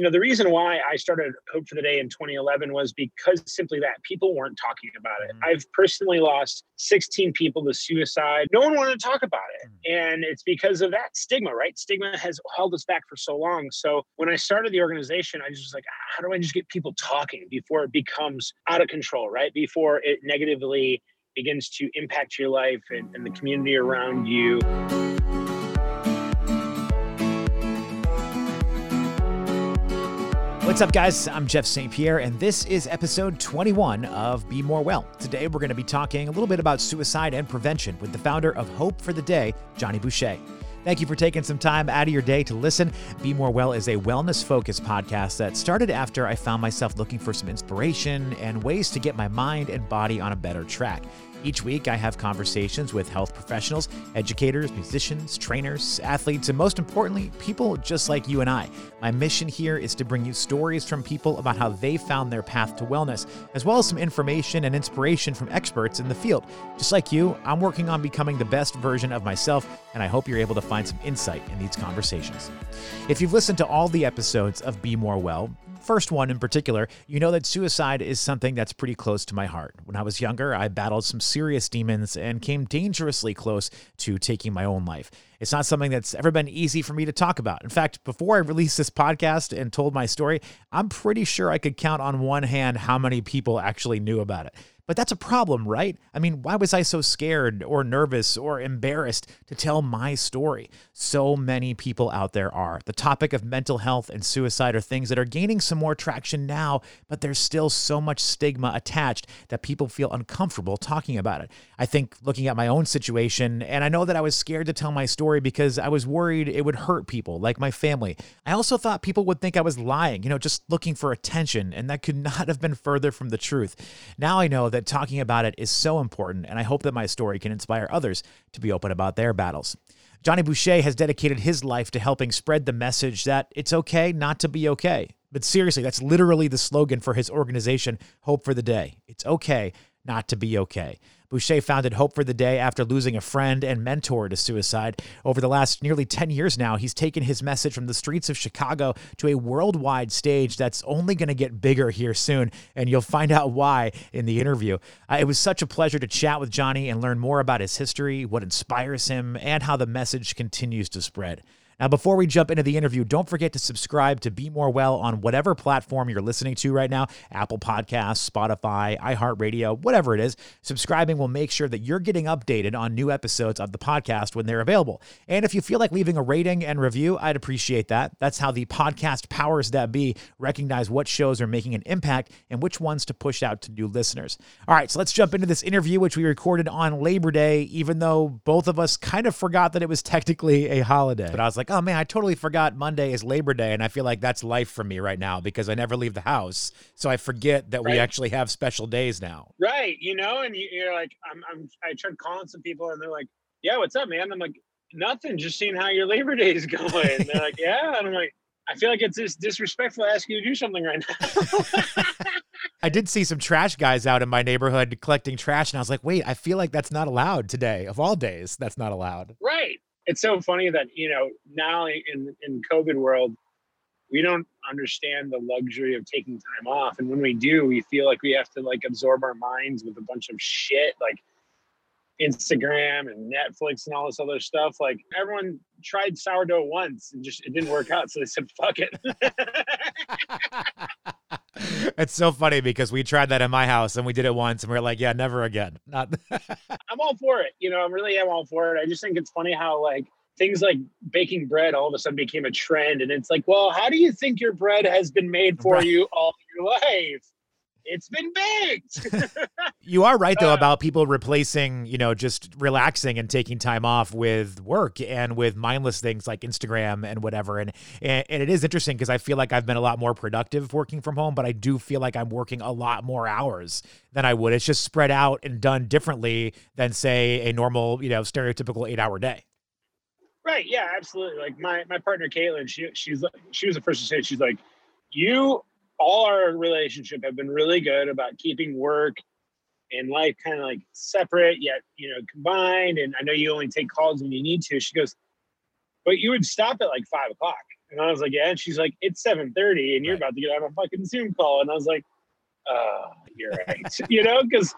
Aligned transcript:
You 0.00 0.04
know, 0.04 0.12
the 0.12 0.20
reason 0.20 0.52
why 0.52 0.78
I 0.88 0.94
started 0.94 1.32
Hope 1.52 1.68
for 1.68 1.74
the 1.74 1.82
Day 1.82 1.98
in 1.98 2.08
2011 2.08 2.72
was 2.72 2.92
because 2.92 3.42
simply 3.46 3.80
that 3.80 4.00
people 4.04 4.32
weren't 4.32 4.56
talking 4.56 4.92
about 4.96 5.16
it. 5.28 5.34
Mm-hmm. 5.34 5.44
I've 5.44 5.64
personally 5.72 6.20
lost 6.20 6.62
16 6.76 7.32
people 7.32 7.64
to 7.64 7.74
suicide. 7.74 8.46
No 8.52 8.60
one 8.60 8.76
wanted 8.76 9.00
to 9.00 9.04
talk 9.04 9.24
about 9.24 9.40
it. 9.60 9.68
Mm-hmm. 9.68 10.12
And 10.12 10.24
it's 10.24 10.44
because 10.44 10.82
of 10.82 10.92
that 10.92 11.16
stigma, 11.16 11.52
right? 11.52 11.76
Stigma 11.76 12.16
has 12.16 12.38
held 12.56 12.74
us 12.74 12.84
back 12.84 13.02
for 13.08 13.16
so 13.16 13.36
long. 13.36 13.70
So 13.72 14.04
when 14.14 14.28
I 14.28 14.36
started 14.36 14.70
the 14.70 14.80
organization, 14.82 15.40
I 15.44 15.50
just 15.50 15.64
was 15.64 15.74
like, 15.74 15.84
how 16.16 16.22
do 16.22 16.32
I 16.32 16.38
just 16.38 16.54
get 16.54 16.68
people 16.68 16.94
talking 16.94 17.48
before 17.50 17.82
it 17.82 17.90
becomes 17.90 18.52
out 18.68 18.80
of 18.80 18.86
control, 18.86 19.28
right? 19.28 19.52
Before 19.52 20.00
it 20.04 20.20
negatively 20.22 21.02
begins 21.34 21.68
to 21.70 21.90
impact 21.94 22.38
your 22.38 22.50
life 22.50 22.84
and, 22.90 23.12
and 23.16 23.26
the 23.26 23.30
community 23.30 23.74
around 23.74 24.26
you. 24.26 24.60
What's 30.78 30.86
up, 30.86 30.92
guys? 30.92 31.26
I'm 31.26 31.48
Jeff 31.48 31.66
St. 31.66 31.92
Pierre, 31.92 32.18
and 32.18 32.38
this 32.38 32.64
is 32.66 32.86
episode 32.86 33.40
21 33.40 34.04
of 34.04 34.48
Be 34.48 34.62
More 34.62 34.80
Well. 34.80 35.08
Today, 35.18 35.48
we're 35.48 35.58
going 35.58 35.70
to 35.70 35.74
be 35.74 35.82
talking 35.82 36.28
a 36.28 36.30
little 36.30 36.46
bit 36.46 36.60
about 36.60 36.80
suicide 36.80 37.34
and 37.34 37.48
prevention 37.48 37.98
with 38.00 38.12
the 38.12 38.18
founder 38.18 38.56
of 38.56 38.68
Hope 38.76 39.00
for 39.00 39.12
the 39.12 39.20
Day, 39.20 39.54
Jonny 39.76 39.98
Boucher. 39.98 40.38
Thank 40.84 41.00
you 41.00 41.06
for 41.08 41.16
taking 41.16 41.42
some 41.42 41.58
time 41.58 41.88
out 41.88 42.06
of 42.06 42.12
your 42.12 42.22
day 42.22 42.44
to 42.44 42.54
listen. 42.54 42.92
Be 43.24 43.34
More 43.34 43.50
Well 43.50 43.72
is 43.72 43.88
a 43.88 43.96
wellness 43.96 44.44
focused 44.44 44.84
podcast 44.84 45.36
that 45.38 45.56
started 45.56 45.90
after 45.90 46.28
I 46.28 46.36
found 46.36 46.62
myself 46.62 46.96
looking 46.96 47.18
for 47.18 47.32
some 47.32 47.48
inspiration 47.48 48.34
and 48.34 48.62
ways 48.62 48.88
to 48.92 49.00
get 49.00 49.16
my 49.16 49.26
mind 49.26 49.70
and 49.70 49.88
body 49.88 50.20
on 50.20 50.30
a 50.30 50.36
better 50.36 50.62
track. 50.62 51.02
Each 51.44 51.62
week, 51.62 51.86
I 51.86 51.94
have 51.94 52.18
conversations 52.18 52.92
with 52.92 53.08
health 53.08 53.32
professionals, 53.32 53.88
educators, 54.14 54.72
musicians, 54.72 55.38
trainers, 55.38 56.00
athletes, 56.00 56.48
and 56.48 56.58
most 56.58 56.78
importantly, 56.78 57.30
people 57.38 57.76
just 57.76 58.08
like 58.08 58.26
you 58.28 58.40
and 58.40 58.50
I. 58.50 58.68
My 59.00 59.12
mission 59.12 59.46
here 59.46 59.76
is 59.76 59.94
to 59.96 60.04
bring 60.04 60.24
you 60.24 60.32
stories 60.32 60.84
from 60.84 61.02
people 61.02 61.38
about 61.38 61.56
how 61.56 61.68
they 61.68 61.96
found 61.96 62.32
their 62.32 62.42
path 62.42 62.74
to 62.76 62.84
wellness, 62.84 63.26
as 63.54 63.64
well 63.64 63.78
as 63.78 63.86
some 63.86 63.98
information 63.98 64.64
and 64.64 64.74
inspiration 64.74 65.32
from 65.32 65.48
experts 65.50 66.00
in 66.00 66.08
the 66.08 66.14
field. 66.14 66.44
Just 66.76 66.90
like 66.90 67.12
you, 67.12 67.36
I'm 67.44 67.60
working 67.60 67.88
on 67.88 68.02
becoming 68.02 68.36
the 68.36 68.44
best 68.44 68.74
version 68.76 69.12
of 69.12 69.24
myself, 69.24 69.66
and 69.94 70.02
I 70.02 70.06
hope 70.06 70.26
you're 70.26 70.38
able 70.38 70.56
to 70.56 70.60
find 70.60 70.88
some 70.88 70.98
insight 71.04 71.42
in 71.52 71.58
these 71.60 71.76
conversations. 71.76 72.50
If 73.08 73.20
you've 73.20 73.32
listened 73.32 73.58
to 73.58 73.66
all 73.66 73.88
the 73.88 74.04
episodes 74.04 74.60
of 74.60 74.82
Be 74.82 74.96
More 74.96 75.18
Well, 75.18 75.50
first 75.88 76.12
one 76.12 76.30
in 76.30 76.38
particular, 76.38 76.86
you 77.06 77.18
know 77.18 77.30
that 77.30 77.46
suicide 77.46 78.02
is 78.02 78.20
something 78.20 78.54
that's 78.54 78.74
pretty 78.74 78.94
close 78.94 79.24
to 79.24 79.34
my 79.34 79.46
heart. 79.46 79.74
When 79.86 79.96
I 79.96 80.02
was 80.02 80.20
younger, 80.20 80.54
I 80.54 80.68
battled 80.68 81.06
some 81.06 81.18
serious 81.18 81.66
demons 81.70 82.14
and 82.14 82.42
came 82.42 82.66
dangerously 82.66 83.32
close 83.32 83.70
to 83.96 84.18
taking 84.18 84.52
my 84.52 84.66
own 84.66 84.84
life. 84.84 85.10
It's 85.40 85.50
not 85.50 85.64
something 85.64 85.90
that's 85.90 86.14
ever 86.14 86.30
been 86.30 86.46
easy 86.46 86.82
for 86.82 86.92
me 86.92 87.06
to 87.06 87.12
talk 87.12 87.38
about. 87.38 87.64
In 87.64 87.70
fact, 87.70 88.04
before 88.04 88.36
I 88.36 88.40
released 88.40 88.76
this 88.76 88.90
podcast 88.90 89.58
and 89.58 89.72
told 89.72 89.94
my 89.94 90.04
story, 90.04 90.42
I'm 90.70 90.90
pretty 90.90 91.24
sure 91.24 91.50
I 91.50 91.56
could 91.56 91.78
count 91.78 92.02
on 92.02 92.20
one 92.20 92.42
hand 92.42 92.76
how 92.76 92.98
many 92.98 93.22
people 93.22 93.58
actually 93.58 93.98
knew 93.98 94.20
about 94.20 94.44
it. 94.44 94.54
But 94.88 94.96
that's 94.96 95.12
a 95.12 95.16
problem, 95.16 95.68
right? 95.68 95.98
I 96.14 96.18
mean, 96.18 96.40
why 96.40 96.56
was 96.56 96.72
I 96.72 96.80
so 96.80 97.02
scared 97.02 97.62
or 97.62 97.84
nervous 97.84 98.38
or 98.38 98.58
embarrassed 98.58 99.30
to 99.48 99.54
tell 99.54 99.82
my 99.82 100.14
story? 100.14 100.70
So 100.94 101.36
many 101.36 101.74
people 101.74 102.10
out 102.10 102.32
there 102.32 102.52
are. 102.54 102.80
The 102.86 102.94
topic 102.94 103.34
of 103.34 103.44
mental 103.44 103.78
health 103.78 104.08
and 104.08 104.24
suicide 104.24 104.74
are 104.74 104.80
things 104.80 105.10
that 105.10 105.18
are 105.18 105.26
gaining 105.26 105.60
some 105.60 105.76
more 105.76 105.94
traction 105.94 106.46
now, 106.46 106.80
but 107.06 107.20
there's 107.20 107.38
still 107.38 107.68
so 107.68 108.00
much 108.00 108.18
stigma 108.18 108.72
attached 108.74 109.26
that 109.48 109.60
people 109.60 109.88
feel 109.88 110.10
uncomfortable 110.10 110.78
talking 110.78 111.18
about 111.18 111.42
it. 111.42 111.50
I 111.78 111.84
think 111.84 112.16
looking 112.22 112.46
at 112.46 112.56
my 112.56 112.66
own 112.66 112.86
situation, 112.86 113.60
and 113.60 113.84
I 113.84 113.90
know 113.90 114.06
that 114.06 114.16
I 114.16 114.22
was 114.22 114.34
scared 114.34 114.68
to 114.68 114.72
tell 114.72 114.90
my 114.90 115.04
story 115.04 115.40
because 115.40 115.78
I 115.78 115.88
was 115.88 116.06
worried 116.06 116.48
it 116.48 116.64
would 116.64 116.76
hurt 116.76 117.06
people, 117.06 117.38
like 117.38 117.60
my 117.60 117.70
family. 117.70 118.16
I 118.46 118.52
also 118.52 118.78
thought 118.78 119.02
people 119.02 119.26
would 119.26 119.42
think 119.42 119.58
I 119.58 119.60
was 119.60 119.78
lying, 119.78 120.22
you 120.22 120.30
know, 120.30 120.38
just 120.38 120.62
looking 120.70 120.94
for 120.94 121.12
attention, 121.12 121.74
and 121.74 121.90
that 121.90 122.00
could 122.00 122.16
not 122.28 122.48
have 122.48 122.58
been 122.58 122.74
further 122.74 123.12
from 123.12 123.28
the 123.28 123.36
truth. 123.36 123.76
Now 124.16 124.40
I 124.40 124.48
know 124.48 124.70
that 124.70 124.77
that 124.78 124.86
talking 124.86 125.18
about 125.18 125.44
it 125.44 125.56
is 125.58 125.70
so 125.70 125.98
important, 125.98 126.46
and 126.48 126.56
I 126.56 126.62
hope 126.62 126.84
that 126.84 126.94
my 126.94 127.06
story 127.06 127.40
can 127.40 127.50
inspire 127.50 127.88
others 127.90 128.22
to 128.52 128.60
be 128.60 128.70
open 128.70 128.92
about 128.92 129.16
their 129.16 129.32
battles. 129.32 129.76
Jonny 130.22 130.42
Boucher 130.42 130.82
has 130.82 130.94
dedicated 130.94 131.40
his 131.40 131.64
life 131.64 131.90
to 131.90 131.98
helping 131.98 132.30
spread 132.30 132.64
the 132.64 132.72
message 132.72 133.24
that 133.24 133.50
it's 133.56 133.72
okay 133.72 134.12
not 134.12 134.38
to 134.40 134.48
be 134.48 134.68
okay. 134.68 135.08
But 135.32 135.44
seriously, 135.44 135.82
that's 135.82 136.00
literally 136.00 136.46
the 136.46 136.58
slogan 136.58 137.00
for 137.00 137.14
his 137.14 137.28
organization, 137.28 137.98
Hope 138.20 138.44
for 138.44 138.54
the 138.54 138.62
Day. 138.62 138.98
It's 139.08 139.26
okay 139.26 139.72
not 140.04 140.28
to 140.28 140.36
be 140.36 140.56
okay. 140.58 141.00
Boucher 141.30 141.60
founded 141.60 141.92
Hope 141.92 142.14
for 142.14 142.24
the 142.24 142.32
Day 142.32 142.58
after 142.58 142.86
losing 142.86 143.14
a 143.14 143.20
friend 143.20 143.62
and 143.62 143.84
mentor 143.84 144.30
to 144.30 144.36
suicide. 144.36 145.02
Over 145.26 145.42
the 145.42 145.48
last 145.48 145.82
nearly 145.82 146.06
10 146.06 146.30
years 146.30 146.56
now, 146.56 146.76
he's 146.76 146.94
taken 146.94 147.22
his 147.22 147.42
message 147.42 147.74
from 147.74 147.86
the 147.86 147.92
streets 147.92 148.30
of 148.30 148.38
Chicago 148.38 148.94
to 149.18 149.28
a 149.28 149.34
worldwide 149.34 150.10
stage 150.10 150.56
that's 150.56 150.82
only 150.84 151.14
going 151.14 151.28
to 151.28 151.34
get 151.34 151.60
bigger 151.60 151.90
here 151.90 152.14
soon, 152.14 152.50
and 152.74 152.88
you'll 152.88 153.02
find 153.02 153.30
out 153.30 153.52
why 153.52 153.92
in 154.10 154.24
the 154.24 154.40
interview. 154.40 154.78
Uh, 155.06 155.18
it 155.20 155.26
was 155.26 155.38
such 155.38 155.60
a 155.60 155.66
pleasure 155.66 155.98
to 155.98 156.06
chat 156.06 156.40
with 156.40 156.48
Jonny 156.48 156.88
and 156.88 157.02
learn 157.02 157.18
more 157.18 157.40
about 157.40 157.60
his 157.60 157.76
history, 157.76 158.24
what 158.24 158.42
inspires 158.42 159.08
him, 159.08 159.36
and 159.36 159.64
how 159.64 159.76
the 159.76 159.84
message 159.86 160.34
continues 160.34 160.88
to 160.88 161.02
spread. 161.02 161.42
Now, 161.80 161.86
before 161.86 162.16
we 162.16 162.26
jump 162.26 162.50
into 162.50 162.64
the 162.64 162.76
interview, 162.76 163.04
don't 163.04 163.28
forget 163.28 163.52
to 163.52 163.58
subscribe 163.60 164.20
to 164.22 164.32
Be 164.32 164.50
More 164.50 164.68
Well 164.68 164.96
on 164.96 165.20
whatever 165.20 165.54
platform 165.54 166.08
you're 166.10 166.20
listening 166.20 166.56
to 166.56 166.72
right 166.72 166.90
now 166.90 167.06
Apple 167.30 167.58
Podcasts, 167.58 168.28
Spotify, 168.28 168.98
iHeartRadio, 168.98 169.78
whatever 169.78 170.12
it 170.12 170.20
is. 170.20 170.36
Subscribing 170.62 171.18
will 171.18 171.28
make 171.28 171.52
sure 171.52 171.68
that 171.68 171.78
you're 171.78 172.00
getting 172.00 172.24
updated 172.24 172.76
on 172.76 172.96
new 172.96 173.12
episodes 173.12 173.60
of 173.60 173.70
the 173.70 173.78
podcast 173.78 174.34
when 174.34 174.46
they're 174.46 174.60
available. 174.60 175.00
And 175.28 175.44
if 175.44 175.54
you 175.54 175.60
feel 175.60 175.78
like 175.78 175.92
leaving 175.92 176.16
a 176.16 176.22
rating 176.22 176.64
and 176.64 176.80
review, 176.80 177.16
I'd 177.20 177.36
appreciate 177.36 177.86
that. 177.88 178.16
That's 178.18 178.38
how 178.38 178.50
the 178.50 178.66
podcast 178.66 179.28
powers 179.28 179.70
that 179.70 179.92
be 179.92 180.16
recognize 180.40 180.90
what 180.90 181.06
shows 181.06 181.40
are 181.40 181.46
making 181.46 181.76
an 181.76 181.84
impact 181.86 182.32
and 182.50 182.60
which 182.60 182.80
ones 182.80 183.04
to 183.04 183.14
push 183.14 183.40
out 183.40 183.62
to 183.62 183.72
new 183.72 183.86
listeners. 183.86 184.36
All 184.66 184.74
right, 184.74 184.90
so 184.90 184.98
let's 184.98 185.12
jump 185.12 185.32
into 185.32 185.46
this 185.46 185.62
interview, 185.62 186.00
which 186.00 186.16
we 186.16 186.24
recorded 186.24 186.66
on 186.66 187.00
Labor 187.00 187.30
Day, 187.30 187.62
even 187.62 188.00
though 188.00 188.40
both 188.44 188.66
of 188.66 188.80
us 188.80 188.96
kind 188.96 189.28
of 189.28 189.36
forgot 189.36 189.74
that 189.74 189.82
it 189.82 189.88
was 189.88 190.02
technically 190.02 190.66
a 190.70 190.80
holiday. 190.80 191.28
But 191.30 191.38
I 191.38 191.44
was 191.44 191.56
like, 191.56 191.67
like, 191.68 191.76
oh 191.76 191.82
man, 191.82 191.96
I 191.96 192.04
totally 192.04 192.34
forgot 192.34 192.76
Monday 192.76 193.12
is 193.12 193.22
Labor 193.22 193.54
Day, 193.54 193.72
and 193.72 193.82
I 193.82 193.88
feel 193.88 194.04
like 194.04 194.20
that's 194.20 194.42
life 194.42 194.70
for 194.70 194.84
me 194.84 194.98
right 195.00 195.18
now 195.18 195.40
because 195.40 195.68
I 195.68 195.74
never 195.74 195.96
leave 195.96 196.14
the 196.14 196.20
house, 196.20 196.72
so 196.94 197.10
I 197.10 197.16
forget 197.16 197.70
that 197.70 197.82
right. 197.82 197.92
we 197.92 197.98
actually 197.98 198.30
have 198.30 198.50
special 198.50 198.86
days 198.86 199.20
now. 199.20 199.52
Right, 199.60 199.96
you 200.00 200.14
know, 200.14 200.42
and 200.42 200.54
you're 200.56 200.94
like, 200.94 201.12
I'm, 201.30 201.42
I'm, 201.50 201.68
I 201.84 201.94
tried 201.94 202.18
calling 202.18 202.48
some 202.48 202.62
people, 202.62 202.90
and 202.90 203.00
they're 203.00 203.10
like, 203.10 203.26
yeah, 203.62 203.76
what's 203.76 203.96
up, 203.96 204.08
man? 204.08 204.32
I'm 204.32 204.38
like, 204.38 204.54
nothing, 204.92 205.38
just 205.38 205.58
seeing 205.58 205.76
how 205.76 205.88
your 205.88 206.06
Labor 206.06 206.34
Day 206.34 206.54
is 206.54 206.66
going. 206.66 207.10
And 207.18 207.26
they're 207.26 207.42
like, 207.42 207.58
yeah, 207.58 207.96
and 207.98 208.08
I'm 208.08 208.14
like. 208.14 208.32
I 208.70 208.74
feel 208.74 208.90
like 208.90 209.00
it's 209.00 209.16
just 209.16 209.40
disrespectful 209.40 210.04
to 210.04 210.10
ask 210.10 210.28
you 210.28 210.42
to 210.42 210.46
do 210.46 210.54
something 210.54 210.84
right 210.84 211.02
now. 211.08 212.34
I 212.82 212.90
did 212.90 213.08
see 213.08 213.24
some 213.24 213.38
trash 213.38 213.76
guys 213.76 214.06
out 214.06 214.20
in 214.20 214.28
my 214.28 214.42
neighborhood 214.42 214.98
collecting 215.00 215.38
trash, 215.38 215.72
and 215.72 215.78
I 215.78 215.80
was 215.80 215.88
like, 215.88 216.04
wait, 216.04 216.22
I 216.28 216.34
feel 216.34 216.58
like 216.58 216.70
that's 216.70 216.90
not 216.90 217.08
allowed 217.08 217.48
today. 217.48 217.86
Of 217.86 217.98
all 217.98 218.14
days, 218.14 218.58
that's 218.58 218.76
not 218.76 218.92
allowed. 218.92 219.36
Right 219.40 219.78
it's 220.08 220.22
so 220.22 220.40
funny 220.40 220.70
that 220.70 220.88
you 220.94 221.08
know 221.10 221.30
now 221.54 221.86
in 221.86 222.34
in 222.42 222.62
COVID 222.72 222.96
world, 222.96 223.36
we 224.10 224.22
don't 224.22 224.46
understand 224.68 225.30
the 225.30 225.38
luxury 225.40 225.94
of 225.94 226.04
taking 226.06 226.40
time 226.40 226.66
off, 226.66 226.98
and 226.98 227.08
when 227.08 227.20
we 227.20 227.34
do, 227.34 227.66
we 227.66 227.82
feel 227.82 228.06
like 228.06 228.22
we 228.22 228.32
have 228.32 228.50
to 228.56 228.62
like 228.62 228.80
absorb 228.86 229.22
our 229.22 229.34
minds 229.34 229.84
with 229.84 229.96
a 229.98 230.02
bunch 230.02 230.30
of 230.30 230.36
shit 230.40 230.94
like 231.00 231.18
Instagram 232.20 233.12
and 233.12 233.30
Netflix 233.32 233.86
and 233.86 233.94
all 233.94 234.06
this 234.06 234.18
other 234.18 234.40
stuff. 234.40 234.78
Like 234.80 234.98
everyone 235.18 235.60
tried 235.84 236.16
sourdough 236.16 236.64
once 236.64 237.12
and 237.12 237.22
just 237.22 237.44
it 237.44 237.52
didn't 237.52 237.70
work 237.70 237.90
out, 237.90 238.10
so 238.10 238.20
they 238.20 238.26
said 238.26 238.48
fuck 238.58 238.78
it. 238.78 238.98
it's 241.98 242.14
so 242.14 242.32
funny 242.32 242.60
because 242.60 242.92
we 242.92 243.02
tried 243.02 243.30
that 243.30 243.42
in 243.42 243.50
my 243.50 243.66
house 243.66 243.96
and 243.96 244.06
we 244.06 244.12
did 244.12 244.24
it 244.24 244.34
once 244.34 244.62
and 244.62 244.70
we 244.70 244.78
are 244.78 244.80
like, 244.80 245.00
yeah, 245.00 245.12
never 245.12 245.44
again. 245.44 245.78
Not 245.86 246.14
I'm 246.30 247.00
all 247.00 247.16
for 247.16 247.40
it. 247.40 247.52
You 247.58 247.70
know, 247.70 247.80
I'm 247.80 247.92
really 247.92 248.18
am 248.18 248.28
all 248.28 248.46
for 248.46 248.76
it. 248.76 248.80
I 248.80 248.86
just 248.86 249.02
think 249.02 249.16
it's 249.16 249.30
funny 249.30 249.52
how 249.52 249.82
like 249.82 250.06
things 250.36 250.62
like 250.62 250.78
baking 251.10 251.46
bread 251.46 251.74
all 251.74 251.88
of 251.88 251.94
a 251.94 251.98
sudden 251.98 252.16
became 252.16 252.44
a 252.44 252.50
trend 252.50 253.02
and 253.02 253.10
it's 253.10 253.30
like, 253.30 253.44
well, 253.46 253.70
how 253.70 253.88
do 253.88 253.96
you 253.96 254.12
think 254.12 254.40
your 254.40 254.52
bread 254.52 254.86
has 254.86 255.10
been 255.10 255.30
made 255.30 255.60
for 255.60 255.74
right. 255.74 255.86
you 255.86 256.08
all 256.12 256.34
your 256.56 256.64
life? 256.64 257.24
It's 257.88 258.08
been 258.08 258.32
baked. 258.32 259.06
you 259.82 260.04
are 260.04 260.18
right 260.18 260.36
though 260.38 260.50
uh, 260.50 260.54
about 260.54 260.80
people 260.80 261.06
replacing, 261.06 261.86
you 261.86 261.98
know, 261.98 262.14
just 262.14 262.54
relaxing 262.58 263.18
and 263.18 263.28
taking 263.28 263.58
time 263.58 263.84
off 263.84 264.14
with 264.14 264.60
work 264.60 265.00
and 265.00 265.36
with 265.36 265.56
mindless 265.56 266.00
things 266.00 266.26
like 266.26 266.40
Instagram 266.40 267.06
and 267.06 267.22
whatever. 267.22 267.58
And 267.58 267.72
and, 268.02 268.24
and 268.28 268.42
it 268.42 268.50
is 268.50 268.64
interesting 268.64 268.96
because 268.96 269.10
I 269.10 269.18
feel 269.18 269.36
like 269.36 269.52
I've 269.52 269.66
been 269.66 269.76
a 269.76 269.80
lot 269.80 269.98
more 269.98 270.14
productive 270.14 270.72
working 270.72 271.00
from 271.00 271.16
home, 271.16 271.34
but 271.34 271.46
I 271.46 271.52
do 271.52 271.78
feel 271.78 272.00
like 272.00 272.16
I'm 272.16 272.28
working 272.28 272.60
a 272.60 272.72
lot 272.72 273.04
more 273.04 273.26
hours 273.26 273.82
than 274.12 274.24
I 274.24 274.34
would. 274.34 274.52
It's 274.52 274.64
just 274.64 274.84
spread 274.84 275.10
out 275.10 275.40
and 275.42 275.60
done 275.60 275.86
differently 275.86 276.54
than 276.76 276.92
say 276.92 277.48
a 277.48 277.52
normal, 277.52 278.02
you 278.02 278.10
know, 278.10 278.22
stereotypical 278.22 278.88
eight 278.88 278.98
hour 278.98 279.18
day. 279.18 279.44
Right. 280.44 280.64
Yeah, 280.66 280.88
absolutely. 280.96 281.38
Like 281.38 281.58
my 281.58 281.84
my 281.88 281.98
partner 281.98 282.28
Caitlin, 282.28 282.68
she 282.68 282.88
she's 282.94 283.24
she 283.50 283.66
was 283.66 283.76
the 283.76 283.82
first 283.82 284.00
to 284.00 284.06
say 284.06 284.22
she's 284.22 284.40
like, 284.40 284.58
you 285.10 285.62
all 285.98 286.26
our 286.26 286.56
relationship 286.56 287.24
have 287.24 287.36
been 287.36 287.50
really 287.50 287.80
good 287.80 288.08
about 288.08 288.38
keeping 288.38 288.76
work 288.76 289.16
and 289.90 290.10
life 290.10 290.36
kind 290.44 290.58
of 290.58 290.64
like 290.64 290.80
separate 290.92 291.58
yet 291.60 291.80
you 291.96 292.08
know 292.08 292.18
combined 292.32 292.98
and 292.98 293.14
i 293.18 293.22
know 293.22 293.32
you 293.32 293.50
only 293.52 293.68
take 293.68 293.88
calls 293.88 294.20
when 294.20 294.30
you 294.30 294.42
need 294.42 294.60
to 294.62 294.78
she 294.78 294.94
goes 294.94 295.14
but 296.04 296.18
you 296.18 296.30
would 296.30 296.44
stop 296.44 296.78
at 296.80 296.88
like 296.88 297.04
five 297.10 297.30
o'clock 297.30 297.56
And 297.90 298.00
I 298.00 298.10
was 298.10 298.20
like, 298.20 298.32
yeah. 298.32 298.48
And 298.48 298.58
she's 298.58 298.78
like, 298.78 298.94
it's 299.00 299.22
7:30 299.22 299.96
and 299.96 300.04
you're 300.04 300.14
right. 300.14 300.22
about 300.22 300.34
to 300.34 300.40
get 300.40 300.50
on 300.50 300.62
a 300.62 300.70
fucking 300.72 301.04
Zoom 301.04 301.34
call. 301.34 301.60
And 301.60 301.70
I 301.70 301.74
was 301.74 301.86
like, 301.86 302.04
uh, 302.70 303.08
you're 303.34 303.52
right. 303.66 303.94
you 304.08 304.22
know, 304.22 304.42
because 304.42 304.74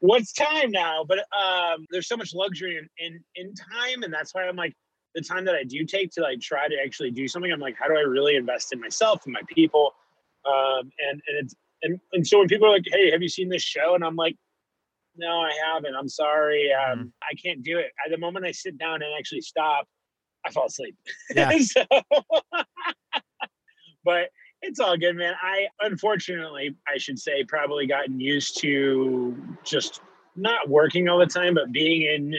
what's 0.00 0.32
time 0.32 0.70
now? 0.70 1.04
But 1.06 1.18
um, 1.18 1.86
there's 1.90 2.08
so 2.08 2.16
much 2.16 2.34
luxury 2.34 2.78
in, 2.78 2.88
in 2.98 3.24
in 3.34 3.54
time, 3.54 4.02
and 4.02 4.12
that's 4.12 4.34
why 4.34 4.46
I'm 4.46 4.56
like, 4.56 4.74
the 5.14 5.22
time 5.22 5.44
that 5.46 5.54
I 5.54 5.64
do 5.64 5.84
take 5.84 6.10
to 6.12 6.20
like 6.20 6.40
try 6.40 6.68
to 6.68 6.76
actually 6.84 7.10
do 7.10 7.26
something, 7.28 7.52
I'm 7.52 7.60
like, 7.60 7.76
how 7.78 7.88
do 7.88 7.96
I 7.96 8.00
really 8.02 8.36
invest 8.36 8.72
in 8.72 8.80
myself 8.80 9.24
and 9.24 9.32
my 9.32 9.42
people? 9.48 9.94
Um, 10.46 10.90
and 10.98 11.22
and 11.26 11.38
it's 11.38 11.54
and, 11.82 12.00
and 12.12 12.26
so 12.26 12.38
when 12.38 12.48
people 12.48 12.66
are 12.66 12.72
like, 12.72 12.86
hey, 12.86 13.10
have 13.10 13.22
you 13.22 13.28
seen 13.28 13.48
this 13.48 13.62
show? 13.62 13.94
And 13.94 14.04
I'm 14.04 14.16
like, 14.16 14.36
no, 15.16 15.40
I 15.40 15.52
haven't. 15.72 15.94
I'm 15.94 16.08
sorry. 16.08 16.70
Um, 16.72 16.98
mm-hmm. 16.98 17.08
I 17.22 17.34
can't 17.42 17.62
do 17.62 17.78
it. 17.78 17.92
At 18.04 18.10
the 18.10 18.18
moment 18.18 18.44
I 18.44 18.52
sit 18.52 18.78
down 18.78 19.02
and 19.02 19.10
actually 19.18 19.40
stop, 19.40 19.86
I 20.44 20.50
fall 20.50 20.66
asleep. 20.66 20.96
Yeah. 21.34 21.56
so, 21.58 21.84
but 24.04 24.30
it's 24.62 24.80
all 24.80 24.96
good, 24.96 25.16
man. 25.16 25.34
I 25.40 25.66
unfortunately, 25.80 26.74
I 26.88 26.98
should 26.98 27.18
say, 27.18 27.44
probably 27.44 27.86
gotten 27.86 28.20
used 28.20 28.60
to 28.60 29.36
just 29.64 30.00
not 30.34 30.68
working 30.68 31.08
all 31.08 31.18
the 31.18 31.26
time, 31.26 31.54
but 31.54 31.72
being 31.72 32.02
in 32.02 32.34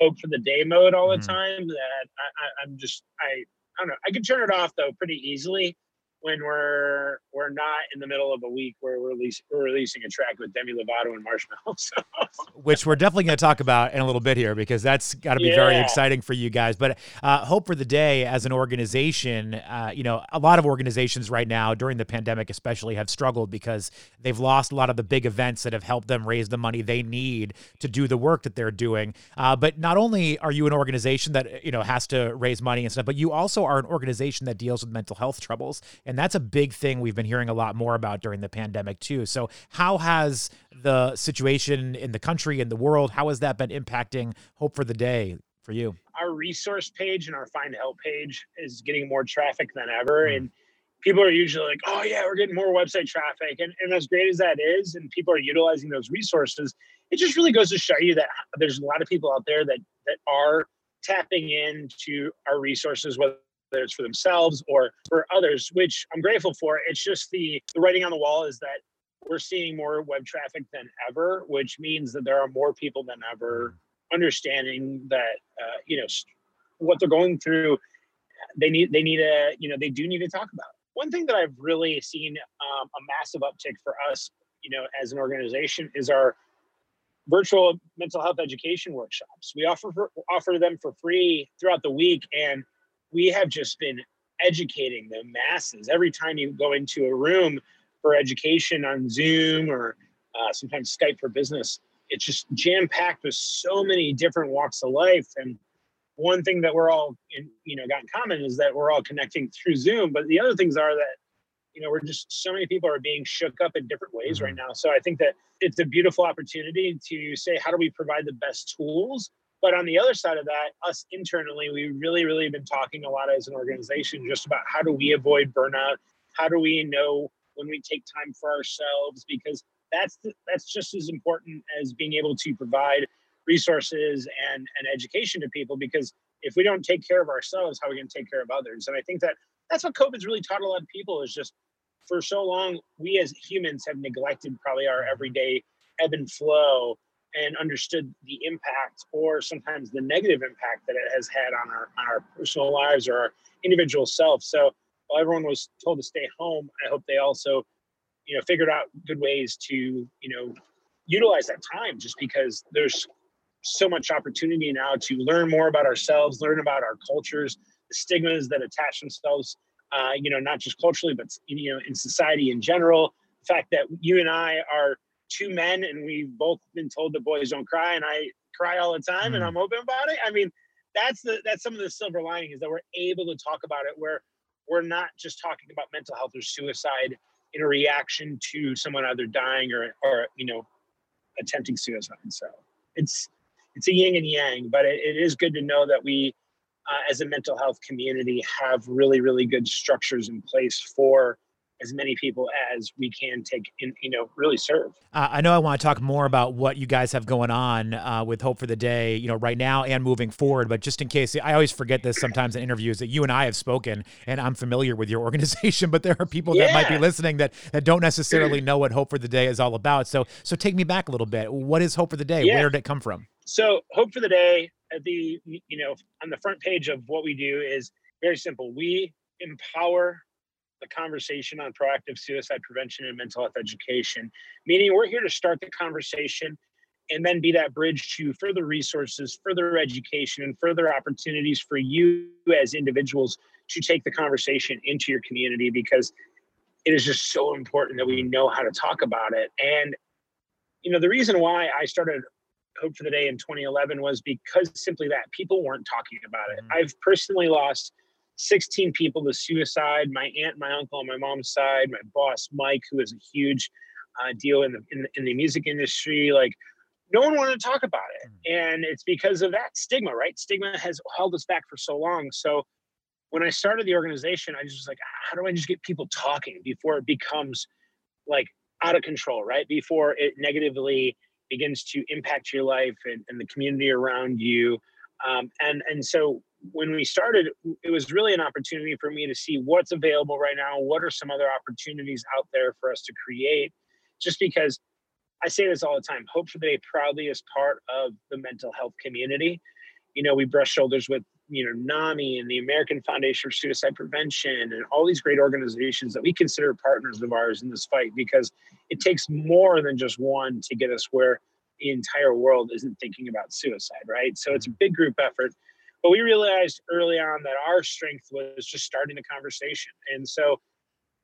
hope 0.00 0.18
for 0.20 0.28
the 0.28 0.38
day 0.38 0.62
mode 0.64 0.94
all 0.94 1.10
the 1.10 1.16
mm-hmm. 1.16 1.30
time. 1.30 1.68
That 1.68 2.08
I, 2.18 2.44
I, 2.44 2.64
I'm 2.64 2.76
just 2.76 3.02
I 3.20 3.24
I 3.24 3.80
don't 3.80 3.88
know. 3.88 3.94
I 4.06 4.10
can 4.10 4.22
turn 4.22 4.42
it 4.42 4.54
off 4.54 4.72
though 4.76 4.92
pretty 4.98 5.16
easily 5.16 5.76
when 6.20 6.42
we're 6.42 7.18
we're 7.32 7.50
not 7.50 7.78
in 7.94 8.00
the 8.00 8.06
middle 8.06 8.34
of 8.34 8.42
a 8.44 8.48
week 8.48 8.76
where 8.80 9.00
we're, 9.00 9.10
release, 9.10 9.40
we're 9.50 9.62
releasing 9.62 10.02
a 10.04 10.08
track 10.08 10.38
with 10.38 10.52
Demi 10.52 10.72
Lovato 10.72 11.14
and 11.14 11.24
Marshmello. 11.24 11.74
So. 11.78 12.02
Which 12.54 12.84
we're 12.84 12.96
definitely 12.96 13.24
going 13.24 13.36
to 13.36 13.44
talk 13.44 13.60
about 13.60 13.92
in 13.92 14.00
a 14.00 14.06
little 14.06 14.20
bit 14.20 14.36
here 14.36 14.54
because 14.54 14.82
that's 14.82 15.14
got 15.14 15.34
to 15.34 15.40
be 15.40 15.48
yeah. 15.48 15.54
very 15.54 15.76
exciting 15.76 16.20
for 16.20 16.32
you 16.32 16.50
guys. 16.50 16.76
But 16.76 16.98
uh, 17.22 17.44
Hope 17.44 17.66
for 17.66 17.74
the 17.74 17.84
Day 17.84 18.24
as 18.24 18.44
an 18.46 18.52
organization, 18.52 19.54
uh, 19.54 19.92
you 19.94 20.02
know, 20.02 20.24
a 20.32 20.38
lot 20.38 20.58
of 20.58 20.66
organizations 20.66 21.30
right 21.30 21.46
now 21.46 21.74
during 21.74 21.96
the 21.96 22.04
pandemic, 22.04 22.50
especially, 22.50 22.96
have 22.96 23.08
struggled 23.08 23.50
because 23.50 23.90
they've 24.20 24.38
lost 24.38 24.72
a 24.72 24.74
lot 24.74 24.90
of 24.90 24.96
the 24.96 25.02
big 25.04 25.24
events 25.24 25.62
that 25.62 25.72
have 25.72 25.84
helped 25.84 26.08
them 26.08 26.26
raise 26.26 26.48
the 26.48 26.58
money 26.58 26.82
they 26.82 27.02
need 27.02 27.54
to 27.78 27.88
do 27.88 28.08
the 28.08 28.16
work 28.16 28.42
that 28.42 28.56
they're 28.56 28.70
doing. 28.70 29.14
Uh, 29.36 29.54
but 29.54 29.78
not 29.78 29.96
only 29.96 30.38
are 30.40 30.52
you 30.52 30.66
an 30.66 30.72
organization 30.72 31.32
that 31.32 31.64
you 31.64 31.70
know 31.70 31.82
has 31.82 32.06
to 32.08 32.34
raise 32.34 32.60
money 32.60 32.84
and 32.84 32.90
stuff, 32.92 33.06
but 33.06 33.14
you 33.14 33.30
also 33.30 33.64
are 33.64 33.78
an 33.78 33.86
organization 33.86 34.46
that 34.46 34.58
deals 34.58 34.84
with 34.84 34.92
mental 34.92 35.16
health 35.16 35.40
troubles 35.40 35.80
and 36.08 36.18
that's 36.18 36.34
a 36.34 36.40
big 36.40 36.72
thing 36.72 37.00
we've 37.00 37.14
been 37.14 37.26
hearing 37.26 37.50
a 37.50 37.54
lot 37.54 37.76
more 37.76 37.94
about 37.94 38.22
during 38.22 38.40
the 38.40 38.48
pandemic, 38.48 38.98
too. 38.98 39.26
So, 39.26 39.50
how 39.68 39.98
has 39.98 40.48
the 40.82 41.14
situation 41.14 41.94
in 41.94 42.12
the 42.12 42.18
country 42.18 42.60
and 42.62 42.70
the 42.72 42.76
world, 42.76 43.10
how 43.10 43.28
has 43.28 43.40
that 43.40 43.58
been 43.58 43.68
impacting 43.68 44.32
Hope 44.54 44.74
for 44.74 44.84
the 44.84 44.94
Day 44.94 45.36
for 45.62 45.72
you? 45.72 45.96
Our 46.18 46.32
resource 46.32 46.90
page 46.90 47.26
and 47.26 47.36
our 47.36 47.46
find 47.48 47.76
help 47.76 47.98
page 48.02 48.46
is 48.56 48.80
getting 48.80 49.06
more 49.06 49.22
traffic 49.22 49.68
than 49.74 49.88
ever. 50.00 50.28
Mm. 50.28 50.36
And 50.36 50.50
people 51.02 51.22
are 51.22 51.30
usually 51.30 51.66
like, 51.66 51.80
oh, 51.86 52.02
yeah, 52.02 52.22
we're 52.24 52.36
getting 52.36 52.54
more 52.54 52.68
website 52.68 53.06
traffic. 53.06 53.58
And, 53.58 53.74
and 53.80 53.92
as 53.92 54.06
great 54.06 54.30
as 54.30 54.38
that 54.38 54.56
is, 54.58 54.94
and 54.94 55.10
people 55.10 55.34
are 55.34 55.38
utilizing 55.38 55.90
those 55.90 56.08
resources, 56.08 56.74
it 57.10 57.18
just 57.18 57.36
really 57.36 57.52
goes 57.52 57.68
to 57.68 57.78
show 57.78 57.98
you 58.00 58.14
that 58.14 58.28
there's 58.56 58.78
a 58.78 58.84
lot 58.84 59.02
of 59.02 59.08
people 59.08 59.30
out 59.30 59.44
there 59.46 59.64
that 59.66 59.78
that 60.06 60.16
are 60.26 60.66
tapping 61.02 61.50
into 61.50 62.30
our 62.46 62.60
resources, 62.60 63.18
whether 63.18 63.36
whether 63.70 63.84
it's 63.84 63.94
for 63.94 64.02
themselves 64.02 64.62
or 64.68 64.90
for 65.08 65.26
others, 65.34 65.70
which 65.72 66.06
I'm 66.14 66.20
grateful 66.20 66.54
for. 66.54 66.80
It's 66.88 67.02
just 67.02 67.30
the, 67.30 67.62
the 67.74 67.80
writing 67.80 68.04
on 68.04 68.10
the 68.10 68.16
wall 68.16 68.44
is 68.44 68.58
that 68.60 68.80
we're 69.28 69.38
seeing 69.38 69.76
more 69.76 70.02
web 70.02 70.24
traffic 70.24 70.64
than 70.72 70.88
ever, 71.08 71.44
which 71.48 71.78
means 71.78 72.12
that 72.12 72.24
there 72.24 72.40
are 72.40 72.48
more 72.48 72.72
people 72.72 73.02
than 73.02 73.18
ever 73.30 73.74
understanding 74.12 75.02
that 75.08 75.36
uh, 75.60 75.78
you 75.86 75.98
know 75.98 76.06
what 76.78 76.98
they're 77.00 77.08
going 77.08 77.38
through. 77.38 77.78
They 78.58 78.70
need 78.70 78.92
they 78.92 79.02
need 79.02 79.20
a 79.20 79.52
you 79.58 79.68
know 79.68 79.76
they 79.78 79.90
do 79.90 80.06
need 80.06 80.18
to 80.18 80.28
talk 80.28 80.48
about. 80.52 80.66
It. 80.66 80.78
One 80.94 81.10
thing 81.10 81.26
that 81.26 81.36
I've 81.36 81.54
really 81.58 82.00
seen 82.00 82.36
um, 82.60 82.88
a 82.88 83.00
massive 83.18 83.42
uptick 83.42 83.74
for 83.84 83.94
us, 84.10 84.30
you 84.62 84.70
know, 84.70 84.86
as 85.00 85.12
an 85.12 85.18
organization 85.18 85.90
is 85.94 86.10
our 86.10 86.36
virtual 87.28 87.78
mental 87.98 88.22
health 88.22 88.38
education 88.40 88.94
workshops. 88.94 89.52
We 89.54 89.64
offer 89.64 89.92
for, 89.92 90.10
offer 90.30 90.58
them 90.58 90.78
for 90.80 90.92
free 90.94 91.50
throughout 91.60 91.82
the 91.82 91.90
week, 91.90 92.22
and 92.36 92.64
we 93.12 93.26
have 93.26 93.48
just 93.48 93.78
been 93.78 94.00
educating 94.44 95.08
the 95.10 95.22
masses 95.24 95.88
every 95.88 96.10
time 96.10 96.38
you 96.38 96.52
go 96.52 96.72
into 96.72 97.06
a 97.06 97.14
room 97.14 97.58
for 98.02 98.14
education 98.14 98.84
on 98.84 99.08
Zoom 99.08 99.70
or 99.70 99.96
uh, 100.34 100.52
sometimes 100.52 100.96
Skype 100.96 101.18
for 101.18 101.28
business. 101.28 101.80
It's 102.10 102.24
just 102.24 102.46
jam 102.54 102.88
packed 102.88 103.24
with 103.24 103.34
so 103.34 103.82
many 103.82 104.12
different 104.12 104.50
walks 104.50 104.82
of 104.82 104.90
life. 104.90 105.26
And 105.36 105.58
one 106.16 106.42
thing 106.42 106.60
that 106.62 106.74
we're 106.74 106.90
all, 106.90 107.16
in, 107.36 107.50
you 107.64 107.76
know, 107.76 107.86
got 107.88 108.02
in 108.02 108.06
common 108.14 108.42
is 108.42 108.56
that 108.56 108.74
we're 108.74 108.90
all 108.90 109.02
connecting 109.02 109.50
through 109.50 109.76
Zoom. 109.76 110.12
But 110.12 110.26
the 110.28 110.40
other 110.40 110.54
things 110.54 110.76
are 110.76 110.94
that, 110.94 111.16
you 111.74 111.82
know, 111.82 111.90
we're 111.90 112.00
just 112.00 112.26
so 112.42 112.52
many 112.52 112.66
people 112.66 112.88
are 112.88 113.00
being 113.00 113.24
shook 113.24 113.54
up 113.62 113.72
in 113.74 113.86
different 113.88 114.14
ways 114.14 114.36
mm-hmm. 114.36 114.46
right 114.46 114.54
now. 114.54 114.72
So 114.72 114.90
I 114.90 115.00
think 115.00 115.18
that 115.18 115.34
it's 115.60 115.78
a 115.80 115.84
beautiful 115.84 116.24
opportunity 116.24 116.98
to 117.08 117.36
say, 117.36 117.58
how 117.62 117.70
do 117.70 117.76
we 117.76 117.90
provide 117.90 118.24
the 118.26 118.32
best 118.32 118.74
tools 118.76 119.30
but 119.60 119.74
on 119.74 119.86
the 119.86 119.98
other 119.98 120.14
side 120.14 120.38
of 120.38 120.44
that, 120.46 120.70
us 120.86 121.04
internally, 121.10 121.70
we 121.70 121.88
really, 121.88 122.24
really 122.24 122.48
been 122.48 122.64
talking 122.64 123.04
a 123.04 123.10
lot 123.10 123.28
as 123.34 123.48
an 123.48 123.54
organization 123.54 124.24
just 124.28 124.46
about 124.46 124.60
how 124.66 124.82
do 124.82 124.92
we 124.92 125.12
avoid 125.12 125.52
burnout? 125.52 125.96
How 126.36 126.48
do 126.48 126.58
we 126.58 126.84
know 126.84 127.30
when 127.54 127.68
we 127.68 127.80
take 127.80 128.04
time 128.04 128.32
for 128.38 128.50
ourselves? 128.50 129.24
Because 129.28 129.64
that's 129.90 130.18
the, 130.22 130.32
that's 130.46 130.72
just 130.72 130.94
as 130.94 131.08
important 131.08 131.62
as 131.80 131.92
being 131.92 132.12
able 132.14 132.36
to 132.36 132.54
provide 132.54 133.06
resources 133.46 134.28
and, 134.52 134.66
and 134.78 134.88
education 134.94 135.40
to 135.40 135.48
people. 135.48 135.76
Because 135.76 136.12
if 136.42 136.54
we 136.56 136.62
don't 136.62 136.84
take 136.84 137.06
care 137.06 137.20
of 137.20 137.28
ourselves, 137.28 137.80
how 137.82 137.88
are 137.88 137.90
we 137.90 137.96
going 137.96 138.08
to 138.08 138.18
take 138.18 138.30
care 138.30 138.42
of 138.42 138.50
others? 138.50 138.86
And 138.86 138.96
I 138.96 139.00
think 139.02 139.20
that 139.20 139.34
that's 139.70 139.82
what 139.82 139.94
COVID's 139.94 140.24
really 140.24 140.40
taught 140.40 140.60
a 140.60 140.66
lot 140.66 140.82
of 140.82 140.88
people 140.88 141.22
is 141.22 141.34
just 141.34 141.52
for 142.06 142.22
so 142.22 142.44
long, 142.44 142.78
we 142.96 143.18
as 143.18 143.32
humans 143.32 143.84
have 143.86 143.98
neglected 143.98 144.56
probably 144.60 144.86
our 144.86 145.04
everyday 145.04 145.62
ebb 146.00 146.12
and 146.12 146.30
flow 146.30 146.96
and 147.38 147.56
understood 147.56 148.12
the 148.24 148.38
impact 148.42 149.04
or 149.12 149.40
sometimes 149.40 149.90
the 149.90 150.00
negative 150.00 150.42
impact 150.42 150.86
that 150.86 150.96
it 150.96 151.12
has 151.14 151.28
had 151.28 151.52
on 151.62 151.70
our 151.70 151.88
on 151.98 152.06
our 152.08 152.24
personal 152.36 152.72
lives 152.72 153.08
or 153.08 153.18
our 153.18 153.32
individual 153.64 154.06
self. 154.06 154.42
So 154.42 154.70
while 155.08 155.20
everyone 155.20 155.44
was 155.44 155.68
told 155.84 155.98
to 155.98 156.02
stay 156.02 156.28
home, 156.38 156.68
I 156.84 156.90
hope 156.90 157.02
they 157.08 157.18
also, 157.18 157.64
you 158.26 158.36
know, 158.36 158.42
figured 158.46 158.68
out 158.68 158.86
good 159.06 159.20
ways 159.20 159.56
to, 159.68 159.74
you 159.74 160.08
know, 160.28 160.54
utilize 161.06 161.46
that 161.46 161.60
time 161.72 161.98
just 161.98 162.16
because 162.18 162.64
there's 162.72 163.06
so 163.62 163.88
much 163.88 164.10
opportunity 164.10 164.72
now 164.72 164.94
to 165.00 165.16
learn 165.16 165.50
more 165.50 165.68
about 165.68 165.86
ourselves, 165.86 166.40
learn 166.40 166.60
about 166.60 166.82
our 166.82 166.96
cultures, 167.06 167.56
the 167.88 167.94
stigmas 167.94 168.48
that 168.48 168.62
attach 168.62 169.00
themselves, 169.00 169.56
uh, 169.92 170.12
you 170.14 170.30
know, 170.30 170.38
not 170.38 170.58
just 170.60 170.80
culturally, 170.80 171.14
but 171.14 171.26
you 171.46 171.72
know, 171.72 171.80
in 171.86 171.94
society 171.94 172.50
in 172.50 172.60
general. 172.60 173.14
The 173.46 173.54
fact 173.54 173.68
that 173.72 173.86
you 174.00 174.20
and 174.20 174.28
I 174.28 174.58
are 174.72 174.98
two 175.28 175.50
men 175.50 175.84
and 175.84 176.04
we've 176.04 176.36
both 176.36 176.60
been 176.74 176.88
told 176.88 177.12
that 177.12 177.24
boys 177.24 177.50
don't 177.50 177.66
cry 177.66 177.94
and 177.94 178.04
I 178.04 178.30
cry 178.56 178.78
all 178.78 178.92
the 178.92 179.00
time 179.00 179.32
mm. 179.32 179.36
and 179.36 179.44
I'm 179.44 179.56
open 179.56 179.78
about 179.82 180.10
it. 180.10 180.18
I 180.24 180.30
mean, 180.30 180.50
that's 180.94 181.22
the 181.22 181.40
that's 181.44 181.62
some 181.62 181.74
of 181.74 181.80
the 181.80 181.90
silver 181.90 182.22
lining 182.22 182.52
is 182.52 182.60
that 182.60 182.68
we're 182.68 182.80
able 182.94 183.26
to 183.26 183.36
talk 183.36 183.60
about 183.64 183.86
it 183.86 183.94
where 183.96 184.22
we're 184.68 184.82
not 184.82 185.08
just 185.18 185.40
talking 185.40 185.68
about 185.72 185.86
mental 185.92 186.14
health 186.16 186.32
or 186.34 186.42
suicide 186.42 187.16
in 187.54 187.62
a 187.62 187.66
reaction 187.66 188.38
to 188.52 188.76
someone 188.76 189.04
either 189.04 189.26
dying 189.26 189.72
or 189.72 189.94
or 190.02 190.26
you 190.36 190.46
know 190.46 190.66
attempting 191.40 191.76
suicide. 191.76 192.16
So 192.28 192.46
it's 192.96 193.28
it's 193.74 193.88
a 193.88 193.92
yin 193.92 194.16
and 194.16 194.26
yang, 194.26 194.68
but 194.68 194.84
it, 194.84 195.00
it 195.04 195.16
is 195.16 195.34
good 195.34 195.54
to 195.54 195.62
know 195.62 195.86
that 195.86 196.02
we 196.02 196.34
uh, 196.90 197.10
as 197.10 197.20
a 197.20 197.26
mental 197.26 197.56
health 197.56 197.78
community 197.86 198.42
have 198.60 198.86
really 198.86 199.20
really 199.20 199.46
good 199.46 199.68
structures 199.68 200.28
in 200.28 200.42
place 200.42 200.80
for 200.96 201.38
as 201.82 201.94
many 201.94 202.14
people 202.20 202.48
as 202.76 202.92
we 202.98 203.10
can 203.10 203.42
take 203.42 203.72
and 203.80 203.94
you 204.02 204.10
know, 204.10 204.30
really 204.36 204.56
serve. 204.56 204.92
Uh, 205.12 205.28
I 205.30 205.40
know 205.40 205.54
I 205.54 205.58
want 205.58 205.80
to 205.80 205.84
talk 205.84 206.00
more 206.00 206.26
about 206.26 206.54
what 206.54 206.76
you 206.76 206.86
guys 206.86 207.12
have 207.12 207.26
going 207.26 207.50
on 207.50 207.94
uh, 207.94 208.24
with 208.26 208.40
Hope 208.42 208.58
for 208.58 208.66
the 208.66 208.76
Day, 208.76 209.16
you 209.16 209.28
know, 209.28 209.36
right 209.36 209.56
now 209.56 209.84
and 209.84 210.02
moving 210.02 210.30
forward. 210.30 210.68
But 210.68 210.80
just 210.80 211.00
in 211.00 211.08
case, 211.08 211.36
I 211.42 211.52
always 211.52 211.72
forget 211.72 212.02
this 212.02 212.18
sometimes 212.18 212.56
in 212.56 212.62
interviews 212.62 212.98
that 212.98 213.08
you 213.08 213.22
and 213.22 213.32
I 213.32 213.44
have 213.44 213.56
spoken, 213.56 214.04
and 214.26 214.40
I'm 214.40 214.54
familiar 214.54 214.96
with 214.96 215.08
your 215.08 215.20
organization, 215.28 215.90
but 215.90 216.02
there 216.02 216.16
are 216.18 216.26
people 216.26 216.56
yeah. 216.56 216.66
that 216.66 216.74
might 216.74 216.88
be 216.88 216.98
listening 216.98 217.38
that 217.38 217.52
that 217.72 217.84
don't 217.84 218.00
necessarily 218.00 218.60
know 218.68 218.78
what 218.78 218.92
Hope 218.92 219.10
for 219.10 219.18
the 219.18 219.28
Day 219.28 219.46
is 219.46 219.60
all 219.60 219.74
about. 219.74 220.06
So, 220.08 220.26
so 220.42 220.56
take 220.56 220.74
me 220.74 220.84
back 220.84 221.08
a 221.08 221.12
little 221.12 221.26
bit. 221.26 221.52
What 221.52 221.82
is 221.82 221.94
Hope 221.94 222.10
for 222.10 222.16
the 222.16 222.24
Day? 222.24 222.44
Yeah. 222.44 222.56
Where 222.56 222.70
did 222.70 222.78
it 222.78 222.84
come 222.84 223.00
from? 223.00 223.26
So, 223.46 223.80
Hope 223.92 224.12
for 224.12 224.20
the 224.20 224.28
Day, 224.28 224.70
the 225.04 225.40
you 225.44 225.78
know, 225.78 225.94
on 226.22 226.30
the 226.30 226.36
front 226.38 226.60
page 226.60 226.88
of 226.88 227.02
what 227.06 227.24
we 227.24 227.34
do 227.34 227.60
is 227.60 227.90
very 228.20 228.36
simple. 228.36 228.72
We 228.74 229.12
empower 229.40 230.20
the 230.80 230.88
conversation 230.88 231.60
on 231.60 231.72
proactive 231.72 232.18
suicide 232.18 232.62
prevention 232.62 233.06
and 233.06 233.16
mental 233.16 233.42
health 233.42 233.54
education, 233.58 234.30
meaning 234.66 234.94
we're 234.94 235.06
here 235.06 235.20
to 235.20 235.30
start 235.30 235.60
the 235.60 235.70
conversation 235.70 236.56
and 237.10 237.24
then 237.24 237.40
be 237.40 237.52
that 237.52 237.72
bridge 237.72 238.16
to 238.16 238.32
further 238.34 238.64
resources, 238.64 239.38
further 239.42 239.78
education, 239.78 240.44
and 240.44 240.58
further 240.58 240.94
opportunities 240.94 241.58
for 241.58 241.78
you 241.78 242.28
as 242.60 242.74
individuals 242.74 243.38
to 243.68 243.80
take 243.80 244.04
the 244.04 244.10
conversation 244.10 244.80
into 244.84 245.10
your 245.12 245.20
community 245.26 245.70
because 245.70 246.12
it 246.84 246.92
is 246.92 247.04
just 247.04 247.32
so 247.32 247.54
important 247.54 247.98
that 247.98 248.06
we 248.06 248.22
know 248.22 248.48
how 248.48 248.62
to 248.62 248.70
talk 248.70 249.02
about 249.02 249.32
it. 249.32 249.50
And, 249.58 249.96
you 250.82 250.92
know, 250.92 251.00
the 251.00 251.08
reason 251.08 251.40
why 251.40 251.68
I 251.78 251.84
started 251.84 252.22
Hope 252.80 252.96
for 252.96 253.04
the 253.04 253.10
Day 253.10 253.28
in 253.28 253.36
2011 253.36 254.00
was 254.00 254.20
because 254.20 254.70
simply 254.74 255.08
that 255.08 255.30
people 255.32 255.64
weren't 255.64 255.86
talking 255.90 256.20
about 256.26 256.50
it. 256.50 256.62
Mm-hmm. 256.62 256.84
I've 256.84 257.00
personally 257.00 257.48
lost 257.48 257.92
16 258.38 258.92
people 258.92 259.24
to 259.24 259.32
suicide. 259.32 260.10
My 260.10 260.30
aunt, 260.42 260.58
my 260.58 260.72
uncle 260.72 261.00
on 261.00 261.06
my 261.06 261.16
mom's 261.16 261.52
side, 261.52 261.90
my 261.90 261.98
boss 262.14 262.48
Mike, 262.52 262.82
who 262.90 263.00
is 263.00 263.12
a 263.12 263.18
huge 263.32 263.70
uh, 264.20 264.32
deal 264.38 264.62
in 264.62 264.72
the, 264.72 264.80
in 264.92 265.02
the 265.02 265.08
in 265.16 265.24
the 265.24 265.34
music 265.34 265.66
industry. 265.66 266.30
Like 266.32 266.52
no 267.12 267.20
one 267.20 267.36
wanted 267.36 267.60
to 267.60 267.68
talk 267.68 267.82
about 267.82 268.02
it, 268.22 268.30
mm. 268.30 268.72
and 268.72 268.84
it's 268.84 269.02
because 269.02 269.42
of 269.42 269.52
that 269.52 269.76
stigma, 269.76 270.14
right? 270.14 270.38
Stigma 270.38 270.78
has 270.78 271.00
held 271.16 271.34
us 271.34 271.44
back 271.44 271.62
for 271.68 271.76
so 271.76 271.96
long. 271.96 272.28
So 272.32 272.62
when 273.30 273.42
I 273.42 273.50
started 273.50 273.86
the 273.86 273.94
organization, 273.94 274.54
I 274.58 274.62
just 274.62 274.76
was 274.76 274.86
like, 274.88 274.98
how 275.28 275.36
do 275.36 275.46
I 275.46 275.52
just 275.52 275.68
get 275.68 275.82
people 275.82 276.08
talking 276.14 276.60
before 276.64 276.96
it 276.96 277.06
becomes 277.06 277.66
like 278.26 278.46
out 278.82 278.96
of 278.96 279.02
control, 279.02 279.44
right? 279.44 279.66
Before 279.68 280.14
it 280.16 280.34
negatively 280.38 281.16
begins 281.50 281.82
to 281.82 282.04
impact 282.08 282.52
your 282.52 282.62
life 282.62 282.96
and, 283.04 283.24
and 283.28 283.40
the 283.40 283.46
community 283.46 283.90
around 283.90 284.40
you. 284.40 284.78
Um, 285.26 285.50
and 285.60 285.82
and 285.90 286.04
so 286.04 286.42
when 286.72 286.92
we 286.92 287.04
started, 287.04 287.48
it 287.82 287.90
was 287.90 288.12
really 288.12 288.34
an 288.34 288.40
opportunity 288.40 288.96
for 289.00 289.10
me 289.10 289.26
to 289.26 289.34
see 289.34 289.58
what's 289.58 289.92
available 289.92 290.38
right 290.38 290.56
now. 290.56 290.78
What 290.78 291.04
are 291.04 291.10
some 291.10 291.30
other 291.30 291.48
opportunities 291.48 292.24
out 292.36 292.48
there 292.52 292.74
for 292.80 292.90
us 292.90 293.02
to 293.02 293.12
create? 293.24 293.72
Just 294.20 294.40
because 294.40 294.78
I 295.44 295.48
say 295.48 295.68
this 295.68 295.82
all 295.82 295.94
the 295.94 296.02
time, 296.02 296.24
Hope 296.32 296.48
for 296.48 296.58
the 296.58 296.66
Day 296.66 296.80
proudly 296.90 297.28
is 297.28 297.42
part 297.54 297.82
of 297.88 298.12
the 298.30 298.38
mental 298.38 298.72
health 298.72 298.94
community. 299.00 299.60
You 300.14 300.22
know, 300.22 300.34
we 300.34 300.44
brush 300.44 300.70
shoulders 300.70 301.08
with 301.08 301.22
you 301.48 301.64
know 301.64 301.72
NAMI 301.76 302.40
and 302.40 302.50
the 302.50 302.58
American 302.58 303.00
Foundation 303.02 303.48
for 303.48 303.52
Suicide 303.52 303.94
Prevention 303.94 304.72
and 304.72 304.84
all 304.90 305.06
these 305.06 305.20
great 305.20 305.38
organizations 305.38 306.12
that 306.14 306.22
we 306.22 306.32
consider 306.32 306.74
partners 306.74 307.22
of 307.22 307.32
ours 307.32 307.62
in 307.62 307.70
this 307.70 307.86
fight 307.86 308.10
because 308.16 308.50
it 308.90 309.00
takes 309.00 309.26
more 309.28 309.80
than 309.80 309.96
just 309.96 310.18
one 310.18 310.60
to 310.64 310.74
get 310.74 310.90
us 310.90 311.06
where 311.12 311.40
the 311.78 311.90
entire 311.90 312.34
world 312.34 312.72
isn't 312.74 312.96
thinking 312.98 313.28
about 313.28 313.52
suicide, 313.52 314.02
right? 314.08 314.36
So 314.36 314.52
it's 314.54 314.66
a 314.66 314.70
big 314.70 314.94
group 314.94 315.14
effort. 315.20 315.52
But 316.02 316.10
we 316.10 316.20
realized 316.20 316.80
early 316.92 317.18
on 317.18 317.42
that 317.42 317.54
our 317.66 317.82
strength 317.82 318.26
was 318.30 318.66
just 318.66 318.84
starting 318.84 319.16
the 319.16 319.22
conversation. 319.22 319.92
And 320.14 320.28
so 320.28 320.60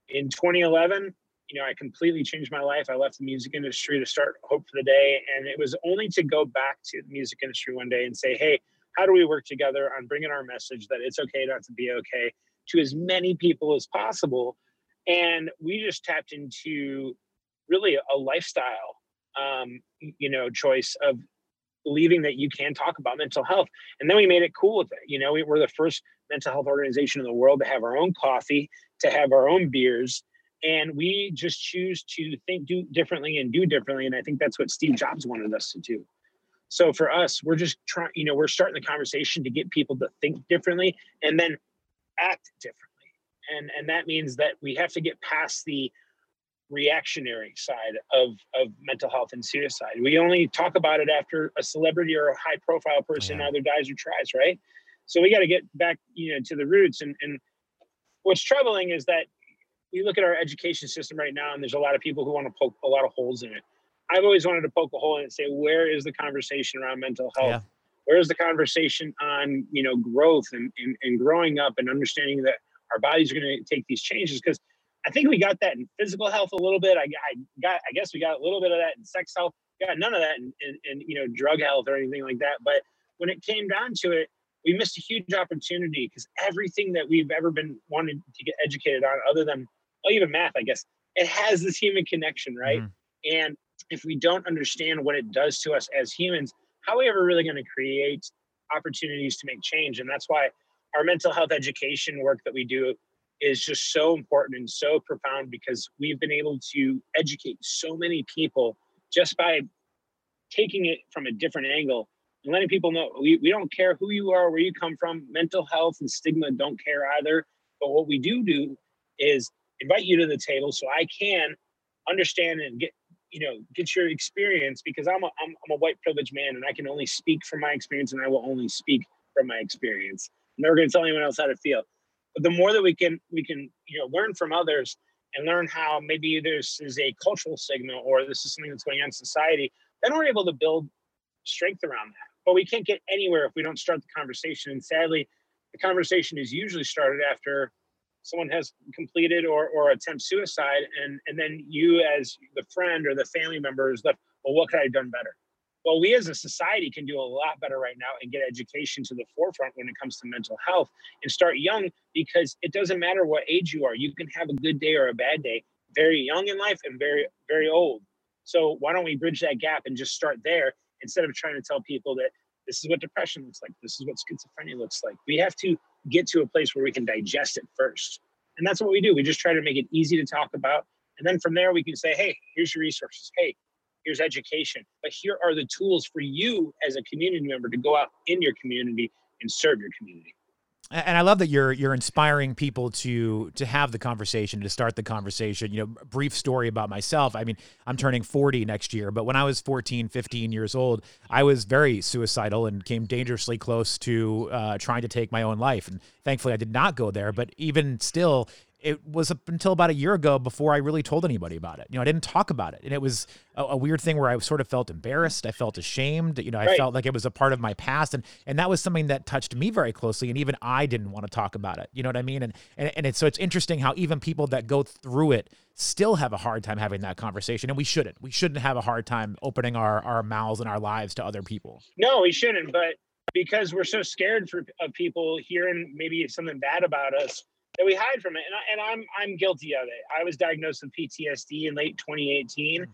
in 0.08 0.28
2011, 0.28 1.14
you 1.50 1.60
know, 1.60 1.66
I 1.66 1.74
completely 1.78 2.24
changed 2.24 2.50
my 2.50 2.60
life. 2.60 2.86
I 2.90 2.96
left 2.96 3.18
the 3.18 3.24
music 3.24 3.54
industry 3.54 3.98
to 4.00 4.06
start 4.06 4.34
Hope 4.42 4.62
for 4.62 4.78
the 4.78 4.82
Day. 4.82 5.20
And 5.36 5.46
it 5.46 5.58
was 5.58 5.76
only 5.84 6.08
to 6.08 6.22
go 6.22 6.44
back 6.44 6.78
to 6.86 7.02
the 7.02 7.08
music 7.08 7.38
industry 7.42 7.74
one 7.74 7.88
day 7.88 8.04
and 8.04 8.16
say, 8.16 8.36
hey, 8.36 8.60
how 8.96 9.06
do 9.06 9.12
we 9.12 9.24
work 9.24 9.44
together 9.44 9.90
on 9.96 10.06
bringing 10.06 10.30
our 10.30 10.44
message 10.44 10.86
that 10.88 10.98
it's 11.00 11.18
okay 11.18 11.44
not 11.46 11.62
to 11.64 11.72
be 11.72 11.90
okay 11.90 12.32
to 12.68 12.80
as 12.80 12.94
many 12.94 13.34
people 13.34 13.74
as 13.74 13.86
possible? 13.86 14.56
And 15.06 15.50
we 15.60 15.84
just 15.84 16.04
tapped 16.04 16.32
into 16.32 17.14
really 17.68 17.96
a 17.96 18.16
lifestyle, 18.16 18.96
um, 19.40 19.80
you 20.18 20.30
know, 20.30 20.48
choice 20.48 20.96
of 21.02 21.18
believing 21.84 22.22
that 22.22 22.36
you 22.36 22.48
can 22.48 22.74
talk 22.74 22.98
about 22.98 23.18
mental 23.18 23.44
health. 23.44 23.68
And 24.00 24.08
then 24.08 24.16
we 24.16 24.26
made 24.26 24.42
it 24.42 24.54
cool 24.54 24.78
with 24.78 24.92
it. 24.92 24.98
You 25.06 25.18
know, 25.18 25.32
we 25.32 25.42
were 25.42 25.58
the 25.58 25.68
first 25.68 26.02
mental 26.30 26.52
health 26.52 26.66
organization 26.66 27.20
in 27.20 27.26
the 27.26 27.32
world 27.32 27.60
to 27.60 27.66
have 27.66 27.84
our 27.84 27.96
own 27.96 28.12
coffee, 28.20 28.70
to 29.00 29.10
have 29.10 29.32
our 29.32 29.48
own 29.48 29.68
beers. 29.68 30.22
And 30.62 30.96
we 30.96 31.30
just 31.34 31.62
choose 31.62 32.02
to 32.04 32.36
think 32.46 32.66
do 32.66 32.84
differently 32.90 33.38
and 33.38 33.52
do 33.52 33.66
differently. 33.66 34.06
And 34.06 34.14
I 34.14 34.22
think 34.22 34.38
that's 34.40 34.58
what 34.58 34.70
Steve 34.70 34.96
Jobs 34.96 35.26
wanted 35.26 35.52
us 35.54 35.70
to 35.72 35.78
do. 35.78 36.04
So 36.68 36.92
for 36.92 37.10
us, 37.10 37.42
we're 37.44 37.56
just 37.56 37.76
trying, 37.86 38.10
you 38.14 38.24
know, 38.24 38.34
we're 38.34 38.48
starting 38.48 38.74
the 38.74 38.80
conversation 38.80 39.44
to 39.44 39.50
get 39.50 39.70
people 39.70 39.96
to 39.98 40.08
think 40.20 40.42
differently 40.48 40.96
and 41.22 41.38
then 41.38 41.56
act 42.18 42.50
differently. 42.60 42.80
And 43.56 43.70
and 43.78 43.88
that 43.90 44.06
means 44.06 44.36
that 44.36 44.54
we 44.62 44.74
have 44.76 44.92
to 44.94 45.00
get 45.00 45.20
past 45.20 45.64
the 45.66 45.92
reactionary 46.70 47.52
side 47.56 47.96
of 48.12 48.30
of 48.54 48.68
mental 48.82 49.10
health 49.10 49.30
and 49.32 49.44
suicide. 49.44 49.96
We 50.00 50.18
only 50.18 50.48
talk 50.48 50.76
about 50.76 51.00
it 51.00 51.08
after 51.10 51.52
a 51.58 51.62
celebrity 51.62 52.16
or 52.16 52.28
a 52.28 52.36
high 52.36 52.58
profile 52.66 53.02
person 53.02 53.38
yeah. 53.38 53.48
either 53.48 53.60
dies 53.60 53.90
or 53.90 53.94
tries, 53.94 54.34
right? 54.34 54.58
So 55.06 55.20
we 55.20 55.30
got 55.30 55.40
to 55.40 55.46
get 55.46 55.62
back, 55.76 55.98
you 56.14 56.32
know, 56.34 56.40
to 56.44 56.56
the 56.56 56.66
roots. 56.66 57.00
And 57.02 57.14
and 57.20 57.38
what's 58.22 58.42
troubling 58.42 58.90
is 58.90 59.04
that 59.06 59.26
we 59.92 60.02
look 60.02 60.18
at 60.18 60.24
our 60.24 60.34
education 60.34 60.88
system 60.88 61.18
right 61.18 61.34
now, 61.34 61.54
and 61.54 61.62
there's 61.62 61.74
a 61.74 61.78
lot 61.78 61.94
of 61.94 62.00
people 62.00 62.24
who 62.24 62.32
want 62.32 62.46
to 62.46 62.52
poke 62.60 62.74
a 62.82 62.88
lot 62.88 63.04
of 63.04 63.12
holes 63.14 63.42
in 63.42 63.52
it. 63.52 63.62
I've 64.10 64.24
always 64.24 64.46
wanted 64.46 64.62
to 64.62 64.70
poke 64.70 64.90
a 64.92 64.98
hole 64.98 65.16
in 65.16 65.20
it 65.20 65.24
and 65.24 65.32
say, 65.32 65.46
where 65.48 65.90
is 65.90 66.04
the 66.04 66.12
conversation 66.12 66.82
around 66.82 67.00
mental 67.00 67.30
health? 67.36 67.48
Yeah. 67.48 67.60
Where 68.06 68.18
is 68.18 68.28
the 68.28 68.34
conversation 68.34 69.14
on, 69.22 69.66
you 69.70 69.82
know, 69.82 69.96
growth 69.96 70.44
and, 70.52 70.70
and, 70.78 70.96
and 71.02 71.18
growing 71.18 71.58
up 71.58 71.74
and 71.78 71.88
understanding 71.88 72.42
that 72.42 72.56
our 72.92 72.98
bodies 72.98 73.32
are 73.32 73.34
going 73.34 73.64
to 73.64 73.74
take 73.74 73.86
these 73.88 74.02
changes? 74.02 74.40
Because 74.42 74.58
I 75.06 75.10
think 75.10 75.28
we 75.28 75.38
got 75.38 75.60
that 75.60 75.76
in 75.76 75.88
physical 75.98 76.30
health 76.30 76.50
a 76.52 76.56
little 76.56 76.80
bit. 76.80 76.96
I, 76.96 77.02
I 77.02 77.34
got, 77.60 77.80
I 77.88 77.92
guess 77.92 78.12
we 78.14 78.20
got 78.20 78.40
a 78.40 78.42
little 78.42 78.60
bit 78.60 78.72
of 78.72 78.78
that 78.78 78.96
in 78.96 79.04
sex 79.04 79.32
health. 79.36 79.52
Got 79.84 79.98
none 79.98 80.14
of 80.14 80.20
that 80.20 80.38
in, 80.38 80.52
in, 80.60 80.78
in, 80.84 81.00
you 81.06 81.14
know, 81.16 81.26
drug 81.34 81.60
health 81.60 81.86
or 81.88 81.96
anything 81.96 82.22
like 82.22 82.38
that. 82.38 82.58
But 82.64 82.82
when 83.18 83.28
it 83.28 83.42
came 83.42 83.68
down 83.68 83.92
to 84.00 84.12
it, 84.12 84.28
we 84.64 84.72
missed 84.72 84.96
a 84.96 85.00
huge 85.00 85.34
opportunity 85.34 86.08
because 86.08 86.26
everything 86.46 86.92
that 86.94 87.08
we've 87.08 87.30
ever 87.30 87.50
been 87.50 87.76
wanted 87.88 88.20
to 88.34 88.44
get 88.44 88.54
educated 88.64 89.04
on, 89.04 89.18
other 89.28 89.44
than 89.44 89.66
well, 90.04 90.12
even 90.12 90.30
math, 90.30 90.52
I 90.56 90.62
guess, 90.62 90.84
it 91.16 91.26
has 91.26 91.62
this 91.62 91.76
human 91.76 92.04
connection, 92.04 92.54
right? 92.56 92.80
Mm. 92.80 92.90
And 93.30 93.56
if 93.90 94.04
we 94.04 94.16
don't 94.16 94.46
understand 94.46 95.04
what 95.04 95.14
it 95.14 95.30
does 95.32 95.60
to 95.60 95.72
us 95.72 95.88
as 95.98 96.12
humans, 96.12 96.52
how 96.86 96.94
are 96.94 96.98
we 96.98 97.08
ever 97.08 97.24
really 97.24 97.44
going 97.44 97.56
to 97.56 97.64
create 97.64 98.30
opportunities 98.74 99.36
to 99.38 99.46
make 99.46 99.62
change? 99.62 100.00
And 100.00 100.08
that's 100.08 100.26
why 100.28 100.48
our 100.96 101.04
mental 101.04 101.32
health 101.32 101.52
education 101.52 102.20
work 102.20 102.40
that 102.44 102.54
we 102.54 102.64
do 102.64 102.94
is 103.44 103.64
just 103.64 103.92
so 103.92 104.16
important 104.16 104.58
and 104.58 104.68
so 104.68 105.00
profound 105.00 105.50
because 105.50 105.88
we've 106.00 106.18
been 106.18 106.32
able 106.32 106.58
to 106.72 107.02
educate 107.16 107.58
so 107.60 107.96
many 107.96 108.24
people 108.34 108.76
just 109.12 109.36
by 109.36 109.60
taking 110.50 110.86
it 110.86 110.98
from 111.12 111.26
a 111.26 111.32
different 111.32 111.68
angle 111.68 112.08
and 112.44 112.52
letting 112.52 112.68
people 112.68 112.92
know 112.92 113.10
we, 113.20 113.38
we 113.42 113.50
don't 113.50 113.72
care 113.72 113.96
who 114.00 114.10
you 114.10 114.30
are, 114.30 114.50
where 114.50 114.60
you 114.60 114.72
come 114.72 114.96
from. 114.98 115.26
Mental 115.30 115.66
health 115.70 115.96
and 116.00 116.10
stigma 116.10 116.50
don't 116.50 116.82
care 116.82 117.02
either. 117.18 117.46
But 117.80 117.90
what 117.90 118.06
we 118.06 118.18
do 118.18 118.42
do 118.42 118.76
is 119.18 119.50
invite 119.80 120.04
you 120.04 120.16
to 120.18 120.26
the 120.26 120.38
table 120.38 120.72
so 120.72 120.86
I 120.88 121.06
can 121.18 121.54
understand 122.08 122.60
and 122.60 122.78
get 122.78 122.90
you 123.30 123.40
know 123.40 123.58
get 123.74 123.94
your 123.96 124.08
experience 124.08 124.82
because 124.84 125.08
I'm 125.08 125.22
a, 125.24 125.26
I'm, 125.26 125.50
I'm 125.50 125.72
a 125.72 125.76
white 125.76 126.00
privileged 126.02 126.32
man 126.34 126.56
and 126.56 126.64
I 126.68 126.72
can 126.72 126.88
only 126.88 127.06
speak 127.06 127.44
from 127.44 127.60
my 127.60 127.70
experience 127.70 128.12
and 128.12 128.22
I 128.22 128.28
will 128.28 128.44
only 128.46 128.68
speak 128.68 129.02
from 129.34 129.48
my 129.48 129.56
experience. 129.56 130.30
I'm 130.56 130.62
never 130.62 130.76
going 130.76 130.88
to 130.88 130.92
tell 130.92 131.04
anyone 131.04 131.22
else 131.22 131.38
how 131.38 131.46
to 131.46 131.56
feel. 131.56 131.82
But 132.34 132.42
the 132.42 132.50
more 132.50 132.72
that 132.72 132.82
we 132.82 132.94
can 132.94 133.20
we 133.30 133.44
can 133.44 133.70
you 133.88 133.98
know 133.98 134.08
learn 134.12 134.34
from 134.34 134.52
others 134.52 134.96
and 135.34 135.46
learn 135.46 135.66
how 135.66 136.00
maybe 136.04 136.40
this 136.40 136.78
is 136.80 136.98
a 136.98 137.14
cultural 137.22 137.56
signal 137.56 138.02
or 138.04 138.24
this 138.24 138.44
is 138.44 138.54
something 138.54 138.70
that's 138.70 138.84
going 138.84 139.00
on 139.00 139.06
in 139.06 139.12
society, 139.12 139.72
then 140.02 140.16
we're 140.16 140.26
able 140.26 140.44
to 140.44 140.52
build 140.52 140.88
strength 141.44 141.82
around 141.84 142.08
that. 142.08 142.28
But 142.46 142.54
we 142.54 142.64
can't 142.64 142.86
get 142.86 143.00
anywhere 143.10 143.44
if 143.46 143.52
we 143.56 143.62
don't 143.62 143.78
start 143.78 144.00
the 144.00 144.08
conversation. 144.14 144.72
And 144.72 144.84
sadly, 144.84 145.28
the 145.72 145.78
conversation 145.78 146.38
is 146.38 146.52
usually 146.52 146.84
started 146.84 147.20
after 147.28 147.72
someone 148.22 148.48
has 148.48 148.72
completed 148.94 149.44
or, 149.44 149.68
or 149.68 149.90
attempt 149.90 150.22
suicide 150.22 150.82
and 151.02 151.20
and 151.26 151.38
then 151.38 151.64
you 151.68 152.02
as 152.18 152.36
the 152.56 152.64
friend 152.72 153.06
or 153.06 153.14
the 153.14 153.24
family 153.26 153.60
member 153.60 153.92
is 153.92 154.02
left 154.04 154.18
well 154.44 154.54
what 154.54 154.68
could 154.70 154.80
i 154.80 154.84
have 154.84 154.92
done 154.92 155.10
better 155.10 155.36
well 155.84 156.00
we 156.00 156.14
as 156.14 156.28
a 156.28 156.34
society 156.34 156.90
can 156.90 157.06
do 157.06 157.18
a 157.18 157.22
lot 157.22 157.58
better 157.60 157.78
right 157.78 157.96
now 157.98 158.12
and 158.22 158.32
get 158.32 158.42
education 158.46 159.02
to 159.04 159.14
the 159.14 159.24
forefront 159.34 159.72
when 159.76 159.88
it 159.88 159.94
comes 160.00 160.16
to 160.18 160.28
mental 160.28 160.56
health 160.66 160.88
and 161.22 161.30
start 161.30 161.58
young 161.58 161.88
because 162.14 162.56
it 162.62 162.72
doesn't 162.72 162.98
matter 162.98 163.24
what 163.24 163.42
age 163.48 163.72
you 163.72 163.84
are 163.84 163.94
you 163.94 164.12
can 164.14 164.26
have 164.34 164.48
a 164.48 164.54
good 164.54 164.80
day 164.80 164.94
or 164.94 165.08
a 165.08 165.14
bad 165.14 165.42
day 165.42 165.62
very 165.94 166.20
young 166.20 166.46
in 166.48 166.58
life 166.58 166.78
and 166.84 166.98
very 166.98 167.26
very 167.48 167.68
old 167.68 168.02
so 168.44 168.76
why 168.80 168.92
don't 168.92 169.04
we 169.04 169.16
bridge 169.16 169.40
that 169.40 169.58
gap 169.58 169.82
and 169.86 169.96
just 169.96 170.14
start 170.14 170.38
there 170.44 170.72
instead 171.02 171.24
of 171.24 171.34
trying 171.34 171.54
to 171.54 171.62
tell 171.62 171.80
people 171.82 172.14
that 172.14 172.30
this 172.66 172.82
is 172.82 172.88
what 172.88 173.00
depression 173.00 173.44
looks 173.44 173.60
like 173.62 173.72
this 173.82 174.00
is 174.00 174.06
what 174.06 174.16
schizophrenia 174.16 174.76
looks 174.76 175.02
like 175.04 175.16
we 175.26 175.36
have 175.36 175.54
to 175.56 175.76
get 176.08 176.26
to 176.28 176.42
a 176.42 176.46
place 176.46 176.74
where 176.74 176.84
we 176.84 176.92
can 176.92 177.04
digest 177.04 177.56
it 177.56 177.64
first. 177.76 178.20
And 178.58 178.66
that's 178.66 178.80
what 178.80 178.90
we 178.90 179.00
do. 179.00 179.14
We 179.14 179.22
just 179.22 179.40
try 179.40 179.52
to 179.52 179.62
make 179.62 179.76
it 179.76 179.86
easy 179.90 180.16
to 180.16 180.24
talk 180.24 180.50
about. 180.54 180.86
And 181.18 181.26
then 181.26 181.38
from 181.38 181.54
there, 181.54 181.72
we 181.72 181.82
can 181.82 181.96
say, 181.96 182.14
hey, 182.14 182.36
here's 182.54 182.74
your 182.74 182.80
resources. 182.80 183.30
Hey, 183.36 183.56
here's 184.04 184.20
education. 184.20 184.84
But 185.02 185.12
here 185.12 185.38
are 185.44 185.54
the 185.54 185.66
tools 185.66 186.06
for 186.06 186.20
you 186.20 186.72
as 186.86 186.96
a 186.96 187.02
community 187.02 187.46
member 187.46 187.68
to 187.68 187.76
go 187.76 187.96
out 187.96 188.08
in 188.26 188.40
your 188.42 188.54
community 188.60 189.10
and 189.40 189.50
serve 189.50 189.80
your 189.80 189.90
community 189.98 190.34
and 190.90 191.16
I 191.16 191.22
love 191.22 191.38
that 191.38 191.48
you're 191.48 191.72
you're 191.72 191.94
inspiring 191.94 192.54
people 192.54 192.90
to 192.90 193.50
to 193.52 193.66
have 193.66 193.90
the 193.90 193.98
conversation, 193.98 194.60
to 194.60 194.68
start 194.68 194.96
the 194.96 195.02
conversation. 195.02 195.72
You 195.72 195.80
know, 195.80 195.86
brief 196.08 196.34
story 196.34 196.68
about 196.68 196.90
myself. 196.90 197.34
I 197.34 197.44
mean, 197.44 197.56
I'm 197.86 197.96
turning 197.96 198.22
40 198.22 198.64
next 198.64 198.92
year, 198.92 199.10
but 199.10 199.24
when 199.24 199.34
I 199.34 199.44
was 199.44 199.60
14, 199.60 200.08
15 200.08 200.52
years 200.52 200.74
old, 200.74 201.02
I 201.30 201.42
was 201.42 201.64
very 201.64 202.00
suicidal 202.00 202.66
and 202.66 202.84
came 202.84 203.06
dangerously 203.06 203.56
close 203.56 203.98
to 203.98 204.50
uh, 204.52 204.78
trying 204.78 205.02
to 205.02 205.08
take 205.08 205.32
my 205.32 205.42
own 205.42 205.58
life. 205.58 205.88
And 205.88 206.00
thankfully, 206.22 206.52
I 206.52 206.58
did 206.58 206.70
not 206.70 206.96
go 206.96 207.10
there. 207.10 207.32
But 207.32 207.50
even 207.56 207.98
still, 208.00 208.48
it 208.84 209.06
was 209.06 209.30
up 209.30 209.48
until 209.48 209.72
about 209.72 209.88
a 209.88 209.94
year 209.94 210.12
ago 210.12 210.38
before 210.38 210.74
I 210.74 210.76
really 210.76 211.02
told 211.02 211.24
anybody 211.24 211.56
about 211.56 211.78
it. 211.78 211.86
You 211.88 211.96
know, 211.96 212.02
I 212.02 212.04
didn't 212.04 212.22
talk 212.22 212.50
about 212.50 212.74
it. 212.74 212.82
And 212.84 212.92
it 212.92 213.00
was 213.00 213.26
a, 213.54 213.62
a 213.62 213.76
weird 213.76 213.98
thing 213.98 214.18
where 214.18 214.28
I 214.28 214.38
sort 214.38 214.60
of 214.60 214.68
felt 214.68 214.90
embarrassed. 214.90 215.46
I 215.46 215.52
felt 215.52 215.78
ashamed. 215.78 216.38
You 216.38 216.50
know, 216.50 216.58
I 216.58 216.66
right. 216.66 216.76
felt 216.76 216.92
like 216.92 217.06
it 217.06 217.14
was 217.14 217.24
a 217.24 217.30
part 217.30 217.54
of 217.54 217.60
my 217.60 217.72
past. 217.74 218.12
And 218.12 218.22
and 218.46 218.58
that 218.58 218.68
was 218.68 218.82
something 218.82 219.06
that 219.06 219.24
touched 219.24 219.54
me 219.56 219.70
very 219.70 219.92
closely. 219.92 220.28
And 220.28 220.36
even 220.36 220.54
I 220.60 220.84
didn't 220.84 221.12
want 221.12 221.24
to 221.24 221.30
talk 221.30 221.54
about 221.54 221.78
it. 221.78 221.88
You 221.94 222.02
know 222.02 222.10
what 222.10 222.18
I 222.18 222.22
mean? 222.22 222.42
And 222.42 222.52
and, 222.76 222.92
and 222.94 223.06
it's 223.06 223.18
so 223.18 223.26
it's 223.26 223.38
interesting 223.38 223.78
how 223.78 223.94
even 223.96 224.20
people 224.20 224.46
that 224.48 224.66
go 224.66 224.82
through 224.82 225.32
it 225.32 225.48
still 225.72 226.16
have 226.16 226.34
a 226.34 226.36
hard 226.36 226.62
time 226.62 226.76
having 226.76 227.00
that 227.00 227.16
conversation. 227.16 227.70
And 227.70 227.78
we 227.78 227.84
shouldn't. 227.84 228.20
We 228.20 228.30
shouldn't 228.30 228.60
have 228.60 228.76
a 228.76 228.82
hard 228.82 229.06
time 229.06 229.36
opening 229.40 229.76
our, 229.76 230.04
our 230.04 230.22
mouths 230.22 230.60
and 230.60 230.68
our 230.68 230.78
lives 230.78 231.14
to 231.14 231.24
other 231.24 231.42
people. 231.42 231.82
No, 231.96 232.20
we 232.20 232.32
shouldn't. 232.32 232.70
But 232.70 232.96
because 233.32 233.72
we're 233.72 233.84
so 233.84 234.02
scared 234.02 234.50
for 234.50 234.64
of 234.80 234.92
people 234.92 235.38
hearing 235.42 235.92
maybe 235.96 236.28
something 236.28 236.58
bad 236.58 236.84
about 236.84 237.14
us 237.14 237.44
that 237.78 237.84
we 237.84 237.94
hide 237.94 238.20
from 238.22 238.36
it. 238.36 238.42
And, 238.46 238.54
I, 238.54 238.72
and 238.72 239.00
I'm 239.00 239.06
I'm 239.18 239.36
guilty 239.36 239.74
of 239.74 239.84
it. 239.84 240.02
I 240.16 240.24
was 240.24 240.36
diagnosed 240.36 240.82
with 240.82 240.92
PTSD 240.92 241.68
in 241.68 241.74
late 241.74 241.98
2018, 241.98 242.82
mm. 242.82 242.86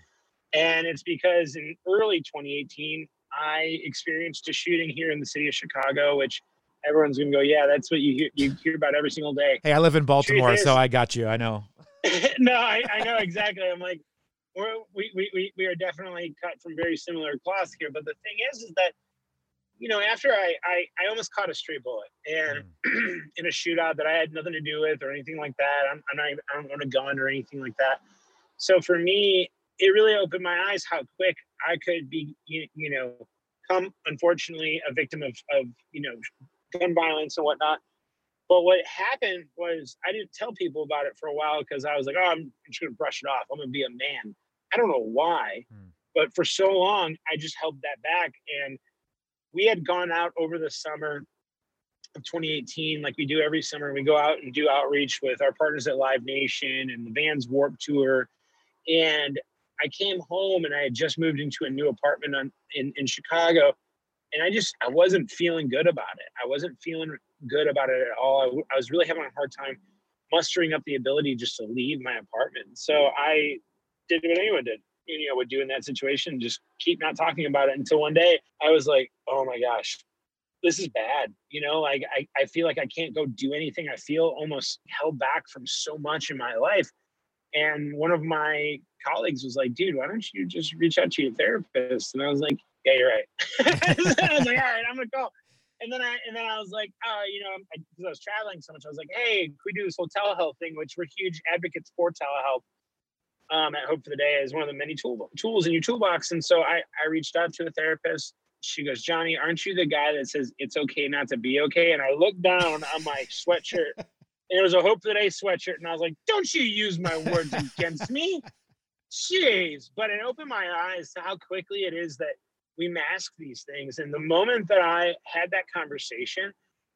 and 0.54 0.86
it's 0.86 1.02
because 1.02 1.56
in 1.56 1.76
early 1.86 2.18
2018 2.20 3.06
I 3.32 3.78
experienced 3.84 4.48
a 4.48 4.52
shooting 4.52 4.90
here 4.90 5.10
in 5.10 5.20
the 5.20 5.26
city 5.26 5.48
of 5.48 5.54
Chicago, 5.54 6.16
which 6.16 6.42
everyone's 6.88 7.18
gonna 7.18 7.30
go, 7.30 7.40
yeah, 7.40 7.66
that's 7.66 7.90
what 7.90 8.00
you 8.00 8.14
hear, 8.14 8.30
you 8.34 8.56
hear 8.62 8.76
about 8.76 8.94
every 8.94 9.10
single 9.10 9.34
day. 9.34 9.60
Hey, 9.62 9.72
I 9.72 9.78
live 9.78 9.96
in 9.96 10.04
Baltimore, 10.04 10.56
so 10.56 10.74
I 10.74 10.88
got 10.88 11.14
you. 11.14 11.26
I 11.26 11.36
know. 11.36 11.64
no, 12.38 12.54
I, 12.54 12.82
I 12.92 13.04
know 13.04 13.16
exactly. 13.18 13.64
I'm 13.70 13.78
like, 13.78 14.00
we're, 14.56 14.74
we, 14.94 15.10
we, 15.14 15.52
we 15.56 15.66
are 15.66 15.74
definitely 15.74 16.34
cut 16.42 16.60
from 16.60 16.74
very 16.74 16.96
similar 16.96 17.34
cloth 17.44 17.72
here. 17.78 17.90
But 17.92 18.04
the 18.04 18.14
thing 18.22 18.36
is, 18.52 18.62
is 18.62 18.72
that, 18.76 18.92
you 19.80 19.88
know, 19.88 19.98
after 19.98 20.28
I, 20.30 20.54
I, 20.62 20.84
I 21.02 21.08
almost 21.08 21.32
caught 21.32 21.50
a 21.50 21.54
stray 21.54 21.78
bullet 21.82 22.10
and 22.26 22.64
mm. 22.86 23.18
in 23.36 23.46
a 23.46 23.48
shootout 23.48 23.96
that 23.96 24.06
I 24.06 24.12
had 24.12 24.32
nothing 24.32 24.52
to 24.52 24.60
do 24.60 24.82
with 24.82 25.02
or 25.02 25.10
anything 25.10 25.38
like 25.38 25.56
that. 25.58 25.88
I'm, 25.90 26.02
I'm 26.10 26.16
not, 26.18 26.26
I 26.26 26.62
don't 26.62 26.70
own 26.70 26.82
a 26.82 26.86
gun 26.86 27.18
or 27.18 27.28
anything 27.28 27.60
like 27.60 27.76
that. 27.78 28.00
So 28.58 28.80
for 28.82 28.98
me, 28.98 29.50
it 29.78 29.88
really 29.88 30.14
opened 30.14 30.42
my 30.42 30.70
eyes 30.70 30.84
how 30.88 31.00
quick 31.16 31.34
I 31.66 31.78
could 31.82 32.10
be, 32.10 32.36
you, 32.44 32.68
you 32.74 32.90
know, 32.90 33.14
come 33.70 33.88
unfortunately 34.04 34.82
a 34.88 34.92
victim 34.92 35.22
of, 35.22 35.34
of, 35.54 35.64
you 35.92 36.02
know, 36.02 36.78
gun 36.78 36.94
violence 36.94 37.38
and 37.38 37.44
whatnot. 37.46 37.78
But 38.50 38.62
what 38.62 38.84
happened 38.84 39.46
was 39.56 39.96
I 40.06 40.12
didn't 40.12 40.34
tell 40.34 40.52
people 40.52 40.82
about 40.82 41.06
it 41.06 41.14
for 41.18 41.30
a 41.30 41.34
while 41.34 41.60
because 41.60 41.86
I 41.86 41.96
was 41.96 42.04
like, 42.04 42.16
oh, 42.18 42.30
I'm 42.30 42.52
just 42.68 42.80
going 42.80 42.92
to 42.92 42.96
brush 42.96 43.22
it 43.22 43.28
off. 43.28 43.46
I'm 43.50 43.56
going 43.56 43.68
to 43.68 43.72
be 43.72 43.84
a 43.84 43.88
man. 43.88 44.34
I 44.74 44.76
don't 44.76 44.88
know 44.88 45.06
why, 45.06 45.64
hmm. 45.72 45.88
but 46.14 46.34
for 46.34 46.44
so 46.44 46.70
long, 46.70 47.16
I 47.32 47.36
just 47.38 47.56
held 47.58 47.76
that 47.82 48.02
back. 48.02 48.34
And 48.66 48.78
we 49.52 49.66
had 49.66 49.86
gone 49.86 50.12
out 50.12 50.32
over 50.38 50.58
the 50.58 50.70
summer 50.70 51.24
of 52.16 52.24
2018, 52.24 53.02
like 53.02 53.14
we 53.16 53.26
do 53.26 53.40
every 53.40 53.62
summer. 53.62 53.92
We 53.92 54.02
go 54.02 54.16
out 54.16 54.42
and 54.42 54.52
do 54.52 54.68
outreach 54.68 55.20
with 55.22 55.40
our 55.42 55.52
partners 55.52 55.86
at 55.86 55.96
Live 55.96 56.24
Nation 56.24 56.90
and 56.90 57.06
the 57.06 57.10
Vans 57.10 57.48
Warp 57.48 57.74
Tour. 57.78 58.28
And 58.88 59.38
I 59.82 59.88
came 59.88 60.20
home 60.28 60.64
and 60.64 60.74
I 60.74 60.82
had 60.82 60.94
just 60.94 61.18
moved 61.18 61.40
into 61.40 61.64
a 61.64 61.70
new 61.70 61.88
apartment 61.88 62.34
on, 62.34 62.52
in, 62.74 62.92
in 62.96 63.06
Chicago. 63.06 63.72
And 64.32 64.42
I 64.42 64.50
just, 64.50 64.74
I 64.82 64.88
wasn't 64.88 65.30
feeling 65.30 65.68
good 65.68 65.86
about 65.86 66.14
it. 66.18 66.30
I 66.42 66.46
wasn't 66.46 66.78
feeling 66.80 67.16
good 67.48 67.66
about 67.66 67.90
it 67.90 68.00
at 68.00 68.18
all. 68.20 68.42
I, 68.42 68.74
I 68.74 68.76
was 68.76 68.90
really 68.90 69.06
having 69.06 69.24
a 69.24 69.34
hard 69.34 69.52
time 69.56 69.76
mustering 70.32 70.72
up 70.72 70.82
the 70.86 70.94
ability 70.94 71.34
just 71.34 71.56
to 71.56 71.64
leave 71.64 72.00
my 72.02 72.18
apartment. 72.18 72.78
So 72.78 73.08
I 73.16 73.56
did 74.08 74.22
what 74.22 74.38
anyone 74.38 74.64
did, 74.64 74.80
you 75.18 75.28
know, 75.28 75.36
would 75.36 75.48
do 75.48 75.60
in 75.60 75.68
that 75.68 75.84
situation, 75.84 76.40
just 76.40 76.60
keep 76.78 77.00
not 77.00 77.16
talking 77.16 77.46
about 77.46 77.68
it 77.68 77.78
until 77.78 78.00
one 78.00 78.14
day 78.14 78.40
I 78.62 78.70
was 78.70 78.86
like, 78.86 79.10
oh 79.28 79.44
my 79.44 79.58
gosh, 79.60 79.98
this 80.62 80.78
is 80.78 80.88
bad. 80.88 81.32
You 81.50 81.60
know, 81.60 81.80
like 81.80 82.02
I, 82.14 82.26
I 82.36 82.46
feel 82.46 82.66
like 82.66 82.78
I 82.78 82.86
can't 82.86 83.14
go 83.14 83.26
do 83.26 83.52
anything. 83.52 83.88
I 83.92 83.96
feel 83.96 84.24
almost 84.24 84.80
held 84.88 85.18
back 85.18 85.44
from 85.48 85.66
so 85.66 85.98
much 85.98 86.30
in 86.30 86.36
my 86.36 86.54
life. 86.54 86.90
And 87.54 87.96
one 87.96 88.12
of 88.12 88.22
my 88.22 88.78
colleagues 89.04 89.42
was 89.42 89.56
like, 89.56 89.74
dude, 89.74 89.96
why 89.96 90.06
don't 90.06 90.24
you 90.32 90.46
just 90.46 90.72
reach 90.74 90.98
out 90.98 91.10
to 91.12 91.22
your 91.22 91.32
therapist? 91.32 92.14
And 92.14 92.22
I 92.22 92.28
was 92.28 92.40
like, 92.40 92.58
yeah, 92.84 92.92
you're 92.96 93.08
right. 93.08 93.24
I 93.60 93.96
was 93.98 94.46
like, 94.46 94.58
all 94.58 94.64
right, 94.64 94.84
I'm 94.88 94.96
gonna 94.96 95.08
call 95.08 95.32
and 95.80 95.92
then 95.92 96.02
I 96.02 96.16
and 96.26 96.36
then 96.36 96.44
I 96.44 96.58
was 96.58 96.70
like, 96.70 96.92
uh, 97.06 97.24
you 97.32 97.40
know, 97.40 97.56
because 97.72 98.04
I, 98.04 98.06
I, 98.06 98.10
was 98.10 98.20
traveling 98.20 98.60
so 98.60 98.72
much, 98.72 98.84
I 98.84 98.88
was 98.88 98.98
like, 98.98 99.10
hey, 99.14 99.46
can 99.46 99.56
we 99.64 99.72
do 99.72 99.84
this 99.84 99.96
whole 99.98 100.08
telehealth 100.08 100.58
thing? 100.58 100.76
Which 100.76 100.94
we're 100.96 101.06
huge 101.16 101.40
advocates 101.52 101.92
for 101.96 102.10
telehealth. 102.10 102.62
Um, 103.52 103.74
at 103.74 103.88
Hope 103.88 104.04
for 104.04 104.10
the 104.10 104.16
Day 104.16 104.40
as 104.44 104.52
one 104.52 104.62
of 104.62 104.68
the 104.68 104.74
many 104.74 104.94
tool, 104.94 105.28
tools 105.36 105.66
in 105.66 105.72
your 105.72 105.80
toolbox. 105.80 106.30
And 106.30 106.44
so 106.44 106.62
I 106.62 106.82
I 107.04 107.08
reached 107.08 107.34
out 107.34 107.52
to 107.54 107.66
a 107.66 107.70
therapist. 107.70 108.34
She 108.60 108.84
goes, 108.84 109.02
Jonny, 109.02 109.36
aren't 109.36 109.66
you 109.66 109.74
the 109.74 109.86
guy 109.86 110.12
that 110.12 110.28
says 110.28 110.52
it's 110.58 110.76
okay 110.76 111.08
not 111.08 111.26
to 111.28 111.36
be 111.36 111.60
okay? 111.62 111.92
And 111.92 112.00
I 112.02 112.12
looked 112.16 112.42
down 112.42 112.84
on 112.84 113.04
my 113.04 113.24
sweatshirt, 113.30 113.96
and 113.96 114.06
it 114.50 114.62
was 114.62 114.74
a 114.74 114.80
Hope 114.80 115.02
for 115.02 115.08
the 115.08 115.14
Day 115.14 115.28
sweatshirt, 115.28 115.78
and 115.78 115.88
I 115.88 115.92
was 115.92 116.00
like, 116.00 116.14
don't 116.26 116.52
you 116.54 116.62
use 116.62 116.98
my 116.98 117.16
words 117.16 117.52
against 117.52 118.10
me. 118.10 118.40
Jeez, 119.10 119.90
but 119.96 120.10
it 120.10 120.20
opened 120.24 120.48
my 120.48 120.66
eyes 120.72 121.12
to 121.14 121.20
how 121.20 121.36
quickly 121.36 121.80
it 121.80 121.94
is 121.94 122.16
that 122.18 122.34
we 122.78 122.88
mask 122.88 123.32
these 123.38 123.64
things. 123.68 123.98
And 123.98 124.12
the 124.12 124.20
moment 124.20 124.68
that 124.68 124.80
I 124.80 125.14
had 125.26 125.50
that 125.50 125.64
conversation, 125.74 126.52